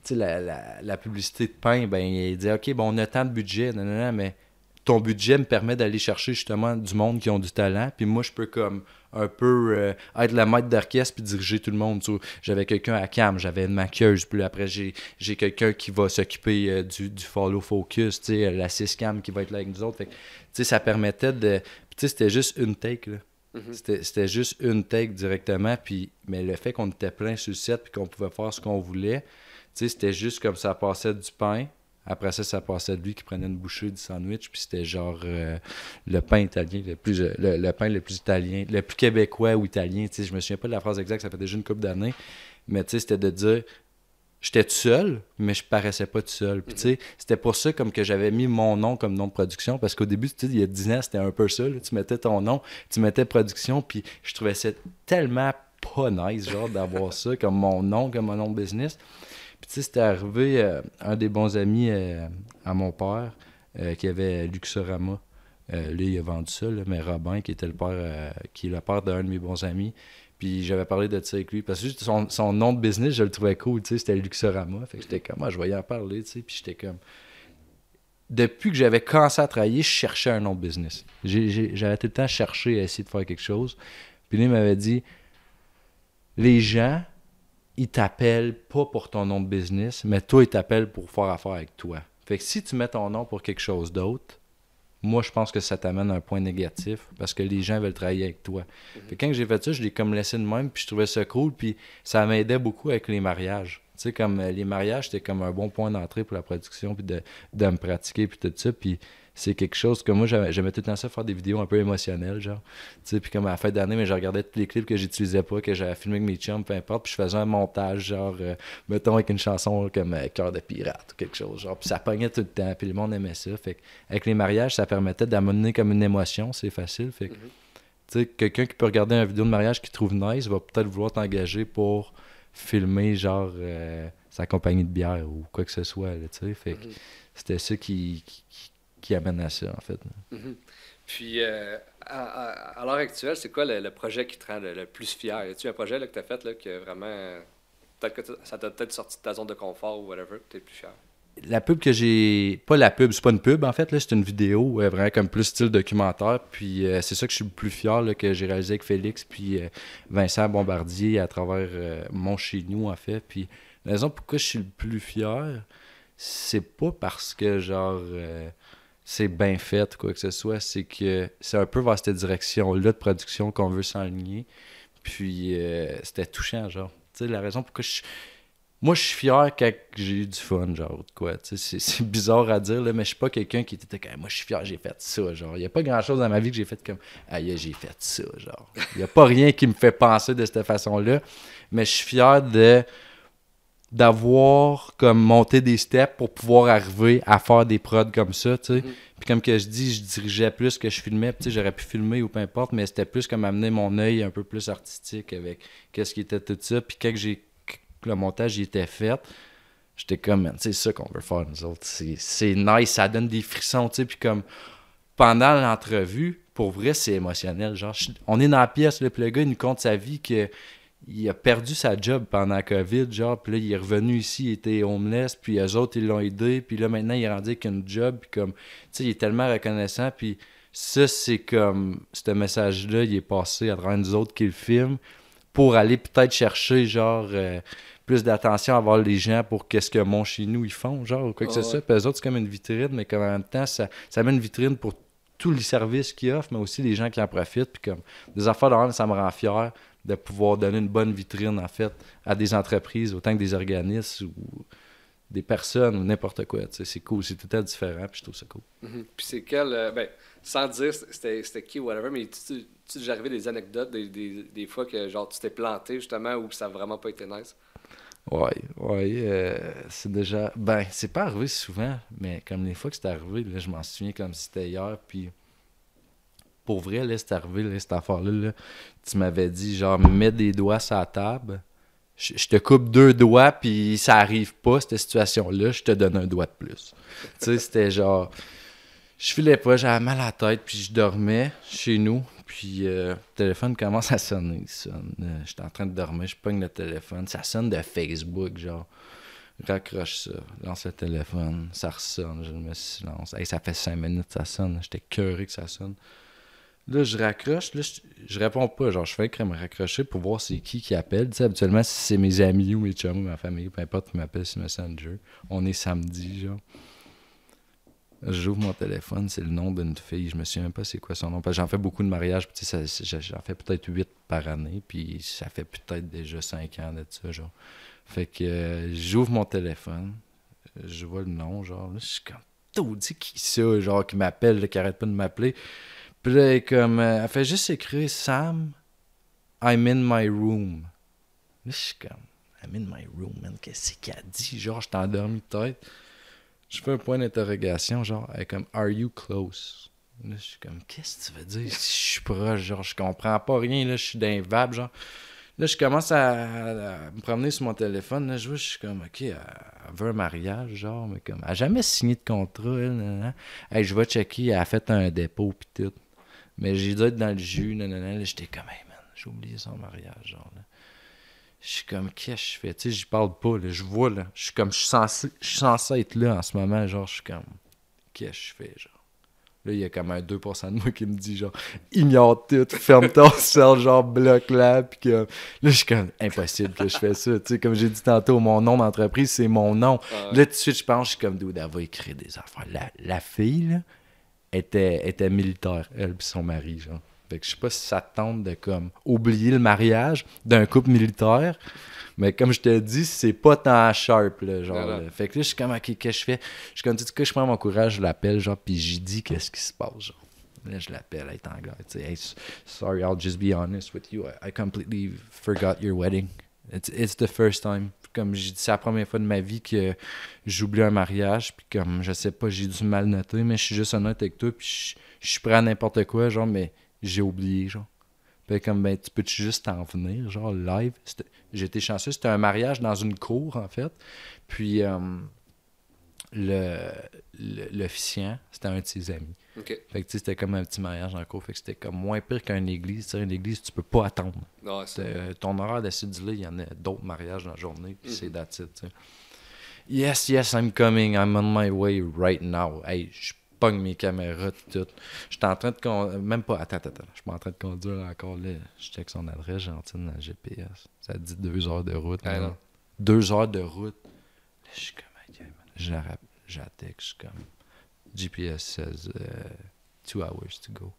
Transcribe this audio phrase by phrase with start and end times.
[0.03, 0.41] tu sais,
[0.81, 3.83] la, publicité de pain, ben, il dit OK, bon, on a tant de budget, non,
[3.83, 4.35] non, non, mais
[4.83, 8.21] ton budget me permet d'aller chercher justement du monde qui ont du talent, puis moi,
[8.21, 8.83] je peux comme
[9.15, 12.03] un peu euh, être la maître d'orchestre puis diriger tout le monde.
[12.41, 14.93] J'avais quelqu'un à cam, j'avais une maquilleuse, puis après j'ai,
[15.35, 19.51] quelqu'un qui va s'occuper euh, du, du, follow focus, la 6 cam qui va être
[19.51, 19.97] là avec nous autres.
[19.97, 21.61] Fait, ça permettait de.
[21.95, 23.09] c'était juste une take.
[23.09, 23.17] Là.
[23.55, 24.03] Mm-hmm.
[24.03, 27.83] C'était, juste une take directement, puis, mais le fait qu'on était plein sur le set
[27.83, 29.23] puis qu'on pouvait faire ce qu'on voulait,
[29.73, 31.67] c'était juste comme ça passait du pain
[32.05, 35.19] après ça, ça passait de lui qui prenait une bouchée du sandwich, puis c'était genre
[35.23, 35.57] euh,
[36.05, 39.65] le pain italien, le plus euh, le, pain le plus italien, le plus québécois ou
[39.65, 40.05] italien.
[40.11, 42.13] Je me souviens pas de la phrase exacte, ça fait déjà une couple d'années,
[42.67, 43.63] mais c'était de dire
[44.45, 46.61] j'étais tout seul, mais je paraissais pas tout seul.
[46.61, 49.95] Puis, c'était pour ça comme que j'avais mis mon nom comme nom de production, parce
[49.95, 51.63] qu'au début, il y a 10 ans, c'était un peu ça.
[51.83, 54.69] tu mettais ton nom, tu mettais production, puis je trouvais ça
[55.07, 58.99] tellement pas nice, genre, d'avoir ça comme mon nom, comme mon nom de business.
[59.65, 62.27] Puis, tu sais, c'était arrivé, euh, un des bons amis euh,
[62.65, 63.35] à mon père,
[63.79, 65.19] euh, qui avait Luxorama.
[65.89, 69.01] lui, il a vendu ça, mais Robin, qui était le père, qui est le père
[69.01, 69.91] d'un de mes bons amis.
[70.37, 71.63] Puis j'avais parlé de ça avec lui.
[71.63, 74.85] Parce que son, son nom de business, je le trouvais cool, tu sais, c'était Luxorama.
[74.85, 76.41] Fait que j'étais comme, moi, ah, je voyais en parler, tu sais.
[76.43, 76.97] Puis j'étais comme.
[78.29, 81.05] Depuis que j'avais commencé à travailler, je cherchais un nom de business.
[81.23, 83.77] J'avais tout le temps cherché à essayer de faire quelque chose.
[84.29, 85.01] Puis lui m'avait dit,
[86.37, 87.03] les gens
[87.77, 91.53] il t'appelle pas pour ton nom de business, mais toi, il t'appelle pour faire affaire
[91.53, 91.99] avec toi.
[92.25, 94.39] Fait que si tu mets ton nom pour quelque chose d'autre,
[95.01, 97.93] moi, je pense que ça t'amène à un point négatif parce que les gens veulent
[97.93, 98.61] travailler avec toi.
[98.61, 99.01] Mhm.
[99.07, 101.05] Fait que quand j'ai fait ça, je l'ai comme laissé de même, puis je trouvais
[101.05, 103.81] ça cool, puis ça m'aidait beaucoup avec les mariages.
[103.95, 106.95] Tu sais, comme euh, les mariages, c'était comme un bon point d'entrée pour la production,
[106.95, 107.21] puis de,
[107.53, 108.73] de me pratiquer, puis tout ça.
[108.73, 108.99] Puis
[109.37, 111.77] c'est quelque chose que moi, j'aimais tout le temps ça, faire des vidéos un peu
[111.77, 112.61] émotionnelles, genre.
[112.63, 114.95] Tu sais, puis comme à la fin d'année, mais je regardais tous les clips que
[114.95, 118.05] j'utilisais pas, que j'avais filmé avec mes chums, peu importe, puis je faisais un montage,
[118.05, 118.55] genre, euh,
[118.87, 121.77] mettons avec une chanson comme euh, Cœur de pirate ou quelque chose, genre.
[121.77, 123.51] Puis ça pognait tout le temps, puis le monde aimait ça.
[123.57, 123.77] Fait
[124.09, 127.11] avec les mariages, ça permettait d'amener comme une émotion, c'est facile.
[127.11, 128.11] Fait que, mm-hmm.
[128.11, 130.87] tu sais, quelqu'un qui peut regarder une vidéo de mariage qui trouve nice va peut-être
[130.87, 132.13] vouloir t'engager pour
[132.53, 136.53] filmer, genre, euh, sa compagnie de bière ou quoi que ce soit, tu sais.
[136.53, 136.97] Fait que mm-hmm.
[137.33, 138.71] c'était ça qui qui
[139.13, 139.99] amène à ça, en fait.
[140.31, 140.55] Mhm.
[141.05, 145.45] Puis, euh, à, l'heure actuelle, c'est quoi le, projet qui te rend le, plus fier?
[145.45, 147.39] Y a-tu un projet là, que tu as fait là, que vraiment.
[147.99, 150.57] Peut-être que ça t'a peut-être sorti de ta zone de confort ou whatever, que tu
[150.57, 150.91] es plus fier?
[151.47, 152.61] La pub que j'ai.
[152.65, 155.29] Pas la pub, c'est pas une pub en fait, c'est une vidéo, euh, vraiment comme
[155.29, 156.39] plus style documentaire.
[156.51, 158.83] Puis euh, c'est ça que je suis le plus fier là, que j'ai réalisé avec
[158.83, 159.59] Félix, puis
[160.09, 161.69] Vincent Bombardier à travers
[162.11, 163.19] mon chez nous en fait.
[163.19, 163.47] Puis
[163.85, 165.61] la raison pourquoi je suis le plus fier,
[166.15, 168.01] c'est pas parce que genre
[169.05, 170.59] c'est bien fait, quoi que ce soit.
[170.59, 174.47] C'est que c'est un peu vers cette direction-là de production qu'on veut s'enligner.
[175.03, 176.91] Puis euh, c'était touchant, genre.
[177.13, 178.01] Tu sais, la raison pourquoi je.
[178.81, 181.37] Moi, je suis fier quand j'ai eu du fun, genre, quoi.
[181.37, 184.19] Tu sais, c'est bizarre à dire, là, mais je suis pas quelqu'un qui était comme,
[184.19, 185.55] moi, je suis fier, j'ai fait ça, genre.
[185.55, 186.97] Il y a pas grand-chose dans ma vie que j'ai fait comme,
[187.29, 188.73] aïe, j'ai fait ça, genre.
[188.95, 191.21] Il y a pas rien qui me fait penser de cette façon-là,
[191.71, 192.83] mais je suis fier de
[193.95, 198.65] d'avoir comme monté des steps pour pouvoir arriver à faire des prods comme ça, tu
[198.65, 198.79] sais.
[198.79, 198.93] Mm-hmm.
[199.19, 201.85] Puis comme que je dis, je dirigeais plus que je filmais, tu sais, j'aurais pu
[201.85, 205.31] filmer ou peu importe, mais c'était plus comme amener mon œil un peu plus artistique
[205.31, 205.59] avec
[205.93, 206.81] qu'est-ce qui était tout ça.
[206.81, 207.45] Puis quand j'ai
[208.03, 209.19] le montage il était fait,
[209.95, 211.87] j'étais comme, c'est ça qu'on veut faire nous autres.
[211.87, 214.05] C'est nice, ça donne des frissons, tu sais.
[214.05, 214.43] Puis comme
[215.15, 217.75] pendant l'entrevue, pour vrai, c'est émotionnel.
[217.75, 217.95] Genre,
[218.27, 220.49] on est dans la pièce, le gars, il nous compte sa vie que
[221.07, 224.45] il a perdu sa job pendant la COVID, genre, puis là, il est revenu ici,
[224.45, 227.49] il était homeless, puis eux autres, ils l'ont aidé, puis là, maintenant, il est rendu
[227.49, 228.59] avec une job, puis comme, tu
[228.91, 230.37] sais, il est tellement reconnaissant, puis
[230.71, 234.97] ça, c'est comme, ce message-là, il est passé à travers nous autres qui le filment,
[235.53, 237.61] pour aller peut-être chercher, genre, euh,
[238.05, 241.27] plus d'attention à voir les gens pour qu'est-ce que mon chez nous ils font, genre,
[241.27, 241.81] ou quoi que ce soit.
[241.81, 244.31] Puis eux autres, c'est comme une vitrine, mais comme en même temps, ça, ça met
[244.31, 244.93] une vitrine pour
[245.37, 247.71] tous les services qu'ils offrent, mais aussi les gens qui en profitent.
[247.71, 248.01] Puis comme
[248.35, 249.71] des affaires de ça me rend fier
[250.05, 251.91] de pouvoir donner une bonne vitrine, en fait,
[252.25, 254.65] à des entreprises, autant que des organismes ou
[255.31, 256.61] des personnes ou n'importe quoi.
[256.69, 258.61] C'est cool, c'est tout à différent, puis je trouve ça cool.
[258.83, 259.05] Mm-hmm.
[259.17, 260.07] Puis c'est quel, euh, ben,
[260.43, 264.43] sans dire c'était qui ou whatever, mais tu, tu déjà arrivé des anecdotes, des, des,
[264.43, 267.25] des, fois que genre tu t'es planté justement ou que ça n'a vraiment pas été
[267.25, 267.55] nice?
[268.31, 270.51] Ouais, ouais, euh, c'est déjà.
[270.55, 273.83] Ben, c'est pas arrivé souvent, mais comme les fois que c'est arrivé, là, je m'en
[273.83, 275.31] souviens comme si c'était hier, puis
[276.65, 278.51] pour vrai, là, c'est arrivé, cette affaire-là,
[279.07, 281.61] tu m'avais dit, genre, mets des doigts sur la table,
[282.17, 286.27] je, te coupe deux doigts, puis ça arrive pas, cette situation-là, je te donne un
[286.27, 286.93] doigt de plus.
[287.39, 288.31] tu sais, c'était genre,
[289.17, 293.13] je filais pas, j'avais mal à la tête, puis je dormais chez nous, puis euh,
[293.13, 294.63] le téléphone commence à sonner.
[294.67, 295.13] Sonne.
[295.21, 297.27] Euh, j'étais en train de dormir, je pogne le téléphone.
[297.27, 298.85] Ça sonne de Facebook, genre.
[299.65, 300.31] Raccroche ça,
[300.63, 303.33] lance le téléphone, ça ressonne, je me silence.
[303.33, 304.79] Hey, ça fait cinq minutes, ça sonne.
[304.81, 305.95] J'étais curieux que ça sonne.
[306.87, 307.81] Là, je raccroche, là,
[308.27, 308.91] je, réponds pas.
[308.91, 311.29] Genre, je fais que me raccrocher pour voir c'est qui qui appelle.
[311.29, 314.11] Tu sais, habituellement, si c'est mes amis ou mes chums ou ma famille, peu importe
[314.11, 315.17] qui m'appelle sur Messenger,
[315.49, 316.59] on est samedi, genre.
[318.27, 320.29] J'ouvre mon téléphone, c'est le nom d'une fille.
[320.29, 321.41] Je me souviens pas c'est quoi son nom.
[321.47, 322.47] J'en fais beaucoup de mariages.
[322.59, 324.81] J'en fais peut-être huit par année.
[324.87, 327.31] Puis ça fait peut-être déjà cinq ans de ça.
[327.31, 327.51] Genre.
[328.05, 330.13] Fait que euh, j'ouvre mon téléphone.
[330.83, 331.63] Je vois le nom.
[331.63, 332.37] Genre, là, je suis comme
[332.73, 335.55] tout dit qui ça, genre, qui m'appelle, qui arrête pas de m'appeler.
[336.25, 338.71] Puis là, elle, comme, euh, elle fait juste écrire Sam,
[339.61, 340.81] I'm in my room.
[341.63, 342.17] Là, je suis comme,
[342.63, 343.55] I'm in my room, man.
[343.61, 344.59] Qu'est-ce qu'elle dit?
[344.59, 345.85] Genre, je t'ai endormi tête
[346.67, 349.91] je fais un point d'interrogation, genre, comme Are you close?
[350.23, 351.71] Là, je suis comme, qu'est-ce que tu veux dire?
[351.71, 352.59] Si je suis proche?
[352.59, 354.89] Genre, je comprends pas rien, là, je suis d'un vape, genre.
[355.59, 358.27] Là, je commence à, me promener sur mon téléphone.
[358.27, 359.37] Là, je vois, je suis comme, OK, elle,
[359.93, 362.77] veut un mariage, genre, mais comme, elle n'a jamais signé de contrat,
[363.71, 363.83] elle.
[363.83, 365.93] je vais checker, elle a fait un dépôt, pis tout.
[366.57, 368.23] Mais j'ai dû être dans le jus, nanana.
[368.23, 370.61] J'étais comme, hey, man, j'ai oublié son mariage, genre, là
[371.65, 372.73] je suis comme, qu'est-ce que je fais?
[372.75, 373.69] Tu sais, j'y parle pas, là.
[373.69, 374.27] Je vois, là.
[374.35, 376.85] Je suis comme, je suis censé, je suis censé être là en ce moment.
[376.85, 377.43] Genre, je suis comme,
[378.13, 378.91] qu'est-ce que je fais, genre?
[379.65, 381.51] Là, il y a comme un 2% de moi qui me dit, genre,
[381.91, 384.83] ignore tout, ferme ton sel, genre, bloque là.
[384.83, 385.25] Puis que, là,
[385.63, 387.39] je suis comme, impossible que je fais ça.
[387.39, 389.99] Tu sais, comme j'ai dit tantôt, mon nom d'entreprise, c'est mon nom.
[390.33, 392.67] Là, tout de suite, je pense, je suis comme, d'où elle va écrire des affaires.
[392.71, 393.77] La, la fille, là,
[394.55, 396.99] était, était militaire, elle et son mari, genre.
[397.29, 400.91] Fait que je sais pas si ça tente de comme oublier le mariage d'un couple
[400.91, 401.57] militaire.
[402.17, 405.01] Mais comme je te dis, c'est pas tant sharp, là, genre.
[405.11, 406.39] Fait que là, je suis comme, OK, qu'est-ce que je fais?
[406.69, 409.23] Je suis comme, tu que je prends mon courage, je l'appelle, genre, puis j'y dis
[409.23, 410.21] qu'est-ce qui se passe, genre.
[410.65, 412.17] Là, je l'appelle, elle est anglais, tu hey,
[412.65, 414.25] sorry, I'll just be honest with you.
[414.41, 416.29] I, completely forgot your wedding.
[416.71, 417.91] It's, it's the first time.
[418.15, 419.93] Comme j'ai dit, c'est la première fois de ma vie que
[420.45, 423.75] j'oublie un mariage, puis comme, je sais pas, j'ai dû mal noter, mais je suis
[423.75, 426.71] juste honnête avec toi, puis je, suis prêt à n'importe quoi, genre, mais
[427.03, 427.87] j'ai oublié, genre.
[428.47, 430.93] Puis comme, ben, tu peux-tu juste t'en venir, genre, live?
[431.51, 433.91] J'étais chanceux, c'était un mariage dans une cour, en fait.
[434.47, 434.97] Puis, euh,
[437.73, 439.35] l'officiant, c'était un de ses amis.
[439.63, 441.43] Fait que, c'était comme un petit mariage dans la cour.
[441.43, 443.07] Fait que c'était comme moins pire qu'une église.
[443.07, 444.39] T'sais, une église, tu peux pas attendre.
[444.61, 444.83] Non,
[445.39, 448.59] ton horaire d'assidu, il y en a d'autres mariages dans la journée, puis c'est that's
[448.59, 448.85] it,
[449.87, 451.13] Yes, yes, I'm coming.
[451.13, 452.81] I'm on my way right now.
[452.85, 454.87] Hey, je pogne mes caméras, tout.
[455.29, 456.19] J'étais en train de conduire.
[456.19, 456.57] Même pas.
[456.57, 458.53] Attends, attends, Je suis en train de conduire encore là.
[458.79, 460.87] Je check son adresse gentille dans le GPS.
[461.01, 462.21] Ça dit deux heures de route.
[462.25, 462.55] Ah,
[462.97, 463.95] deux heures de route.
[464.73, 465.05] je suis comme,
[465.75, 466.95] j'attaque.
[466.97, 467.45] Je suis comme.
[468.15, 469.49] GPS says uh,
[470.05, 470.93] two hours to go.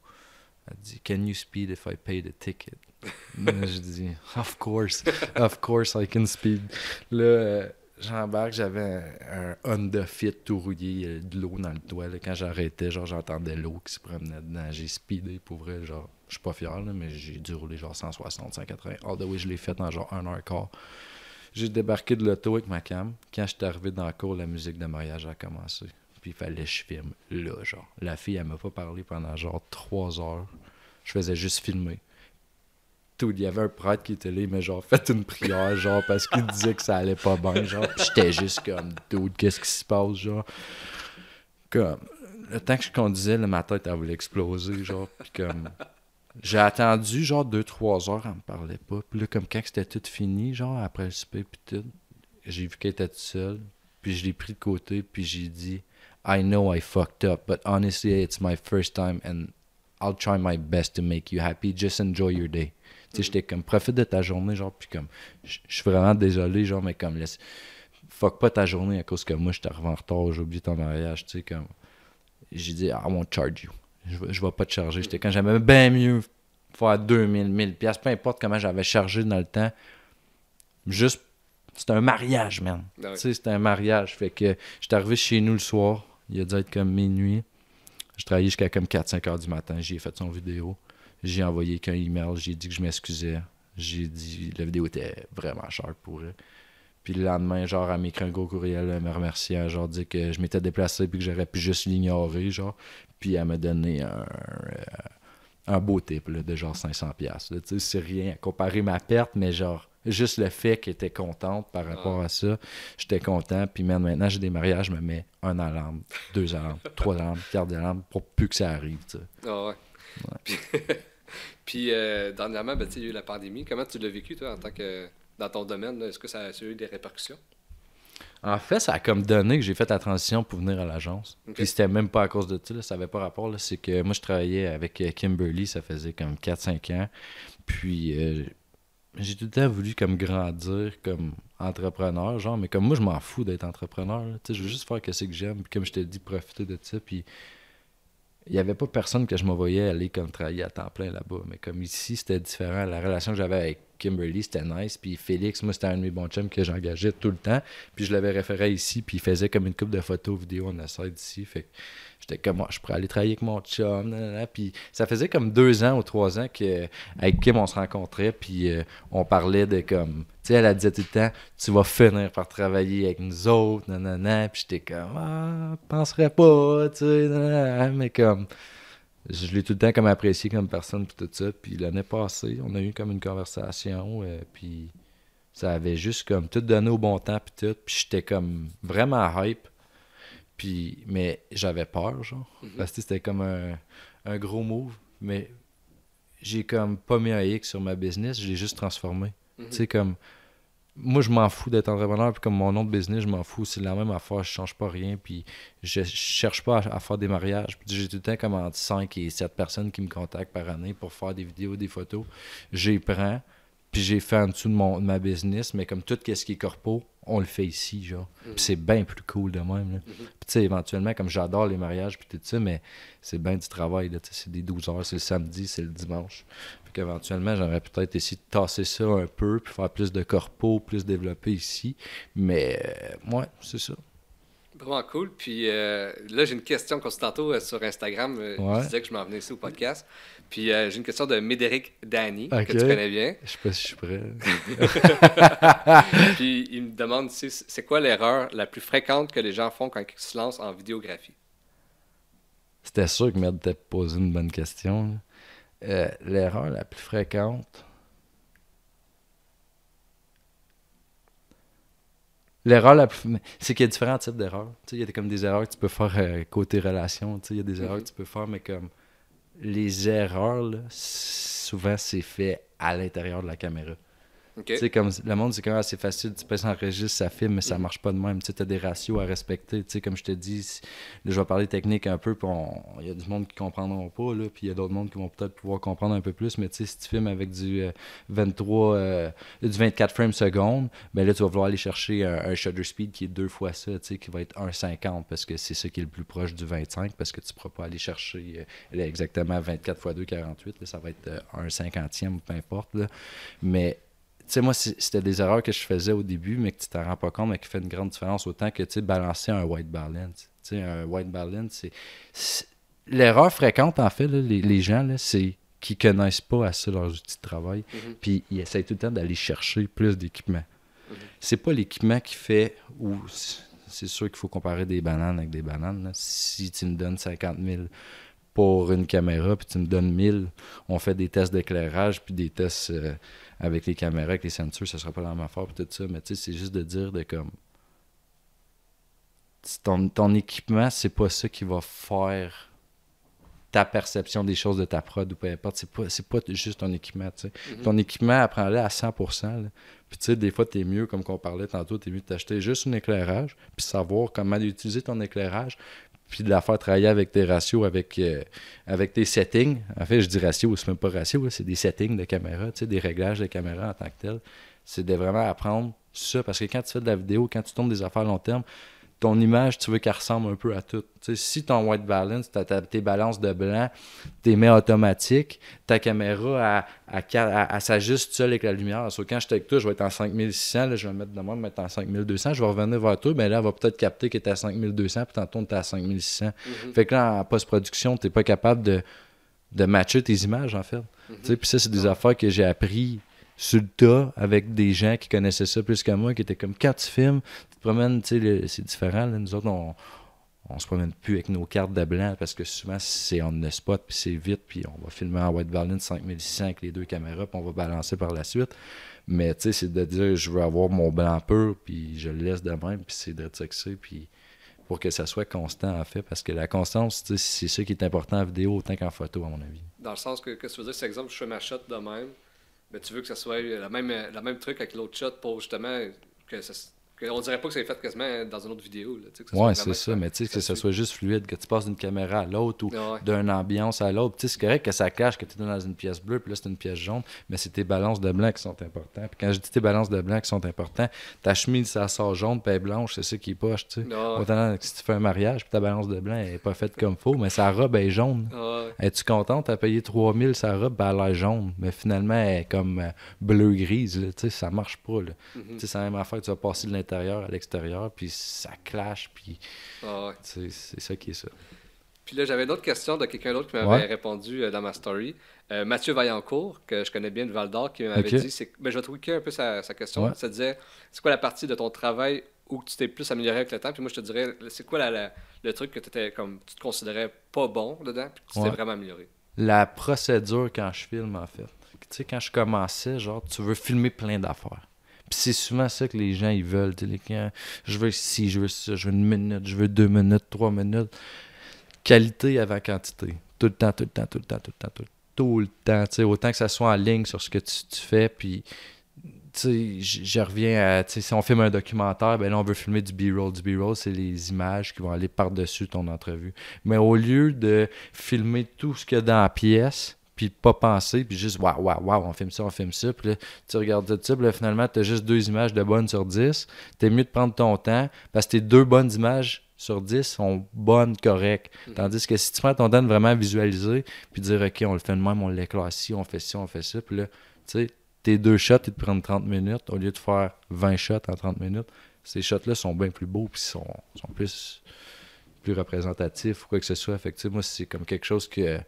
[0.69, 2.79] Elle dit, Can you speed if I pay the ticket?
[3.39, 5.05] je dis, Of course,
[5.37, 6.63] of course I can speed.
[7.11, 7.69] Là, euh,
[8.01, 12.07] j'embarque, j'avais un, Honda Fit tout rouillé, de l'eau dans le toit.
[12.23, 14.71] Quand j'arrêtais, genre j'entendais l'eau qui se promenait dedans.
[14.71, 17.95] J'ai speedé pour vrai, genre, je suis pas fier, là, mais j'ai dû rouler genre
[17.95, 18.97] 160, 180.
[19.05, 20.69] All the way, je l'ai fait en genre un heure quart.
[21.53, 23.15] J'ai débarqué de l'auto avec ma cam.
[23.33, 25.87] Quand j'étais arrivé dans la cour, la musique de mariage a commencé.
[26.27, 27.87] Il fallait que je filme là, genre.
[28.01, 30.47] La fille, elle m'a pas parlé pendant genre trois heures.
[31.05, 32.01] Je faisais juste filmer
[33.17, 33.31] tout.
[33.31, 36.27] Il y avait un prêtre qui était là, mais genre fait une prière, genre, parce
[36.27, 37.87] qu'il disait que ça allait pas bien, genre.
[37.97, 40.45] J'étais juste comme, dude, qu'est-ce qui se passe, genre?
[41.71, 41.99] Comme,
[42.51, 45.09] le temps que je conduisais, là, ma tête, elle voulait exploser, genre.
[45.19, 45.69] Puis comme,
[46.43, 49.01] j'ai attendu, genre, deux, trois heures, elle me parlait pas.
[49.09, 51.85] Puis là, comme quand c'était tout fini, genre, après le souper, puis tout,
[52.45, 53.61] j'ai vu qu'elle était toute seule.
[54.03, 55.83] Puis je l'ai pris de côté, puis j'ai dit,
[56.29, 59.53] I know I fucked up, but honestly, it's my first time, and
[60.01, 61.73] I'll try my best to make you happy.
[61.75, 62.73] Just enjoy your day.
[63.13, 65.07] Tu sais, j'étais comme, profite de ta journée, genre, puis comme,
[65.45, 67.39] je suis vraiment désolé, genre, mais comme, laisse,
[68.11, 70.75] fuck pas ta journée à cause que moi, je t'arrive en retard, j'ai oublié ton
[70.75, 71.67] mariage, tu sais, comme,
[72.51, 73.71] j'ai dit, I won't charge you.
[74.09, 75.03] Je, vais- je vais pas te charger.
[75.03, 76.21] J'étais quand j'aimais bien mieux
[76.75, 79.71] faire 2000, 1000 pièces, peu importe comment j'avais chargé dans le temps.
[80.87, 81.21] Juste,
[81.75, 82.85] c'était un mariage, man.
[83.03, 83.13] Ouais.
[83.15, 84.17] Tu sais, c'était un mariage.
[84.17, 86.07] Fait que j'étais arrivé chez nous le soir.
[86.31, 87.43] Il a dû être comme minuit.
[88.17, 89.77] Je travaillais jusqu'à comme 4-5 heures du matin.
[89.81, 90.77] J'ai fait son vidéo.
[91.23, 92.37] J'ai envoyé qu'un email.
[92.37, 93.41] J'ai dit que je m'excusais.
[93.77, 96.35] J'ai dit la vidéo était vraiment chère pour elle.
[97.05, 100.33] Puis le lendemain, genre, elle m'écrit un gros courriel euh, me remerciant, genre, dit que
[100.33, 102.75] je m'étais déplacé puis que j'aurais pu juste l'ignorer, genre.
[103.21, 104.77] Puis elle m'a donné un, euh,
[105.69, 107.15] un beau tip, là, de genre 500$.
[107.15, 107.61] piastres, là.
[107.61, 111.11] Tu sais, c'est rien à comparer ma perte, mais genre, juste le fait qu'elle était
[111.11, 112.59] contente par rapport à ça,
[112.99, 113.67] j'étais content.
[113.67, 116.03] Puis man, maintenant, j'ai des mariages, je me mets un alarme,
[116.35, 118.99] deux alarmes, trois alarmes, quatre alarmes pour plus que ça arrive.
[119.47, 119.75] Ah ouais.
[120.45, 120.59] Puis,
[121.65, 123.65] puis, euh, dernièrement, ben, il y a eu la pandémie.
[123.65, 125.09] Comment tu l'as vécu, toi, en tant que.
[125.39, 126.03] dans ton domaine?
[126.03, 127.39] Est-ce que ça a, eu des répercussions?
[128.43, 131.39] En fait, ça a comme donné que j'ai fait la transition pour venir à l'agence.
[131.55, 133.53] Puis c'était même pas à cause de ça, ça avait pas rapport.
[133.59, 137.09] C'est que moi, je travaillais avec euh, Kimberly, ça faisait comme 4-5 ans.
[137.65, 138.45] Puis euh,
[139.19, 143.19] j'ai tout le temps voulu comme grandir comme entrepreneur, genre, mais comme moi, je m'en
[143.21, 144.25] fous d'être entrepreneur.
[144.45, 145.63] Tu sais, Je veux juste faire ce que j'aime.
[145.63, 147.01] Puis comme je te dis, profiter de ça.
[147.01, 147.25] Puis
[148.47, 151.11] il n'y avait pas personne que je me voyais aller comme travailler à temps plein
[151.11, 151.43] là-bas.
[151.47, 152.85] Mais comme ici, c'était différent.
[152.85, 154.97] La relation que j'avais avec Kimberly, c'était nice.
[154.97, 157.61] Puis Félix, moi, c'était un de mes bons que j'engageais tout le temps.
[157.95, 160.79] Puis je l'avais référé ici, puis il faisait comme une coupe de photos, vidéos on
[160.83, 161.45] essaie d'ici.
[161.45, 161.69] Fait que
[162.21, 164.15] j'étais comme, moi, je pourrais aller travailler avec mon chum.
[164.53, 166.89] Puis ça faisait comme deux ans ou trois ans que
[167.19, 170.75] avec Kim, on se rencontrait, puis euh, on parlait de comme, tu sais, elle a
[170.75, 174.49] dit tout le temps, tu vas finir par travailler avec nous autres, nanana.
[174.49, 178.47] Puis j'étais comme, ah, penserais pas, tu sais, mais comme,
[179.31, 181.53] je l'ai tout le temps comme apprécié comme personne puis tout ça.
[181.53, 184.91] Puis l'année passée on a eu comme une conversation euh, puis
[185.53, 187.77] ça avait juste comme tout donné au bon temps puis tout.
[187.85, 189.69] Puis j'étais comme vraiment hype.
[190.57, 192.49] Puis mais j'avais peur genre.
[192.77, 193.79] Parce que c'était comme un,
[194.25, 194.97] un gros move.
[195.21, 195.51] Mais
[196.43, 199.33] j'ai comme pas mis un X sur ma business je l'ai juste transformé.
[199.59, 199.67] Mhm.
[199.71, 200.15] tu sais comme
[200.97, 203.65] moi je m'en fous d'être entrepreneur puis comme mon nom de business je m'en fous.
[203.65, 205.45] C'est la même affaire je change pas rien puis
[205.83, 207.79] je cherche pas à, à faire des mariages.
[207.79, 210.69] Puis j'ai tout le temps comme entre 5 et 7 personnes qui me contactent par
[210.69, 212.25] année pour faire des vidéos des photos.
[212.73, 213.41] J'y prends
[213.93, 216.53] puis j'ai fait en dessous de, mon, de ma business mais comme tout ce qui
[216.53, 218.29] est corpo on le fait ici genre.
[218.43, 219.99] Puis c'est bien plus cool de même là.
[220.07, 220.15] Puis
[220.47, 222.81] tu sais éventuellement comme j'adore les mariages puis tout ça mais
[223.21, 224.19] c'est bien du travail là.
[224.23, 226.45] C'est des 12 heures c'est le samedi c'est le dimanche
[226.97, 231.05] qu'éventuellement j'aurais peut-être essayé de tasser ça un peu puis faire plus de corpo plus
[231.05, 231.95] développer ici
[232.35, 233.95] mais euh, ouais c'est ça
[234.79, 235.31] Vraiment cool.
[235.33, 238.37] Puis euh, là, j'ai une question qu'on tantôt euh, sur Instagram.
[238.39, 238.81] euh, Ouais.
[238.81, 240.07] Je disais que je m'en venais ici au podcast.
[240.51, 243.35] Puis j'ai une question de Médéric Dany, que tu connais bien.
[243.43, 244.21] je sais pas si je suis prêt
[246.37, 249.89] Puis il me demande si c'est quoi l'erreur la plus fréquente que les gens font
[249.89, 251.35] quand ils se lancent en vidéographie?
[252.85, 255.09] C'était sûr que Merde t'avait posé une bonne question.
[255.09, 255.15] là.
[255.85, 257.85] Euh, L'erreur la plus fréquente.
[262.65, 263.37] L'erreur la plus.
[263.61, 264.73] C'est qu'il y a différents types d'erreurs.
[264.93, 267.41] Il y a des- comme des erreurs que tu peux faire euh, côté relation.
[267.51, 268.03] Il y a des erreurs Mhm.
[268.03, 268.89] que tu peux faire, mais comme
[269.61, 273.93] les erreurs, là, souvent, c'est fait à l'intérieur de la caméra.
[274.57, 274.65] OK?
[274.67, 276.35] Tu sais, comme le monde, c'est quand même assez facile.
[276.35, 278.41] Tu peux s'enregistrer, ça filme, mais ça marche pas de même.
[278.41, 279.83] Tu sais, as des ratios à respecter.
[279.83, 280.81] Tu sais, comme je te dis,
[281.25, 282.49] là, je vais parler technique un peu, puis
[283.01, 285.11] il y a du monde qui comprendront pas, là, puis il y a d'autres mondes
[285.11, 286.59] qui vont peut-être pouvoir comprendre un peu plus.
[286.59, 287.93] Mais tu sais, si tu filmes avec du euh,
[288.29, 289.31] 23, euh,
[289.63, 293.25] du 24 frames secondes, ben là, tu vas vouloir aller chercher un, shutter speed qui
[293.25, 296.01] est deux fois ça, tu sais, qui va être 1,50 parce que c'est ça qui
[296.01, 299.61] est le plus proche du 25, parce que tu pourras pas aller chercher euh, exactement
[299.61, 300.81] 24 x 2, 48.
[300.81, 302.95] Là, ça va être euh, un cinquantième, peu importe.
[302.95, 303.07] Là.
[303.63, 303.99] Mais
[304.53, 307.17] sais, moi, c'était des erreurs que je faisais au début, mais que tu t'en rends
[307.17, 308.47] pas compte, mais qui fait une grande différence.
[308.47, 310.49] Autant que, tu sais, balancer un white balance.
[310.63, 311.73] Tu sais, un white balance,
[312.33, 312.67] c'est...
[313.09, 317.37] L'erreur fréquente, en fait, là, les, les gens, c'est qu'ils connaissent pas assez leurs outils
[317.37, 318.15] de travail, Mhm.
[318.21, 320.65] puis ils essayent tout le temps d'aller chercher plus d'équipement.
[321.11, 321.17] Mhm.
[321.39, 322.77] C'est pas l'équipement qui fait...
[322.99, 323.15] ou
[323.87, 326.03] C'est sûr qu'il faut comparer des bananes avec des bananes.
[326.05, 326.11] là.
[326.15, 327.83] Si tu me donnes 50 000
[328.53, 330.49] pour une caméra, puis tu me donnes 1000,
[330.89, 333.15] on fait des tests d'éclairage, puis des tests euh,
[333.59, 336.05] avec les caméras, avec les sensors, ça sera pas la même affaire, tout ça.
[336.09, 337.51] Mais tu sais, c'est juste de dire de comme.
[339.83, 342.71] Ton, ton équipement, c'est pas ça qui va faire
[343.73, 345.77] ta perception des choses de ta prod ou peu importe.
[345.77, 347.53] C'est pas, pas juste ton équipement, tu sais.
[347.75, 347.83] Mhm.
[347.83, 349.65] Ton équipement, apprends-le à 100%.
[349.65, 349.69] là.
[350.09, 352.61] Puis tu sais, des fois, t'es mieux, comme qu'on parlait tantôt, t'es mieux de t'acheter
[352.61, 355.77] juste un éclairage, puis savoir comment utiliser ton éclairage,
[356.29, 358.43] puis de la faire travailler avec tes ratios, avec, euh,
[359.13, 359.81] tes settings.
[359.99, 362.99] En fait, je dis ratio, c'est même pas ratio, c'est des settings de caméra, des
[362.99, 364.41] réglages de caméra en tant que tel.
[364.85, 367.73] C'est de vraiment apprendre ça, parce que quand tu fais de la vidéo, quand tu
[367.73, 368.63] tournes des affaires long terme,
[369.19, 371.03] ton image, tu veux qu'elle ressemble un peu à tout.
[371.35, 372.51] si ton white balance,
[372.91, 373.89] tes balances de blanc,
[374.43, 379.11] tes mets automatiques, ta caméra, elle, s'ajuste seule avec la lumière.
[379.11, 381.21] Sauf quand je suis avec toi, je vais être en 5600, là, je vais me
[381.21, 383.65] mettre de moi, me mettre en 5200, je vais revenir vers toi, mais là, elle
[383.65, 386.47] va peut-être capter que tu es à 5200, puis tantôt, tu es à 5600.
[386.47, 386.93] Mm-hmm.
[386.93, 389.03] Fait que là, en post-production, tu n'es pas capable de,
[389.73, 390.99] de matcher tes images, en fait.
[391.33, 391.57] Mm-hmm.
[391.57, 393.21] Puis ça, c'est des affaires que j'ai appris
[393.57, 396.75] sur le tas avec des gens qui connaissaient ça plus que moi, qui étaient comme
[396.79, 397.09] quand tu
[397.81, 399.27] promènes, tu sais, c'est différent.
[399.27, 399.95] Nous autres, on,
[400.69, 403.71] on se promène plus avec nos cartes de blanc parce que souvent c'est on the
[403.71, 407.05] spot puis c'est vite puis on va filmer en white balance 5600 avec les deux
[407.05, 408.75] caméras puis on va balancer par la suite.
[409.29, 412.45] Mais tu sais c'est de dire je veux avoir mon blanc pur puis je le
[412.45, 414.29] laisse de même puis c'est de sexy puis
[414.89, 416.23] pour que ça soit constant en fait.
[416.23, 419.49] Parce que la constance c'est ça qui est important en vidéo autant qu'en photo à
[419.49, 419.83] mon avis.
[419.99, 421.97] Dans le sens que, que tu veux dire c'est exemple je fais ma shot de
[421.97, 422.29] même
[422.93, 425.61] mais tu veux que ça soit le même, le même truc avec l'autre shot pour
[425.61, 426.07] justement
[426.47, 426.73] que ça
[427.23, 429.17] on dirait pas que c'est fait quasiment dans une autre vidéo.
[429.17, 431.87] Là, ouais, c'est ça, mais tu sais, que ce soit juste fluide, que tu passes
[431.87, 432.91] d'une caméra à l'autre ou
[433.25, 434.37] d'une ambiance à l'autre.
[434.37, 436.51] Tu sais, c'est correct que ça cache que tu es dans une pièce bleue, puis
[436.51, 439.31] là, c'est une pièce jaune, mais c'est tes balances de blanc qui sont importantes.
[439.31, 441.11] Puis quand je dis tes balances de blanc qui sont importantes,
[441.43, 444.07] ta chemise, ça sort jaune, puis blanche, c'est ça qui est poche, tu sais.
[444.15, 446.97] Autant que si tu fais un mariage, puis ta balance de blanc n'est pas faite
[446.97, 448.49] comme faut, mais sa robe est jaune.
[448.99, 449.67] Es-tu contente?
[449.67, 452.99] T'as payé 3000 sa robe, ben, elle a l'air jaune, mais finalement, elle est comme
[452.99, 453.11] euh,
[453.41, 455.21] bleu-grise, tu sais, ça marche pas.
[455.55, 458.71] Tu sais, c'est la même affaire, tu vas passer de l'intérieur à l'extérieur, puis ça
[458.85, 459.59] clash, puis
[460.05, 461.49] ah c'est ça qui est ça.
[462.27, 464.93] Puis là, j'avais une autre question de quelqu'un d'autre qui m'avait répondu euh, dans ma
[464.93, 465.37] story.
[465.71, 468.91] Euh, Mathieu Vaillancourt, que je connais bien de Val d'Or, qui m'avait dit, c'est, ben,
[468.91, 470.35] je vais tweaker un peu sa, question.
[470.35, 470.77] Ça disait,
[471.13, 473.93] c'est quoi la partie de ton travail où tu t'es plus amélioré avec le temps?
[473.93, 477.33] Puis moi, je te dirais, c'est quoi le truc que étais, comme, tu te considérais
[477.53, 479.29] pas bon dedans, puis que tu t'es vraiment amélioré?
[479.57, 481.63] La procédure quand je filme, en fait.
[481.63, 484.89] Tu sais, quand je commençais, genre, tu veux filmer plein d'affaires.
[485.31, 486.95] Puis c'est souvent ça que les gens ils veulent.
[487.03, 487.21] Les
[487.85, 490.71] je veux ci, je veux ça, je veux une minute, je veux deux minutes, trois
[490.71, 491.15] minutes.
[492.05, 493.35] Qualité avant quantité.
[493.59, 495.13] Tout le temps, tout le temps, tout le temps, tout le temps, tout le temps.
[495.35, 498.29] Tout le temps autant que ça soit en ligne sur ce que tu, fais.
[498.29, 498.65] Puis
[499.55, 503.53] je reviens à, si on filme un documentaire, ben là, on veut filmer du B-roll.
[503.53, 506.55] Du B-roll, c'est les images qui vont aller par-dessus ton entrevue.
[506.85, 510.75] Mais au lieu de filmer tout ce qu'il y a dans la pièce, puis pas
[510.75, 513.77] penser, puis juste waouh, waouh, waouh, on filme ça, on filme ça, puis là, tu
[513.79, 516.67] regardes ça, puis là, finalement, tu as juste deux images de bonnes sur dix.
[516.99, 520.67] T'es mieux de prendre ton temps parce que tes deux bonnes images sur dix sont
[520.75, 521.73] bonnes, correctes.
[521.73, 521.95] Mm-hmm.
[521.95, 524.99] Tandis que si tu prends ton temps de vraiment visualiser, puis dire, OK, on le
[524.99, 527.33] fait de même, on l'éclaire ici, on fait ci, on fait ça, puis là, tu
[527.67, 527.91] sais,
[528.23, 531.35] tes deux shots, ils te prennent 30 minutes au lieu de faire 20 shots en
[531.35, 531.89] 30 minutes.
[532.25, 534.83] Ces shots-là sont bien plus beaux, puis sont, sont plus,
[535.63, 537.17] plus représentatifs ou quoi que ce soit.
[537.19, 538.81] Fait moi, c'est comme quelque chose que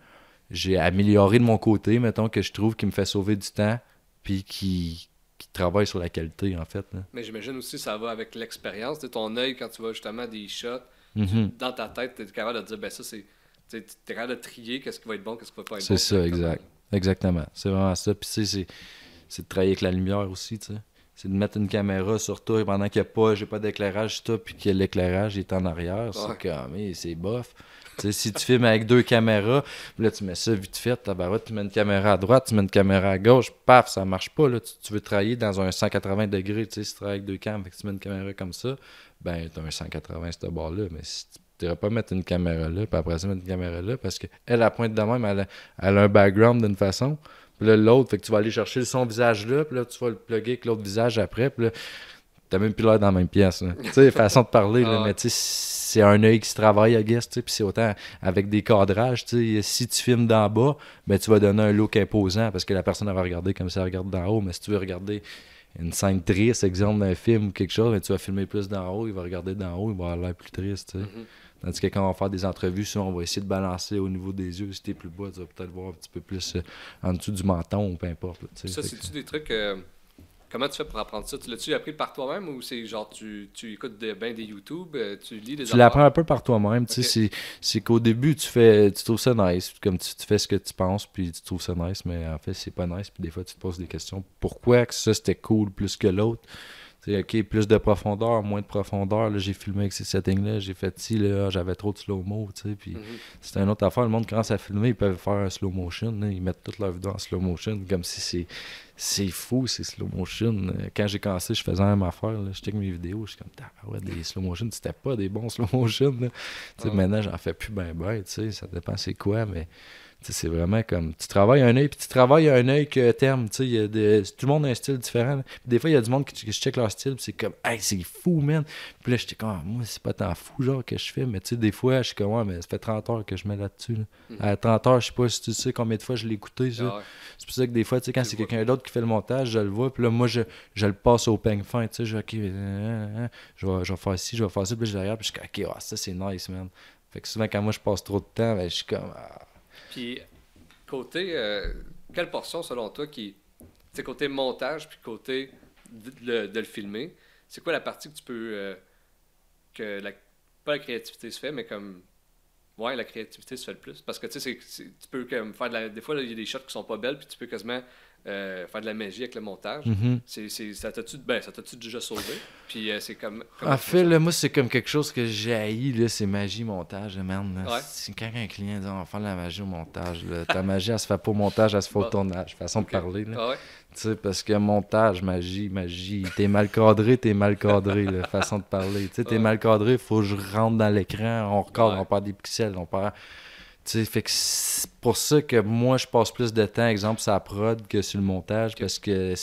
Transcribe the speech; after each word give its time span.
j'ai 0.51 0.79
amélioré 0.79 1.39
de 1.39 1.45
mon 1.45 1.59
côté, 1.59 1.99
mettons, 1.99 2.29
que 2.29 2.43
je 2.43 2.53
trouve 2.53 2.75
qui 2.77 2.87
me 2.87 2.91
fait 2.91 3.05
sauver 3.05 3.37
du 3.37 3.51
temps, 3.51 3.79
puis 4.23 4.43
qui, 4.45 5.09
travaille 5.53 5.87
sur 5.87 5.99
la 5.99 6.09
qualité, 6.09 6.57
en 6.57 6.65
fait. 6.65 6.85
Mais 7.13 7.23
j'imagine 7.23 7.57
aussi 7.57 7.79
ça 7.79 7.97
va 7.97 8.11
avec 8.11 8.35
l'expérience. 8.35 8.99
Ton 9.11 9.37
œil, 9.37 9.57
quand 9.57 9.69
tu 9.69 9.83
vois 9.83 9.93
justement 9.93 10.27
des 10.27 10.47
shots, 10.49 10.81
mm-hmm. 11.17 11.57
dans 11.57 11.73
ta 11.73 11.89
tête, 11.89 12.15
tu 12.17 12.23
es 12.23 12.27
capable 12.27 12.61
de 12.61 12.65
dire, 12.65 12.79
ben 12.79 12.91
ça, 12.91 13.03
c'est. 13.03 13.25
Tu 13.69 13.77
es 13.77 13.85
capable 14.07 14.31
de 14.31 14.41
trier 14.41 14.81
qu'est-ce 14.81 14.99
qui 15.01 15.09
va 15.09 15.15
être 15.15 15.23
bon, 15.23 15.37
qu'est-ce 15.37 15.51
qui 15.51 15.57
va 15.57 15.65
pas 15.65 15.77
être 15.77 15.89
bon. 15.89 15.97
C'est 15.97 15.99
ça, 15.99 16.27
exact. 16.27 16.63
Exactement. 16.93 17.45
C'est 17.55 17.69
vraiment 17.69 17.95
ça. 17.95 18.15
Puis, 18.15 18.29
tu 18.33 18.47
sais, 18.47 18.67
c'est 19.29 19.43
de 19.43 19.49
travailler 19.49 19.73
avec 19.73 19.83
la 19.83 19.91
lumière 19.91 20.29
aussi, 20.31 20.59
tu 20.59 20.73
sais. 20.73 20.81
C'est 21.15 21.29
de 21.29 21.35
mettre 21.35 21.57
une 21.57 21.69
caméra 21.69 22.19
sur 22.19 22.45
toi 22.45 22.65
pendant 22.65 22.89
qu'il 22.89 23.03
n'y 23.03 23.09
a 23.09 23.11
pas, 23.11 23.35
j'ai 23.35 23.47
pas 23.47 23.59
d'éclairage 23.59 24.23
toi, 24.23 24.43
puis 24.43 24.55
que 24.55 24.71
l'éclairage 24.71 25.37
est 25.37 25.53
en 25.53 25.65
arrière. 25.67 26.13
C'est 26.15 26.49
comme, 26.49 26.95
c'est 26.95 27.17
bof 27.17 27.55
si 28.11 28.33
tu 28.33 28.45
filmes 28.45 28.65
avec 28.65 28.87
deux 28.87 29.03
caméras, 29.03 29.65
là, 29.99 30.11
tu 30.11 30.25
mets 30.25 30.35
ça 30.35 30.55
vite 30.55 30.77
fait, 30.77 31.01
tu 31.45 31.53
mets 31.53 31.63
une 31.63 31.71
caméra 31.71 32.13
à 32.13 32.17
droite, 32.17 32.47
tu 32.49 32.55
mets 32.55 32.63
une 32.63 32.71
caméra 32.71 33.11
à 33.11 33.19
gauche, 33.19 33.51
paf, 33.67 33.89
ça 33.89 34.05
marche 34.05 34.31
pas. 34.31 34.49
Là. 34.49 34.61
Tu, 34.61 34.93
veux 34.93 35.01
travailler 35.01 35.37
dans 35.37 35.61
un 35.61 35.71
180 35.71 36.29
degrés, 36.29 36.67
tu 36.67 36.85
si 36.85 36.93
tu 36.93 36.97
travailles 36.97 37.17
avec 37.17 37.25
deux 37.25 37.37
caméras, 37.37 37.71
tu 37.79 37.87
mets 37.87 37.93
une 37.93 37.99
caméra 37.99 38.33
comme 38.33 38.53
ça, 38.53 38.77
ben, 39.21 39.49
tu 39.53 39.61
as 39.61 39.63
un 39.63 39.71
180 39.71 40.31
ce 40.41 40.47
bord-là. 40.47 40.85
Mais 40.91 41.01
si 41.03 41.27
tu 41.59 41.67
ne 41.67 41.75
pas 41.75 41.91
mettre 41.91 42.13
une 42.13 42.25
caméra 42.25 42.69
là, 42.69 42.87
puis 42.87 42.99
après 42.99 43.19
ça, 43.19 43.27
mettre 43.27 43.41
une 43.41 43.47
caméra 43.49 43.83
là, 43.83 43.97
parce 43.97 44.19
qu'elle, 44.19 44.59
la 44.59 44.71
pointe 44.71 44.95
de 44.95 45.03
même, 45.03 45.25
elle 45.25 45.41
a, 45.41 45.47
elle 45.83 45.99
un 45.99 46.09
background 46.09 46.63
d'une 46.65 46.77
façon. 46.77 47.19
Puis 47.59 47.67
là, 47.67 47.77
l'autre, 47.77 48.11
fait 48.11 48.19
que 48.19 48.25
tu 48.25 48.31
vas 48.31 48.39
aller 48.39 48.53
chercher 48.53 48.85
son 48.85 49.05
visage 49.05 49.47
là, 49.47 49.65
puis 49.65 49.77
là, 49.77 49.85
tu 49.85 49.99
vas 49.99 50.11
le 50.11 50.17
plugger 50.17 50.53
avec 50.53 50.65
l'autre 50.65 50.83
visage 50.83 51.19
après, 51.19 51.51
t'as 52.49 52.59
même 52.59 52.73
plus 52.73 52.85
l'air 52.85 52.99
dans 52.99 53.07
la 53.07 53.13
même 53.13 53.29
pièce. 53.29 53.65
Tu 53.83 53.93
sais, 53.93 54.11
façon 54.11 54.43
de 54.43 54.47
parler, 54.47 54.83
là, 54.83 54.99
ah 55.01 55.05
mais 55.07 55.15
tu 55.15 55.29
sais, 55.29 55.69
c'est 55.89 56.03
un 56.03 56.23
œil 56.23 56.41
qui 56.41 56.49
se 56.49 56.55
travaille, 56.55 56.95
I 56.95 57.05
guess, 57.05 57.27
puis 57.29 57.43
c'est 57.47 57.63
autant 57.63 57.95
avec 58.21 58.49
des 58.49 58.63
cadrages, 58.63 59.25
si 59.27 59.89
tu 59.89 60.03
filmes 60.03 60.27
d'en 60.27 60.49
bas, 60.51 60.77
ben, 61.07 61.19
tu 61.19 61.31
vas 61.31 61.41
donner 61.41 61.63
un 61.63 61.73
look 61.73 61.97
imposant 61.97 62.51
parce 62.51 62.65
que 62.65 62.75
la 62.75 62.83
personne 62.83 63.11
va 63.13 63.23
regarder 63.23 63.55
comme 63.55 63.71
ça 63.71 63.81
elle 63.81 63.87
regarde 63.87 64.11
d'en 64.11 64.27
haut, 64.27 64.41
mais 64.41 64.53
si 64.53 64.61
tu 64.61 64.71
veux 64.71 64.79
regarder 64.79 65.23
une 65.79 65.93
scène 65.93 66.23
triste, 66.23 66.65
exemple 66.65 67.01
d'un 67.01 67.15
film 67.15 67.49
ou 67.49 67.53
quelque 67.53 67.73
chose, 67.73 67.93
ben, 67.93 68.01
tu 68.01 68.13
vas 68.13 68.19
filmer 68.19 68.47
plus 68.47 68.69
d'en 68.69 68.89
haut, 68.91 69.07
il 69.07 69.15
va 69.15 69.23
regarder 69.23 69.55
d'en 69.55 69.77
haut, 69.77 69.91
il 69.91 69.97
va 69.97 70.13
avoir 70.13 70.17
l'air 70.17 70.35
plus 70.35 70.51
triste, 70.51 70.97
mm-hmm. 70.97 71.25
Tandis 71.61 71.81
que 71.81 71.89
quand 71.89 72.05
on 72.05 72.09
va 72.09 72.15
faire 72.15 72.31
des 72.31 72.45
entrevues, 72.45 72.87
on 72.97 73.13
va 73.13 73.23
essayer 73.23 73.43
de 73.43 73.49
balancer 73.49 73.99
au 73.99 74.09
niveau 74.09 74.33
des 74.33 74.61
yeux. 74.61 74.73
Si 74.73 74.81
t'es 74.83 74.95
plus 74.95 75.09
bas, 75.09 75.27
tu 75.33 75.41
vas 75.41 75.47
peut-être 75.47 75.71
voir 75.71 75.89
un 75.89 75.93
petit 75.93 76.09
peu 76.09 76.21
plus 76.21 76.55
euh, 76.55 76.63
en 77.03 77.13
dessous 77.13 77.33
du 77.33 77.43
menton 77.43 77.91
ou 77.91 77.97
peu 77.97 78.07
importe. 78.07 78.43
ça, 78.55 78.83
c'est-tu 78.83 79.11
des 79.11 79.25
trucs... 79.25 79.51
Euh, 79.51 79.77
Comment 80.51 80.69
tu 80.69 80.77
fais 80.77 80.85
pour 80.85 80.99
apprendre 80.99 81.27
ça? 81.27 81.37
Tu 81.37 81.51
l'as-tu 81.51 81.75
appris 81.75 81.93
par 81.93 82.13
toi-même 82.13 82.49
ou 82.49 82.63
c'est 82.63 82.87
genre 82.87 83.09
tu, 83.09 83.51
tu 83.53 83.75
écoutes 83.75 83.99
bien 83.99 84.33
des 84.33 84.45
YouTube, 84.45 84.89
euh, 84.95 85.17
tu 85.23 85.39
lis 85.39 85.57
des 85.57 85.65
Tu 85.65 85.77
l'apprends 85.77 86.05
un 86.05 86.11
peu 86.11 86.25
par 86.25 86.43
toi-même. 86.43 86.87
C'est 86.89 87.81
qu'au 87.83 88.01
début, 88.01 88.35
tu 88.35 88.49
fais 88.49 88.91
tu 88.91 89.05
trouves 89.05 89.21
ça 89.21 89.35
nice. 89.35 89.75
Comme 89.83 89.99
tu, 89.99 90.09
fais 90.27 90.39
ce 90.39 90.49
que 90.49 90.57
tu 90.57 90.73
penses, 90.73 91.07
puis 91.07 91.33
tu 91.33 91.43
trouves 91.43 91.63
ça 91.63 91.75
nice, 91.75 92.05
mais 92.05 92.27
en 92.27 92.39
fait, 92.39 92.55
c'est 92.55 92.71
pas 92.71 92.87
nice. 92.87 93.11
Puis 93.11 93.23
des 93.23 93.31
fois, 93.31 93.45
tu 93.45 93.55
te 93.55 93.61
poses 93.61 93.79
des 93.79 93.87
questions. 93.87 94.25
Pourquoi 94.41 94.87
que 94.87 94.95
ça 94.95 95.13
c'était 95.13 95.35
cool 95.35 95.71
plus 95.71 95.97
que 95.97 96.09
l'autre? 96.09 96.43
Sais, 97.11 97.19
ok, 97.21 97.43
plus 97.49 97.67
de 97.69 97.77
profondeur, 97.79 98.43
moins 98.43 98.61
de 98.61 98.67
profondeur. 98.67 99.31
Là, 99.31 99.39
j'ai 99.39 99.53
filmé 99.53 99.81
avec 99.81 99.93
ces 99.93 100.05
settings-là, 100.05 100.59
j'ai 100.61 100.75
fait 100.75 100.99
ci, 100.99 101.19
là, 101.19 101.51
j'avais 101.51 101.75
trop 101.75 101.93
de 101.93 101.99
slow-mo, 101.99 102.49
tu 102.55 102.63
sais. 102.71 102.75
Puis 102.77 102.93
Mhm. 102.93 103.01
c'est 103.41 103.59
une 103.61 103.69
autre 103.69 103.85
affaire. 103.87 104.05
Le 104.05 104.09
monde 104.11 104.27
commence 104.27 104.51
à 104.51 104.59
filmer, 104.59 104.89
ils 104.89 104.95
peuvent 104.95 105.17
faire 105.19 105.35
un 105.35 105.51
slow 105.51 105.71
motion. 105.71 106.13
là, 106.13 106.29
ils 106.29 106.41
mettent 106.43 106.63
toute 106.65 106.79
leur 106.79 106.93
vidéo 106.93 107.13
en 107.13 107.19
slow 107.19 107.41
motion, 107.41 107.81
comme 107.89 108.05
si 108.05 108.21
c'est. 108.21 108.47
C'est 109.01 109.29
fou, 109.29 109.69
c'est 109.69 109.85
slow 109.85 110.09
motion. 110.13 110.75
Quand 110.97 111.07
j'ai 111.07 111.21
commencé, 111.21 111.55
je 111.55 111.63
faisais 111.63 111.81
la 111.85 111.91
même 111.91 112.03
affaire. 112.03 112.33
Là. 112.33 112.51
Je 112.53 112.61
check 112.61 112.75
mes 112.75 112.91
vidéos, 112.91 113.27
je 113.27 113.31
suis 113.35 113.39
comme, 113.39 113.49
ah 113.63 113.89
ouais, 113.89 114.01
des 114.01 114.25
slow 114.25 114.43
motion, 114.43 114.69
c'était 114.73 114.93
pas 114.93 115.15
des 115.15 115.29
bons 115.29 115.49
slow 115.55 115.69
motion. 115.73 116.13
Là. 116.21 116.29
Maintenant, 116.93 117.23
j'en 117.23 117.39
fais 117.39 117.53
plus 117.55 117.71
ben 117.71 117.93
ben, 117.95 118.25
tu 118.25 118.33
sais, 118.33 118.51
ça 118.51 118.67
dépend 118.67 118.97
c'est 118.97 119.15
quoi, 119.15 119.47
mais 119.47 119.69
c'est 120.21 120.49
vraiment 120.49 120.83
comme, 120.83 121.15
tu 121.15 121.27
travailles 121.29 121.63
un 121.63 121.77
œil, 121.77 121.89
puis 121.89 121.99
tu 122.01 122.09
travailles 122.09 122.49
un 122.51 122.69
œil 122.69 122.87
que 122.89 123.11
t'aimes, 123.13 123.49
tu 123.49 123.69
sais, 123.71 123.89
des- 123.89 124.23
tout 124.37 124.47
le 124.47 124.53
monde 124.53 124.67
a 124.67 124.69
un 124.69 124.75
style 124.75 124.99
différent. 124.99 125.43
des 125.65 125.79
fois, 125.79 125.89
il 125.91 125.93
y 125.93 125.97
a 125.97 126.01
du 126.01 126.11
monde 126.11 126.25
qui, 126.25 126.45
qui 126.45 126.53
check 126.53 126.77
leur 126.77 126.91
style, 126.91 127.15
puis 127.15 127.25
c'est 127.25 127.33
comme, 127.33 127.53
hey, 127.65 127.79
c'est 127.81 128.03
fou, 128.03 128.41
man. 128.41 128.65
Puis 129.03 129.13
là, 129.13 129.17
j'étais 129.19 129.37
comme, 129.37 129.49
Ah, 129.51 129.63
moi, 129.65 129.83
c'est 129.87 130.03
pas 130.03 130.13
tant 130.13 130.35
fou, 130.35 130.63
genre, 130.63 130.85
que 130.85 130.99
je 130.99 131.13
fais, 131.13 131.25
mais 131.25 131.41
tu 131.41 131.51
sais, 131.51 131.57
des 131.57 131.73
fois, 131.73 131.99
je 132.03 132.09
suis 132.09 132.15
comme, 132.15 132.33
ouais, 132.33 132.45
mais 132.45 132.57
ça 132.61 132.69
fait 132.69 132.79
30 132.79 133.09
heures 133.11 133.25
que 133.25 133.37
je 133.37 133.47
mets 133.49 133.57
là-dessus. 133.57 133.95
là. 133.95 134.05
Mhm. 134.31 134.37
À 134.41 134.57
30 134.57 134.87
heures, 134.89 135.01
je 135.01 135.07
sais 135.07 135.13
pas 135.13 135.29
si 135.29 135.41
tu 135.41 135.53
sais 135.55 135.73
combien 135.73 135.97
de 135.97 136.03
fois 136.03 136.17
je 136.17 136.27
l'ai 136.27 136.35
écouté, 136.35 136.71
ça. 136.73 136.83
Ah 136.93 136.97
ouais. 136.99 137.03
C'est 137.39 137.47
pour 137.47 137.55
ça 137.55 137.67
que 137.67 137.73
des 137.73 137.85
fois, 137.85 138.01
tu 138.01 138.07
sais, 138.07 138.13
quand 138.13 138.25
c'est 138.25 138.37
quelqu'un 138.37 138.65
d'autre 138.65 138.83
qui 138.83 138.91
fait 138.93 139.01
le 139.01 139.07
montage, 139.07 139.51
je 139.51 139.61
le 139.61 139.69
vois, 139.71 139.95
puis 139.95 140.03
là, 140.03 140.11
moi, 140.11 140.27
je, 140.27 140.41
je 140.75 140.87
le 140.87 140.93
passe 140.95 141.29
au 141.29 141.39
peigne 141.39 141.63
fin, 141.63 141.87
tu 141.87 141.95
sais, 141.97 142.05
je 142.07 142.17
vais, 142.17 142.23
ok, 142.23 142.35
euh, 142.35 142.49
euh, 143.25 143.29
je 143.57 143.67
vais, 143.67 143.85
je 143.85 143.93
vais 143.93 143.97
faire 143.97 144.19
ci, 144.19 144.37
je 144.37 144.43
vais 144.45 144.51
faire 144.51 144.67
ça, 144.67 144.75
puis 144.77 144.87
je 144.87 144.99
regarde, 144.99 145.19
puis 145.21 145.29
je 145.35 145.41
suis 145.41 145.41
comme, 145.63 145.67
ok, 145.69 145.73
ah, 145.77 145.81
ça, 145.81 145.97
c'est 145.97 146.13
nice, 146.13 146.49
man. 146.49 146.69
Fait 147.11 147.21
que 147.23 147.29
souvent, 147.29 147.47
quand 147.47 147.63
moi, 147.63 147.73
je 147.73 147.79
passe 147.81 148.05
trop 148.05 148.19
de 148.21 148.27
temps, 148.35 148.55
ben, 148.57 148.69
je 148.69 148.75
suis 148.75 148.85
comme, 148.85 149.11
ah, 149.17 149.39
Puis, 149.99 150.21
côté, 150.87 151.37
euh, 151.37 151.73
quelle 152.15 152.31
portion 152.31 152.63
selon 152.63 152.89
toi 152.89 153.09
qui. 153.09 153.35
C'est 153.93 154.05
côté 154.05 154.29
montage, 154.29 154.89
puis 154.89 154.99
côté 155.03 155.51
de, 155.91 156.49
le 156.55 156.63
filmer, 156.63 157.17
c'est 157.49 157.65
quoi 157.65 157.73
la 157.73 157.81
partie 157.81 158.09
que 158.09 158.15
tu 158.15 158.23
peux. 158.23 158.53
euh, 158.55 158.77
que 159.75 160.01
la, 160.01 160.13
pas 160.65 160.77
la 160.77 160.79
créativité 160.79 161.33
se 161.33 161.41
fait, 161.41 161.51
mais 161.51 161.65
comme. 161.65 162.03
Ouais, 162.77 162.95
la 162.95 163.03
créativité 163.03 163.57
se 163.57 163.65
fait 163.65 163.73
le 163.73 163.79
plus? 163.79 164.01
Parce 164.03 164.21
que 164.21 164.29
tu 164.29 164.39
sais, 164.39 164.57
tu 164.57 165.09
peux 165.11 165.25
comme 165.25 165.53
faire 165.53 165.69
de 165.69 165.75
la. 165.75 165.89
Des 165.89 166.01
fois, 166.01 166.15
il 166.21 166.29
y 166.29 166.33
a 166.33 166.37
des 166.37 166.47
shots 166.47 166.61
qui 166.61 166.73
sont 166.73 166.85
pas 166.85 166.97
belles, 166.97 167.19
puis 167.19 167.27
tu 167.27 167.37
peux 167.37 167.47
quasiment 167.47 167.83
euh, 168.27 168.67
faire 168.67 168.81
de 168.81 168.87
la 168.87 168.95
magie 168.95 169.23
avec 169.23 169.35
le 169.35 169.41
montage. 169.41 169.87
mhm. 169.87 170.21
C'est, 170.27 170.49
c'est- 170.49 170.75
ça 170.75 170.93
t'a-tu 170.93 171.17
ben, 171.19 171.41
déjà 171.81 172.01
sauvé? 172.01 172.23
Puis 172.69 172.91
euh, 172.91 173.01
c'est 173.01 173.15
comme. 173.15 173.43
En 173.65 173.77
fait, 173.79 174.05
là, 174.05 174.19
moi, 174.19 174.33
c'est 174.33 174.51
comme 174.51 174.69
quelque 174.69 174.89
chose 174.89 175.13
que 175.13 175.25
j'ai 175.25 175.55
haï, 175.55 175.93
là, 175.93 176.09
c'est 176.09 176.27
magie, 176.27 176.65
montage. 176.65 177.17
Ouais. 177.17 177.81
C'est 177.83 178.13
quand 178.13 178.31
un 178.35 178.47
client 178.47 178.81
dit, 178.81 178.87
on 178.87 178.99
va 178.99 179.05
faire 179.07 179.21
de 179.21 179.25
la 179.25 179.35
magie 179.37 179.63
au 179.63 179.67
montage, 179.67 180.25
là. 180.25 180.45
Ta 180.45 180.63
magie, 180.63 180.91
elle 180.91 180.99
se 180.99 181.07
fait 181.07 181.17
pas 181.17 181.31
au 181.31 181.35
montage, 181.35 181.75
elle 181.75 181.83
se 181.83 181.89
fait 181.89 181.99
au 181.99 182.05
tournage. 182.11 182.55
Façon 182.57 182.83
de 182.83 182.87
parler, 182.87 183.25
là. 183.25 183.37
Ah 183.39 183.49
ouais? 183.51 183.57
Tu 183.95 184.01
sais, 184.03 184.17
parce 184.17 184.43
que 184.43 184.53
montage, 184.53 185.23
magie, 185.23 185.71
magie, 185.71 186.25
t'es 186.37 186.47
mal 186.49 186.69
cadré, 186.69 187.17
t'es 187.17 187.33
mal 187.33 187.57
cadré, 187.57 188.07
façon 188.31 188.59
de 188.59 188.63
parler. 188.65 189.09
Tu 189.09 189.15
sais, 189.15 189.25
t'es 189.25 189.37
Ouais. 189.37 189.39
mal 189.39 189.59
cadré, 189.59 189.97
faut 189.97 190.19
que 190.19 190.25
je 190.27 190.37
rentre 190.37 190.77
dans 190.77 190.91
l'écran, 190.95 191.51
on 191.51 191.63
Ouais. 191.63 191.97
on 191.99 192.05
perd 192.05 192.25
des 192.25 192.33
pixels, 192.35 192.75
on 192.77 192.85
perd... 192.85 193.13
Fait 193.89 194.23
que 194.23 194.31
c'est 194.31 194.91
pour 195.01 195.17
ça 195.17 195.41
que 195.43 195.61
moi, 195.61 195.97
je 195.97 196.07
passe 196.07 196.31
plus 196.31 196.53
de 196.53 196.67
temps, 196.67 196.87
exemple, 196.89 197.21
sur 197.21 197.33
la 197.33 197.41
prod 197.41 197.87
que 197.87 198.03
sur 198.03 198.21
le 198.21 198.27
montage, 198.27 198.75
parce 198.77 198.99
que, 198.99 199.35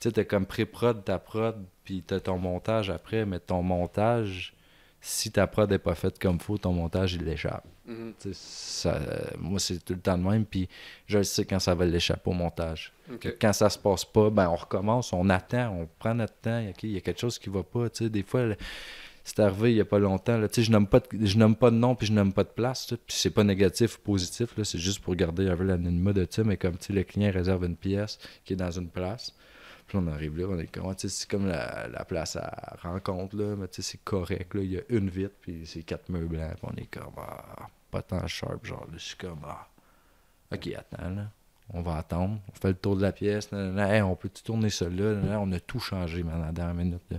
tu 0.00 0.12
t'as 0.12 0.24
comme 0.24 0.46
pré-prod 0.46 1.04
ta 1.04 1.18
prod, 1.18 1.56
puis 1.84 2.02
t'as 2.06 2.20
ton 2.20 2.38
montage 2.38 2.88
après, 2.90 3.24
mais 3.26 3.40
ton 3.40 3.62
montage, 3.62 4.54
si 5.00 5.30
ta 5.32 5.46
prod 5.46 5.70
est 5.72 5.78
pas 5.78 5.94
faite 5.94 6.18
comme 6.20 6.38
faut, 6.38 6.56
ton 6.58 6.72
montage, 6.72 7.14
il 7.14 7.24
l'échappe. 7.24 7.64
Mhm. 7.86 8.14
Sais, 8.18 8.30
ça, 8.34 9.00
moi, 9.38 9.58
c'est 9.58 9.84
tout 9.84 9.94
le 9.94 10.00
temps 10.00 10.18
de 10.18 10.22
même, 10.22 10.44
puis 10.44 10.68
je 11.06 11.18
le 11.18 11.24
sais 11.24 11.44
quand 11.44 11.58
ça 11.58 11.74
va 11.74 11.84
l'échapper 11.84 12.30
au 12.30 12.34
montage. 12.34 12.92
Quand 13.40 13.52
ça 13.52 13.70
se 13.70 13.78
passe 13.78 14.04
pas, 14.04 14.28
ben 14.30 14.48
on 14.50 14.56
recommence, 14.56 15.12
on 15.12 15.28
attend, 15.30 15.70
on 15.80 15.88
prend 15.98 16.14
notre 16.14 16.34
temps. 16.34 16.62
Il 16.82 16.90
y 16.92 16.96
a 16.96 17.00
quelque 17.00 17.20
chose 17.20 17.38
qui 17.38 17.48
va 17.48 17.62
pas. 17.62 17.88
tu 17.88 18.04
sais, 18.04 18.10
Des 18.10 18.22
fois, 18.22 18.44
le- 18.44 18.56
c'est 19.28 19.40
arrivé 19.40 19.72
il 19.72 19.76
y 19.76 19.80
a 19.80 19.84
pas 19.84 19.98
longtemps. 19.98 20.38
Là, 20.38 20.48
je 20.52 20.70
nomme 20.70 20.86
pas 20.86 21.00
de, 21.00 21.26
je 21.26 21.36
nomme 21.36 21.56
pas 21.56 21.70
de 21.70 21.76
nom 21.76 21.94
puis 21.94 22.06
je 22.06 22.12
nomme 22.12 22.32
pas 22.32 22.44
de 22.44 22.48
place. 22.48 22.86
Puis 22.86 23.16
c'est 23.16 23.30
pas 23.30 23.44
négatif 23.44 23.98
ou 23.98 24.00
positif. 24.00 24.50
C'est 24.62 24.78
juste 24.78 25.00
pour 25.00 25.14
garder 25.14 25.48
un 25.48 25.56
peu 25.56 25.64
l'anonymat 25.64 26.12
de 26.12 26.26
ça. 26.28 26.44
Mais 26.44 26.56
comme 26.56 26.76
le 26.88 27.02
client 27.02 27.30
réserve 27.32 27.64
une 27.64 27.76
pièce 27.76 28.18
qui 28.44 28.54
est 28.54 28.56
dans 28.56 28.70
une 28.70 28.88
place. 28.88 29.34
Puis 29.86 29.96
on 29.96 30.06
arrive 30.06 30.36
là, 30.38 30.46
on 30.48 30.58
est 30.58 31.08
c'est 31.08 31.30
comme 31.30 31.46
la, 31.46 31.88
la 31.88 32.04
place 32.04 32.36
à 32.36 32.76
rencontre, 32.82 33.36
là, 33.36 33.56
mais 33.56 33.68
c'est 33.70 34.04
correct, 34.04 34.52
là, 34.54 34.60
il 34.60 34.72
y 34.72 34.76
a 34.76 34.82
une 34.90 35.08
vitre, 35.08 35.34
puis 35.40 35.62
c'est 35.64 35.82
quatre 35.82 36.10
murs 36.10 36.28
blancs, 36.28 36.56
puis 36.56 36.68
on 36.70 36.76
est 36.76 36.90
comme, 36.90 37.14
ah, 37.16 37.68
pas 37.90 38.02
tant 38.02 38.26
sharp, 38.26 38.66
genre, 38.66 38.86
je 38.92 38.98
suis 38.98 39.16
comme, 39.16 39.40
ah, 39.46 39.66
ok, 40.52 40.68
attends, 40.76 41.08
là, 41.08 41.30
on 41.74 41.82
va 41.82 41.96
attendre, 41.96 42.40
on 42.48 42.54
fait 42.54 42.68
le 42.68 42.74
tour 42.74 42.96
de 42.96 43.02
la 43.02 43.12
pièce, 43.12 43.52
nan, 43.52 43.74
nan, 43.74 43.90
Hey, 43.90 44.02
on 44.02 44.16
peut-tu 44.16 44.42
tourner 44.42 44.70
ça 44.70 44.88
là, 44.88 45.14
Nan, 45.14 45.26
nan, 45.26 45.36
on 45.36 45.52
a 45.52 45.60
tout 45.60 45.80
changé, 45.80 46.22
man, 46.22 46.38
dans 46.38 46.46
la 46.46 46.52
dernière 46.52 46.74
minute, 46.74 47.02
là. 47.10 47.18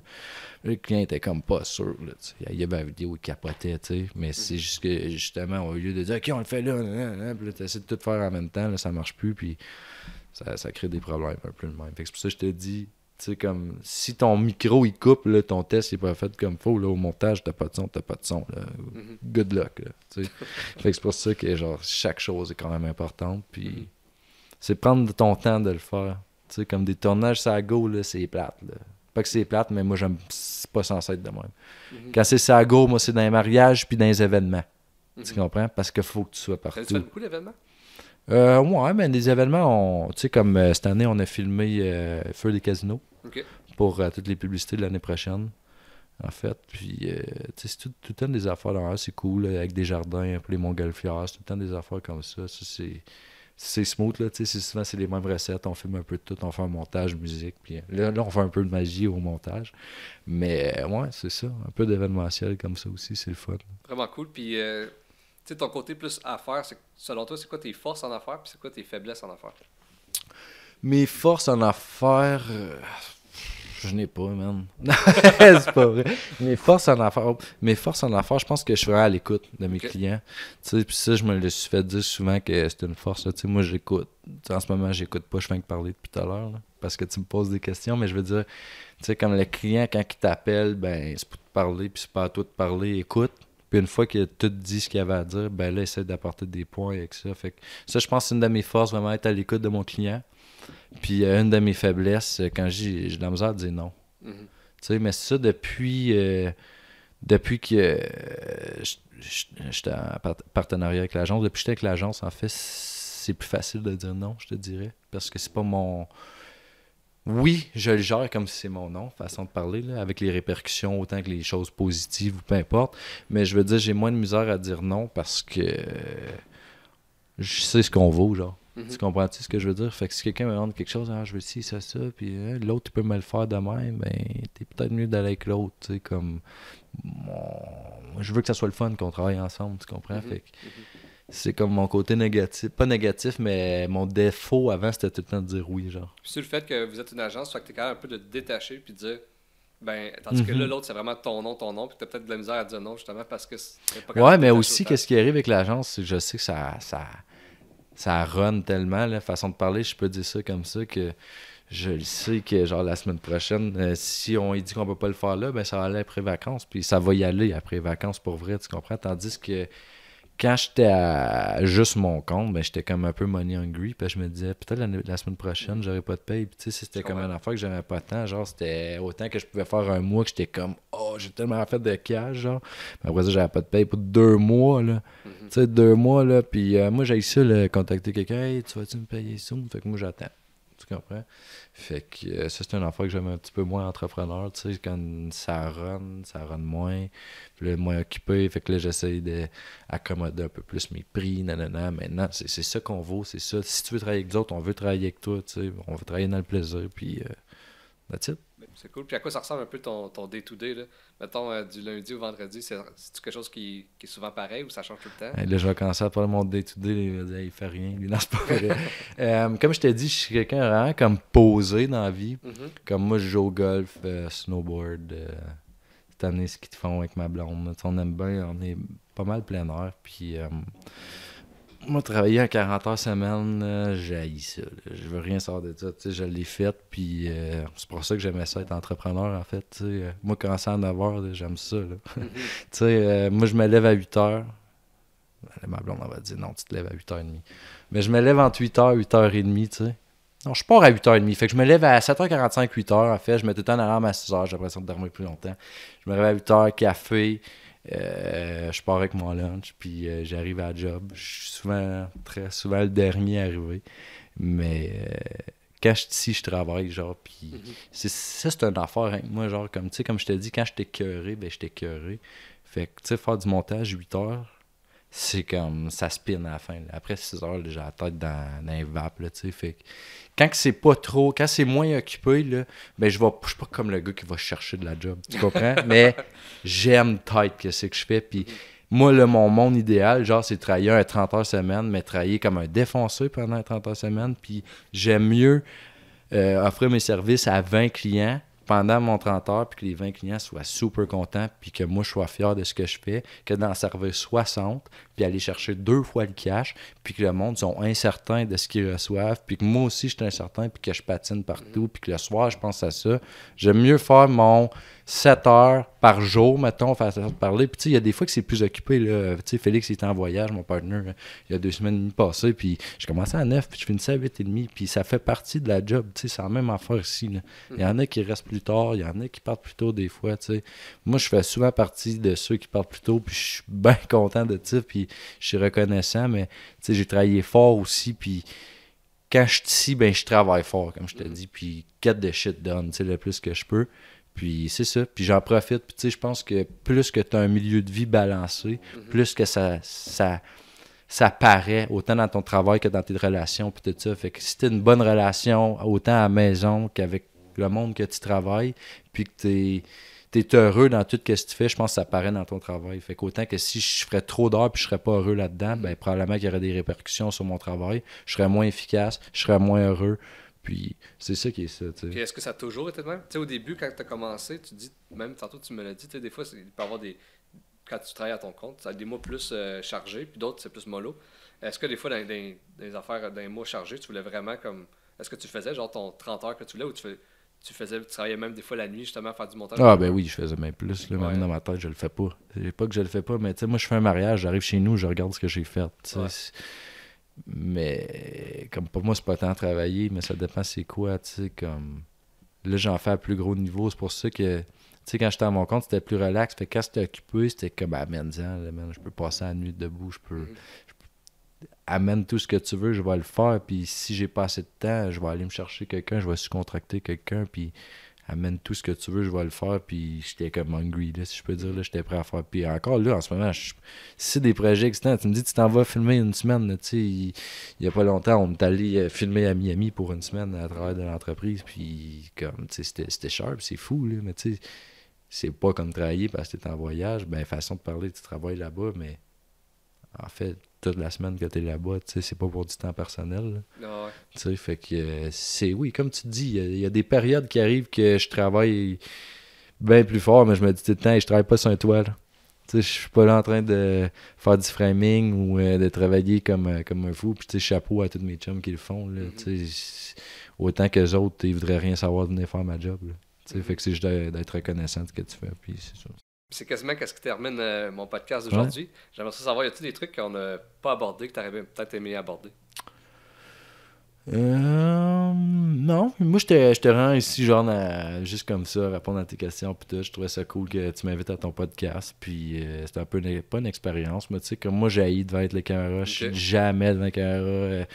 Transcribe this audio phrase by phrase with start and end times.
[0.63, 3.77] Le client était comme pas sûr, là, tu il y avait la vidéo, il capotait,
[3.79, 6.81] tu mais c'est juste que, justement, au lieu de dire, ok, on le fait là,
[6.81, 9.57] nan, puis là, t'essaies de tout faire en même temps, là, ça marche plus, puis
[10.33, 11.93] ça, ça crée des problèmes un peu le même.
[11.97, 12.87] C'est pour ça que je te dis,
[13.19, 16.35] tu sais, comme si ton micro il coupe, là, ton test il est pas fait
[16.37, 18.45] comme faut, là, au montage, t'as pas de son, t'as pas de son.
[18.49, 18.61] Là.
[18.77, 19.17] Mhm.
[19.23, 19.79] Good luck.
[19.79, 20.23] Là, tu
[20.77, 23.43] fait que c'est pour ça que genre chaque chose est quand même importante.
[23.51, 23.89] Puis
[24.59, 26.17] c'est prendre ton temps de le faire.
[26.47, 28.55] Tu sais, comme des tournages ça go, là, c'est plate.
[28.67, 28.73] Là.
[29.13, 31.41] Pas que c'est plate, mais moi j'aime c'est pas censé être de même.
[31.91, 32.11] Mhm.
[32.13, 34.63] Quand c'est ça go, moi c'est dans les mariages puis dans les événements.
[35.23, 35.39] Tu Mhm.
[35.43, 35.67] comprends?
[35.69, 36.99] Parce qu'il faut que tu sois T'as fait partout.
[37.03, 37.53] beaucoup d'événements?
[38.31, 41.79] Euh, ouais, mais des événements, on- tu sais, comme euh, cette année, on a filmé
[41.81, 43.43] euh, Feu des casinos Ok.
[43.75, 45.49] pour euh, toutes les publicités de l'année prochaine,
[46.23, 46.55] en fait.
[46.67, 47.21] Puis, euh,
[47.55, 49.83] tu sais, c'est tout, tout le temps des affaires dans c'est cool, là, avec des
[49.83, 52.47] jardins pour les montgolfières, c'est tout le temps des affaires comme ça.
[52.47, 53.01] Ça, c'est.
[53.61, 56.15] C'est smooth, là, tu sais, c'est souvent c'est les mêmes recettes, on filme un peu
[56.15, 58.63] de tout, on fait un montage, musique, puis euh, là, là on fait un peu
[58.63, 59.73] de magie au montage.
[60.25, 63.57] Mais euh, ouais, c'est ça, un peu d'événementiel comme ça aussi, c'est le fun.
[63.85, 64.29] Vraiment cool.
[64.29, 64.91] Puis, euh, tu
[65.43, 66.63] sais, ton côté plus affaires,
[66.95, 69.51] selon toi, c'est quoi tes forces en affaires, puis c'est quoi tes faiblesses en affaires?
[70.81, 72.45] Mes forces en affaires.
[72.49, 72.79] euh,
[73.87, 74.65] je n'ai pas, man.
[74.83, 76.03] c'est pas vrai.
[76.39, 77.35] Mes forces en affaires.
[77.61, 80.19] Mes forces en affaires, je pense que je suis vraiment à l'écoute de mes clients.
[80.63, 83.25] Tu sais, puis ça, je me le suis fait dire souvent que c'est une force.
[83.25, 83.31] là.
[83.33, 84.07] Tu sais, moi, j'écoute.
[84.25, 86.51] Tu sais, En ce moment, j'écoute pas, je fais que parler depuis tout à l'heure.
[86.81, 88.45] Parce que tu me poses des questions, mais je veux dire,
[88.99, 92.11] tu sais, comme le client, quand il t'appelle, ben, c'est pour te parler, puis c'est
[92.11, 93.31] pas à toi de parler, écoute.
[93.69, 96.03] Puis une fois qu'il a tout dit ce qu'il avait à dire, ben là, essaie
[96.03, 97.33] d'apporter des points avec ça.
[97.35, 99.69] Fait que ça, je pense, c'est une de mes forces, vraiment être à l'écoute de
[99.69, 100.23] mon client.
[101.01, 103.71] Puis euh, une de mes faiblesses, euh, quand j'ai j'ai de la misère à dire
[103.71, 103.91] non.
[104.21, 104.33] Mhm.
[104.81, 106.51] Tu sais, mais ça, depuis, euh,
[107.21, 107.99] depuis que euh,
[109.71, 113.47] j'étais en part- partenariat avec l'agence, depuis que j'étais avec l'agence, en fait, c'est plus
[113.47, 114.93] facile de dire non, je te dirais.
[115.11, 116.07] Parce que c'est pas mon.
[117.25, 120.31] Oui, je le gère comme si c'est mon nom, façon de parler, là, avec les
[120.31, 122.97] répercussions, autant que les choses positives ou peu importe.
[123.29, 125.61] Mais je veux dire, j'ai moins de misère à dire non parce que
[127.37, 128.57] je sais ce qu'on vaut, genre.
[128.83, 128.87] Mhm.
[128.89, 129.93] Tu comprends-tu ce que je veux dire?
[129.93, 132.35] Fait que si quelqu'un me demande quelque chose, ah, je veux ci, ça, ça, puis
[132.35, 134.11] hein, l'autre, il peut me le faire de même, ben,
[134.53, 136.39] t'es peut-être mieux d'aller avec l'autre, tu sais, comme.
[137.03, 140.15] mon- Je veux que ça soit le fun qu'on travaille ensemble, tu comprends?
[140.15, 140.21] Mhm.
[140.23, 140.45] Fait que
[141.29, 142.69] c'est comme mon côté négatif.
[142.69, 146.13] Pas négatif, mais mon défaut avant, c'était tout le temps de dire oui, genre.
[146.21, 147.95] Puis, c'est le fait que vous êtes une agence, fait que t'es quand même un
[147.95, 149.19] peu de te détacher, puis de dire,
[149.81, 150.69] Ben, tandis que là, Mhm.
[150.71, 152.81] l'autre, c'est vraiment ton nom, ton nom, puis t'as peut-être de la misère à dire
[152.81, 156.01] non, justement, parce que c'est pas Ouais, mais aussi, qu'est-ce qui arrive avec l'agence, c'est
[156.01, 157.07] que je sais que ça, ça,
[157.99, 161.11] ça run tellement, la façon de parler, je peux dire ça comme ça, que
[161.69, 165.09] je le sais que, genre, la semaine prochaine, euh, si on dit qu'on peut pas
[165.09, 167.79] le faire là, ben ça va aller après vacances, puis ça va y aller après
[167.79, 168.97] vacances pour vrai, tu comprends?
[168.97, 169.67] Tandis que
[170.39, 174.17] quand j'étais à juste mon compte, ben j'étais comme un peu money hungry, puis je
[174.17, 176.85] me disais, peut-être la, la semaine prochaine, j'aurais pas de paye, puis tu sais, si
[176.85, 179.65] c'était comme un affaire que j'avais pas de temps, genre, c'était autant que je pouvais
[179.65, 182.61] faire un mois que j'étais comme, oh, j'ai tellement fait de cash, genre.
[183.03, 185.01] Mais après ça, j'avais pas de paye pour deux mois, là.
[185.25, 185.31] Mhm.
[185.41, 186.41] Tu sais, deux mois, là.
[186.41, 188.41] Puis euh, moi, j'ai ça, là, contacter quelqu'un.
[188.43, 189.55] Hey, tu vas-tu me payer ça?
[189.71, 190.29] Fait que moi, j'attends.
[190.77, 191.23] Tu comprends?
[191.79, 194.51] Fait que euh, ça, c'est un affaire que j'aime un petit peu moins entrepreneur.
[194.51, 197.07] Tu sais, quand ça run, ça run moins.
[197.55, 198.47] Puis là, moins occupé.
[198.49, 201.43] Fait que là, j'essaye d'accommoder un peu plus mes prix.
[201.43, 201.91] Nanana.
[201.91, 203.23] Maintenant, c'est c'est ça qu'on vaut.
[203.23, 203.61] C'est ça.
[203.63, 205.41] Si tu veux travailler avec d'autres, on veut travailler avec toi.
[205.41, 206.87] Tu sais, on veut travailler dans le plaisir.
[206.93, 207.33] Puis, euh,
[208.11, 208.48] that's it.
[208.81, 209.05] C'est cool.
[209.05, 210.83] Puis à quoi ça ressemble un peu ton, ton day-to-day, là?
[211.19, 212.77] Mettons, euh, du lundi au vendredi, c'est
[213.21, 215.37] quelque chose qui, qui est souvent pareil ou ça change tout le temps?
[215.37, 217.05] Hey, là, je vais commencer à parler de mon day-to-day.
[217.05, 217.97] Il va dire, il fait rien.
[218.19, 218.77] C'est pas vrai.
[219.19, 222.37] Euh, comme je t'ai dit, je suis quelqu'un vraiment comme posé dans la vie.
[222.41, 222.69] Mhm.
[222.85, 225.13] Comme moi, je joue au golf, euh, snowboard.
[226.09, 227.75] cette année, ski de fond avec ma blonde.
[227.83, 228.77] On aime bien, on est
[229.13, 229.91] pas mal plein air.
[230.03, 230.37] Puis,
[231.89, 234.61] moi, travailler en 40 heures semaine, euh, j'ai ça.
[234.61, 234.67] là.
[234.91, 235.87] Je veux rien savoir de ça.
[236.09, 236.75] Je l'ai fait.
[236.89, 239.83] Puis, euh, c'est pour ça que j'aimais ça être entrepreneur, en fait.
[240.23, 241.77] Moi, commencer à 9 heures, j'aime ça.
[241.77, 241.95] là.
[242.81, 244.45] Euh, moi, je me lève à 8 heures.
[245.67, 247.41] Ma blonde, elle va dire non, tu te lèves à 8h30.
[247.91, 249.95] Mais je me lève entre 8h et 8h30, tu sais.
[250.45, 251.35] Non, je pars à 8h30.
[251.35, 252.93] Fait que je me lève à 7h45, 8h.
[252.93, 254.45] En fait, je mets tout le temps à 6h.
[254.45, 255.55] J'ai l'impression de dormir plus longtemps.
[256.05, 257.41] Je me réveille à 8h, café.
[257.93, 259.73] Euh, je pars avec mon lunch.
[259.79, 261.11] Puis euh, j'arrive à la job.
[261.15, 263.81] Je suis souvent, très souvent le dernier arrivé.
[264.37, 265.15] Mais euh,
[265.81, 267.15] quand je suis ici, je travaille, genre.
[267.23, 267.73] Puis Mhm.
[267.91, 270.51] c'est ça, c'est une affaire avec moi, genre, comme, tu sais, comme je te dis,
[270.51, 272.19] quand j'étais cœuré, ben, j'étais cœuré.
[272.65, 274.45] Fait que, tu sais, faire du montage 8 heures,
[275.11, 276.75] c'est comme, ça spin à la fin.
[276.81, 276.87] là.
[276.93, 279.51] Après 6 heures, j'ai la tête dans, dans les vapes, là, tu sais.
[279.51, 279.83] Fait que,
[280.39, 282.63] quand c'est pas trop, quand c'est moins occupé, là,
[282.97, 285.37] ben, je je suis pas comme le gars qui va chercher de la job, tu
[285.37, 285.75] comprends?
[285.85, 286.15] Mais
[286.63, 288.45] j'aime tête que c'est que je fais, puis
[288.89, 292.39] moi, là, mon monde idéal, genre, c'est de travailler un 30 heures semaine, mais travailler
[292.39, 295.61] comme un défonceur pendant un 30 heures semaine, puis j'aime mieux
[296.33, 300.11] euh, offrir mes services à 20 clients pendant mon 30 heures, puis que les 20
[300.13, 303.23] clients soient super contents, puis que moi, je sois fier de ce que je fais,
[303.45, 304.89] que d'en servir 60,
[305.19, 308.69] puis aller chercher deux fois le cash, puis que le monde sont incertains de ce
[308.69, 311.99] qu'ils reçoivent, puis que moi aussi, je suis incertain, puis que je patine partout, puis
[311.99, 313.19] que le soir, je pense à ça.
[313.57, 314.69] J'aime mieux faire mon
[315.03, 317.67] 7 heures par jour, mettons, façon de parler.
[317.67, 319.35] Puis, tu sais, il y a des fois que c'est plus occupé, là.
[319.37, 321.13] Tu sais, Félix, il était en voyage, mon partner, là,
[321.49, 323.85] il y a deux semaines et demie passées, puis je commençais à 9, puis je
[323.85, 326.41] finissais à 8 et demi, puis ça fait partie de la job, tu sais, c'est
[326.41, 327.29] la même affaire ici.
[327.75, 329.73] Il y en a qui restent plus tard, il y en a qui partent plus
[329.73, 330.63] tôt des fois, tu sais.
[331.05, 333.97] Moi, je fais souvent partie de ceux qui partent plus tôt, puis je suis bien
[334.09, 335.08] content de ça, puis
[335.39, 338.43] je suis reconnaissant, mais, tu sais, j'ai travaillé fort aussi, puis
[339.31, 342.31] quand je suis ici, ben, je travaille fort, comme je te dis, puis get de
[342.31, 343.87] shit done, tu sais, le plus que je peux.
[344.33, 345.83] Puis c'est ça, puis j'en profite.
[345.85, 348.79] Puis tu sais, je pense que plus que tu as un milieu de vie balancé,
[349.09, 350.41] plus que ça, ça,
[351.09, 354.15] ça paraît autant dans ton travail que dans tes relations, puis tout ça.
[354.15, 357.25] Fait que si tu une bonne relation, autant à la maison qu'avec
[357.57, 358.73] le monde que tu travailles,
[359.11, 359.83] puis que tu es,
[360.53, 363.01] heureux dans tout ce que tu fais, je pense que ça paraît dans ton travail.
[363.01, 365.95] Fait qu'autant que si je ferais trop d'heures puis je serais pas heureux là-dedans, ben
[365.95, 368.03] probablement qu'il y aurait des répercussions sur mon travail.
[368.25, 370.17] Je serais moins efficace, je serais moins heureux.
[370.63, 373.21] Puis c'est ça qui est ça, tu est-ce que ça a toujours été de même?
[373.21, 375.93] Tu sais, au début, quand tu as commencé, tu dis, même tantôt tu me l'as
[375.93, 377.17] dit, tu sais, des fois, il peut y avoir des.
[377.89, 380.61] Quand tu travailles à ton compte, ça a des mois plus euh, chargés, puis d'autres,
[380.61, 381.17] c'est plus mollo.
[381.61, 384.57] Est-ce que des fois, dans, dans- dans les affaires d'un mois chargé, tu voulais vraiment
[384.57, 384.85] comme.
[385.19, 387.17] Est-ce que tu faisais genre ton 30 heures que tu voulais ou tu, fais,
[387.63, 389.79] tu faisais, tu travaillais même des fois la nuit justement à faire du montage?
[389.81, 391.09] Ah ben oui, je faisais même plus.
[391.09, 391.27] Là, Ouais.
[391.31, 392.29] Même dans ma tête, je le fais pas.
[392.53, 394.41] C'est pas que je le fais pas, mais tu sais, moi je fais un mariage,
[394.41, 395.81] j'arrive chez nous, je regarde ce que j'ai fait.
[396.15, 396.27] Ouais.
[397.45, 401.49] Mais comme pour moi, c'est pas tant travailler, mais ça dépend c'est quoi, tu sais,
[401.49, 402.03] comme.
[402.65, 403.89] Là, j'en fais à plus gros niveau.
[403.89, 404.59] C'est pour ça que.
[404.59, 404.65] Tu
[405.13, 406.53] sais, quand j'étais à mon compte, c'était plus relax.
[406.55, 410.11] Fait que quand c'était occupé, c'était comme là, man, je peux passer la nuit debout,
[410.11, 410.35] je peux.
[410.35, 410.47] Mhm.
[410.87, 410.88] je peux-
[411.91, 413.59] Amène tout ce que tu veux, je vais le faire.
[413.65, 416.35] Puis si j'ai pas assez de temps, je vais aller me chercher quelqu'un, je vais
[416.35, 417.73] sous-contracter quelqu'un, puis
[418.27, 419.81] amène tout ce que tu veux, je vais le faire.
[419.81, 422.43] Puis j'étais comme hungry, là, si je peux dire, là, j'étais prêt à faire.
[422.43, 423.73] Puis encore là, en ce moment, je-
[424.17, 426.87] si c'est des projets existants, tu me dis, tu t'en vas filmer une semaine, tu
[426.87, 427.33] sais, il,
[427.79, 430.53] il y a pas longtemps, on est allé euh, filmer à Miami pour une semaine
[430.55, 431.63] à travers de l'entreprise.
[431.63, 434.59] Puis comme, tu sais, c'était- sharp, c'est fou, là, mais tu sais,
[435.29, 437.25] c'est pas comme travailler parce que t'es en voyage.
[437.25, 439.19] Ben, façon de parler, tu travailles là-bas, mais
[440.19, 442.93] en fait, toute la semaine que t'es là-bas, tu sais, c'est pas pour du temps
[442.93, 443.63] personnel.
[443.83, 444.11] Ah ouais.
[444.33, 446.85] Tu sais, fait que euh, c'est, oui, comme tu dis, il y a- il y,
[446.85, 448.99] a des périodes qui arrivent que je travaille
[449.81, 451.75] bien plus fort, mais je me dis tout le temps, je travaille pas sur un
[451.77, 452.03] toit.
[452.03, 452.15] Là.
[452.73, 456.67] Je suis pas là en train de faire du framing ou euh, de travailler comme,
[456.67, 457.33] euh, comme un fou.
[457.33, 459.07] Puis chapeau à tous mes chums qui le font.
[459.07, 460.15] Là, mm-hmm.
[460.59, 462.99] Autant que les autres, ils voudraient rien savoir de venir faire ma job.
[463.01, 463.13] Là.
[463.49, 463.63] Mm-hmm.
[463.63, 465.49] Fait que c'est juste d'être reconnaissant de ce que tu fais.
[465.61, 466.09] Puis c'est ça.
[466.49, 468.89] C'est quasiment ce qui termine euh, mon podcast d'aujourd'hui.
[469.13, 472.15] J'aimerais savoir, y a-t-il des trucs qu'on n'a pas abordés que tu aurais peut-être aimé
[472.15, 472.49] aborder?
[474.31, 477.65] Euh, non, moi je te, je te rends ici genre
[478.23, 481.29] juste comme ça, répondre à tes questions puis Je trouvais ça cool que tu m'invites
[481.29, 482.15] à ton podcast.
[482.19, 485.39] Puis euh, c'était un peu pas une expérience, mais tu sais, comme moi j'ai devant
[485.39, 487.45] être les caméras, je suis jamais devant la caméra.
[487.45, 487.85] Euh,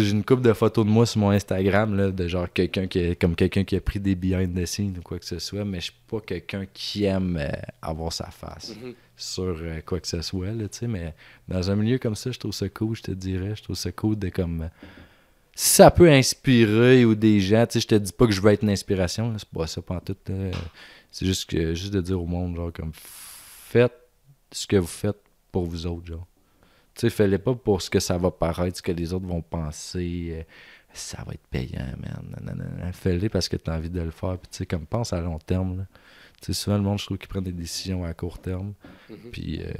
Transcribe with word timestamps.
j'ai 0.00 0.10
une 0.10 0.24
couple 0.24 0.42
de 0.42 0.52
photos 0.52 0.84
de 0.84 0.90
moi 0.90 1.06
sur 1.06 1.20
mon 1.20 1.30
Instagram, 1.30 1.96
là, 1.96 2.10
de 2.10 2.28
genre 2.28 2.52
quelqu'un 2.52 2.86
qui 2.86 3.16
comme 3.16 3.36
quelqu'un 3.36 3.64
qui 3.64 3.76
a 3.76 3.80
pris 3.80 4.00
des 4.00 4.14
behind 4.14 4.54
the 4.54 4.66
scenes 4.66 4.96
ou 4.98 5.02
quoi 5.02 5.18
que 5.18 5.24
ce 5.24 5.38
soit, 5.38 5.64
mais 5.64 5.80
je 5.80 5.84
suis 5.84 5.94
pas 6.08 6.20
quelqu'un 6.20 6.66
qui 6.72 7.04
aime 7.04 7.36
euh, 7.40 7.50
avoir 7.82 8.12
sa 8.12 8.30
face 8.30 8.72
mm-hmm. 8.72 8.94
sur 9.16 9.56
quoi 9.86 10.00
que 10.00 10.08
ce 10.08 10.22
soit, 10.22 10.52
là, 10.52 10.64
mais 10.88 11.14
dans 11.48 11.70
un 11.70 11.76
milieu 11.76 11.98
comme 11.98 12.14
ça, 12.14 12.30
je 12.30 12.38
trouve 12.38 12.52
ça 12.52 12.68
cool, 12.68 12.96
je 12.96 13.02
te 13.02 13.10
dirais. 13.12 13.54
Je 13.56 13.62
trouve 13.62 13.76
ça 13.76 13.92
cool 13.92 14.18
de 14.18 14.28
comme 14.28 14.68
si 15.54 15.68
ça 15.68 15.90
peut 15.90 16.10
inspirer 16.10 17.04
ou 17.04 17.14
des 17.14 17.40
gens, 17.40 17.66
tu 17.66 17.74
sais, 17.74 17.80
je 17.80 17.86
te 17.86 17.94
dis 17.94 18.12
pas 18.12 18.26
que 18.26 18.32
je 18.32 18.40
veux 18.40 18.50
être 18.50 18.62
une 18.62 18.70
inspiration, 18.70 19.32
c'est 19.38 19.48
pas 19.48 19.66
ça 19.66 19.82
pas 19.82 20.00
tout. 20.00 20.16
C'est 21.10 21.26
juste 21.26 21.48
que 21.48 21.74
juste 21.74 21.92
de 21.92 22.00
dire 22.00 22.20
au 22.20 22.26
monde, 22.26 22.56
genre, 22.56 22.72
comme 22.72 22.90
faites 22.92 23.94
ce 24.50 24.66
que 24.66 24.76
vous 24.76 24.86
faites 24.86 25.18
pour 25.52 25.64
vous 25.64 25.86
autres, 25.86 26.06
genre. 26.06 26.26
Tu 26.94 27.00
sais, 27.00 27.10
faites-le 27.10 27.38
pas 27.38 27.54
pour 27.54 27.82
ce 27.82 27.90
que 27.90 28.00
ça 28.00 28.18
va 28.18 28.30
paraître, 28.30 28.76
ce 28.76 28.82
que 28.82 28.92
les 28.92 29.12
autres 29.12 29.26
vont 29.26 29.42
penser. 29.42 30.28
Euh, 30.30 30.42
ça 30.92 31.24
va 31.26 31.32
être 31.32 31.46
payant, 31.48 31.86
man. 32.00 32.92
Fais-le 32.92 33.28
parce 33.28 33.48
que 33.48 33.56
tu 33.56 33.68
as 33.68 33.74
envie 33.74 33.90
de 33.90 34.00
le 34.00 34.12
faire. 34.12 34.38
Puis, 34.38 34.48
tu 34.50 34.58
sais, 34.58 34.66
comme 34.66 34.86
pense 34.86 35.12
à 35.12 35.20
long 35.20 35.38
terme. 35.38 35.86
Tu 36.40 36.46
sais, 36.46 36.52
souvent, 36.52 36.76
le 36.76 36.82
monde, 36.82 36.98
je 37.00 37.06
trouve 37.06 37.18
qu'il 37.18 37.28
prend 37.28 37.42
des 37.42 37.52
décisions 37.52 38.04
à 38.04 38.14
court 38.14 38.38
terme. 38.38 38.74
Mm-hmm. 39.10 39.30
Puis, 39.32 39.60
euh, 39.60 39.72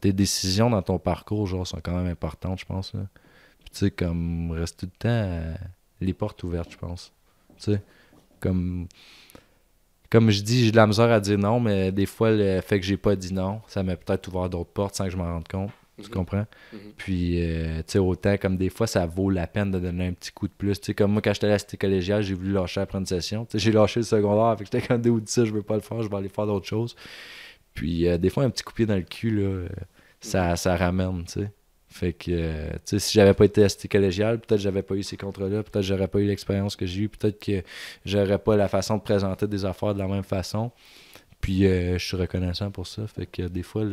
tes 0.00 0.12
décisions 0.12 0.68
dans 0.68 0.82
ton 0.82 0.98
parcours, 0.98 1.46
genre, 1.46 1.66
sont 1.66 1.80
quand 1.82 1.96
même 1.96 2.10
importantes, 2.10 2.60
je 2.60 2.66
pense. 2.66 2.92
Là 2.92 3.06
tu 3.72 3.78
sais, 3.78 3.90
comme, 3.90 4.50
reste 4.50 4.80
tout 4.80 4.86
le 4.86 4.98
temps 4.98 5.08
euh, 5.08 5.54
les 6.00 6.12
portes 6.12 6.42
ouvertes, 6.42 6.72
je 6.72 6.78
pense. 6.78 7.12
Tu 7.58 7.72
sais, 7.72 7.82
comme, 8.40 8.88
comme 10.10 10.30
je 10.30 10.42
dis, 10.42 10.64
j'ai 10.64 10.70
de 10.72 10.76
la 10.76 10.86
misère 10.86 11.10
à 11.10 11.20
dire 11.20 11.38
non, 11.38 11.60
mais 11.60 11.92
des 11.92 12.06
fois, 12.06 12.32
le 12.32 12.60
fait 12.60 12.80
que 12.80 12.86
j'ai 12.86 12.96
pas 12.96 13.14
dit 13.14 13.32
non, 13.32 13.60
ça 13.68 13.82
m'a 13.82 13.96
peut-être 13.96 14.28
ouvert 14.28 14.50
d'autres 14.50 14.70
portes 14.70 14.96
sans 14.96 15.04
que 15.04 15.10
je 15.10 15.16
m'en 15.16 15.24
rende 15.24 15.48
compte. 15.48 15.70
Tu 15.98 16.08
mhm. 16.08 16.14
comprends? 16.14 16.46
Mhm. 16.72 16.78
Puis, 16.96 17.42
euh, 17.42 17.78
tu 17.78 17.92
sais, 17.92 17.98
autant 17.98 18.36
comme 18.38 18.56
des 18.56 18.70
fois, 18.70 18.86
ça 18.86 19.06
vaut 19.06 19.30
la 19.30 19.46
peine 19.46 19.70
de 19.70 19.78
donner 19.78 20.08
un 20.08 20.12
petit 20.12 20.32
coup 20.32 20.48
de 20.48 20.52
plus. 20.52 20.80
Tu 20.80 20.86
sais, 20.86 20.94
comme 20.94 21.12
moi, 21.12 21.22
quand 21.22 21.32
j'étais 21.32 21.46
à 21.46 21.50
la 21.50 21.58
cité 21.58 21.76
collégiale, 21.76 22.22
j'ai 22.22 22.34
voulu 22.34 22.52
lâcher 22.52 22.80
après 22.80 22.98
une 22.98 23.06
session. 23.06 23.44
Tu 23.44 23.52
sais, 23.52 23.58
j'ai 23.58 23.72
lâché 23.72 24.00
le 24.00 24.04
secondaire, 24.04 24.56
fait 24.58 24.64
que 24.64 24.70
j'étais 24.72 24.86
comme 24.86 25.06
ou 25.06 25.20
ça, 25.24 25.44
je 25.44 25.52
veux 25.52 25.62
pas 25.62 25.74
le 25.74 25.80
faire, 25.80 26.02
je 26.02 26.08
vais 26.08 26.16
aller 26.16 26.28
faire 26.28 26.46
d'autres 26.46 26.66
choses. 26.66 26.96
Puis, 27.74 28.08
euh, 28.08 28.18
des 28.18 28.30
fois, 28.30 28.44
un 28.44 28.50
petit 28.50 28.64
coup 28.64 28.72
de 28.72 28.76
pied 28.76 28.86
dans 28.86 28.96
le 28.96 29.02
cul, 29.02 29.30
là, 29.30 29.68
ça, 30.20 30.56
ça 30.56 30.76
ramène, 30.76 31.24
tu 31.24 31.40
sais. 31.40 31.52
Fait 31.90 32.12
que, 32.12 32.30
euh, 32.30 32.70
si 32.84 33.12
j'avais 33.12 33.34
pas 33.34 33.44
été 33.44 33.64
assisté 33.64 33.88
collégial, 33.88 34.38
peut-être 34.38 34.60
j'avais 34.60 34.82
pas 34.82 34.94
eu 34.94 35.02
ces 35.02 35.16
contrats-là, 35.16 35.64
peut-être 35.64 35.82
j'aurais 35.82 36.06
pas 36.06 36.20
eu 36.20 36.26
l'expérience 36.26 36.76
que 36.76 36.86
j'ai 36.86 37.02
eue, 37.02 37.08
peut-être 37.08 37.44
que 37.44 37.62
j'aurais 38.04 38.38
pas 38.38 38.56
la 38.56 38.68
façon 38.68 38.96
de 38.96 39.02
présenter 39.02 39.48
des 39.48 39.64
affaires 39.64 39.92
de 39.92 39.98
la 39.98 40.06
même 40.06 40.22
façon. 40.22 40.70
Puis 41.40 41.66
euh, 41.66 41.98
je 41.98 42.04
suis 42.04 42.16
reconnaissant 42.16 42.70
pour 42.70 42.86
ça. 42.86 43.06
Fait 43.06 43.26
que 43.26 43.42
des 43.42 43.62
fois, 43.62 43.84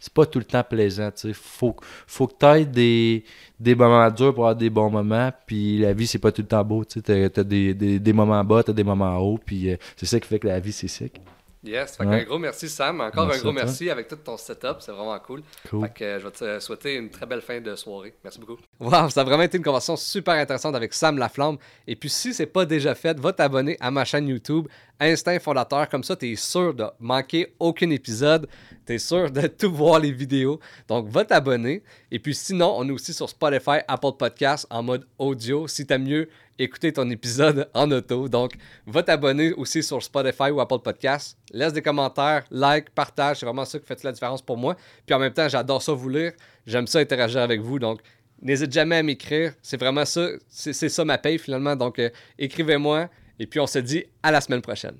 c'est 0.00 0.12
pas 0.12 0.26
tout 0.26 0.40
le 0.40 0.44
temps 0.44 0.64
plaisant. 0.64 1.10
Sais. 1.14 1.32
Faut, 1.32 1.76
faut 2.06 2.26
que 2.26 2.34
tu 2.38 2.46
aies 2.46 2.66
des, 2.66 3.24
des 3.58 3.74
moments 3.74 4.10
durs 4.10 4.34
pour 4.34 4.44
avoir 4.44 4.56
des 4.56 4.70
bons 4.70 4.90
moments. 4.90 5.30
Puis 5.46 5.78
la 5.78 5.92
vie, 5.92 6.06
c'est 6.06 6.18
pas 6.18 6.32
tout 6.32 6.42
le 6.42 6.48
temps 6.48 6.64
beau. 6.64 6.84
Tu 6.84 6.98
as, 6.98 7.44
des, 7.44 7.74
des, 7.74 8.12
moments 8.12 8.44
bas, 8.44 8.62
tu 8.64 8.72
as 8.72 8.74
des 8.74 8.84
moments 8.84 9.16
hauts. 9.18 9.38
Puis 9.38 9.70
euh, 9.70 9.76
c'est 9.96 10.06
ça 10.06 10.18
qui 10.18 10.26
fait 10.26 10.40
que 10.40 10.48
la 10.48 10.58
vie, 10.58 10.72
c'est 10.72 10.88
sick. 10.88 11.20
Yes, 11.62 11.96
fait 11.96 12.04
un 12.04 12.22
gros 12.24 12.38
merci 12.38 12.68
Sam. 12.70 13.02
Encore 13.02 13.30
un 13.30 13.38
gros 13.38 13.52
merci 13.52 13.90
avec 13.90 14.08
tout 14.08 14.16
ton 14.16 14.38
setup, 14.38 14.76
c'est 14.80 14.92
vraiment 14.92 15.18
cool. 15.18 15.42
Fait 15.64 15.92
que 15.92 16.18
je 16.18 16.24
vais 16.24 16.30
te 16.30 16.60
souhaiter 16.60 16.94
une 16.94 17.10
très 17.10 17.26
belle 17.26 17.42
fin 17.42 17.60
de 17.60 17.74
soirée. 17.74 18.14
Merci 18.24 18.40
beaucoup. 18.40 18.56
Wow, 18.78 19.10
ça 19.10 19.20
a 19.20 19.24
vraiment 19.24 19.42
été 19.42 19.58
une 19.58 19.64
conversation 19.64 19.96
super 19.96 20.34
intéressante 20.34 20.74
avec 20.74 20.94
Sam 20.94 21.18
Laflamme. 21.18 21.58
Et 21.86 21.96
puis 21.96 22.08
si 22.08 22.32
c'est 22.32 22.46
pas 22.46 22.64
déjà 22.64 22.94
fait, 22.94 23.18
va 23.20 23.34
t'abonner 23.34 23.76
à 23.80 23.90
ma 23.90 24.06
chaîne 24.06 24.26
YouTube 24.28 24.68
Instinct 25.00 25.40
Fondateur. 25.40 25.88
Comme 25.88 26.04
ça, 26.04 26.14
tu 26.14 26.30
es 26.30 26.36
sûr 26.36 26.74
de 26.74 26.84
manquer 26.98 27.54
aucun 27.58 27.90
épisode. 27.90 28.46
Tu 28.86 28.94
es 28.94 28.98
sûr 28.98 29.30
de 29.30 29.46
tout 29.58 29.72
voir 29.72 29.98
les 29.98 30.12
vidéos. 30.12 30.60
Donc, 30.88 31.08
va 31.08 31.24
t'abonner. 31.24 31.82
Et 32.10 32.18
puis 32.18 32.34
sinon, 32.34 32.74
on 32.76 32.86
est 32.88 32.92
aussi 32.92 33.12
sur 33.12 33.28
Spotify, 33.28 33.78
Apple 33.88 34.12
Podcasts 34.18 34.66
en 34.70 34.82
mode 34.82 35.06
audio. 35.18 35.66
Si 35.66 35.86
tu 35.86 35.98
mieux 35.98 36.28
écouter 36.60 36.92
ton 36.92 37.08
épisode 37.10 37.68
en 37.74 37.90
auto. 37.90 38.28
Donc, 38.28 38.52
va 38.86 39.02
t'abonner 39.02 39.52
aussi 39.52 39.82
sur 39.82 40.02
Spotify 40.02 40.50
ou 40.50 40.60
Apple 40.60 40.78
Podcasts. 40.78 41.38
Laisse 41.52 41.72
des 41.72 41.82
commentaires, 41.82 42.44
like, 42.50 42.90
partage. 42.90 43.38
C'est 43.38 43.46
vraiment 43.46 43.64
ça 43.64 43.78
qui 43.78 43.86
fait 43.86 44.02
la 44.04 44.12
différence 44.12 44.42
pour 44.42 44.56
moi. 44.56 44.76
Puis 45.06 45.14
en 45.14 45.18
même 45.18 45.32
temps, 45.32 45.48
j'adore 45.48 45.82
ça 45.82 45.92
vous 45.92 46.08
lire. 46.08 46.32
J'aime 46.66 46.86
ça 46.86 46.98
interagir 46.98 47.40
avec 47.40 47.60
vous. 47.60 47.78
Donc, 47.78 48.00
n'hésite 48.42 48.72
jamais 48.72 48.96
à 48.96 49.02
m'écrire. 49.02 49.54
C'est 49.62 49.80
vraiment 49.80 50.04
ça. 50.04 50.28
C'est 50.48 50.88
ça 50.88 51.04
ma 51.04 51.18
paye 51.18 51.38
finalement. 51.38 51.74
Donc, 51.74 51.98
euh, 51.98 52.10
écrivez-moi. 52.38 53.08
Et 53.38 53.46
puis, 53.46 53.58
on 53.58 53.66
se 53.66 53.78
dit 53.78 54.04
à 54.22 54.30
la 54.30 54.40
semaine 54.40 54.62
prochaine. 54.62 54.96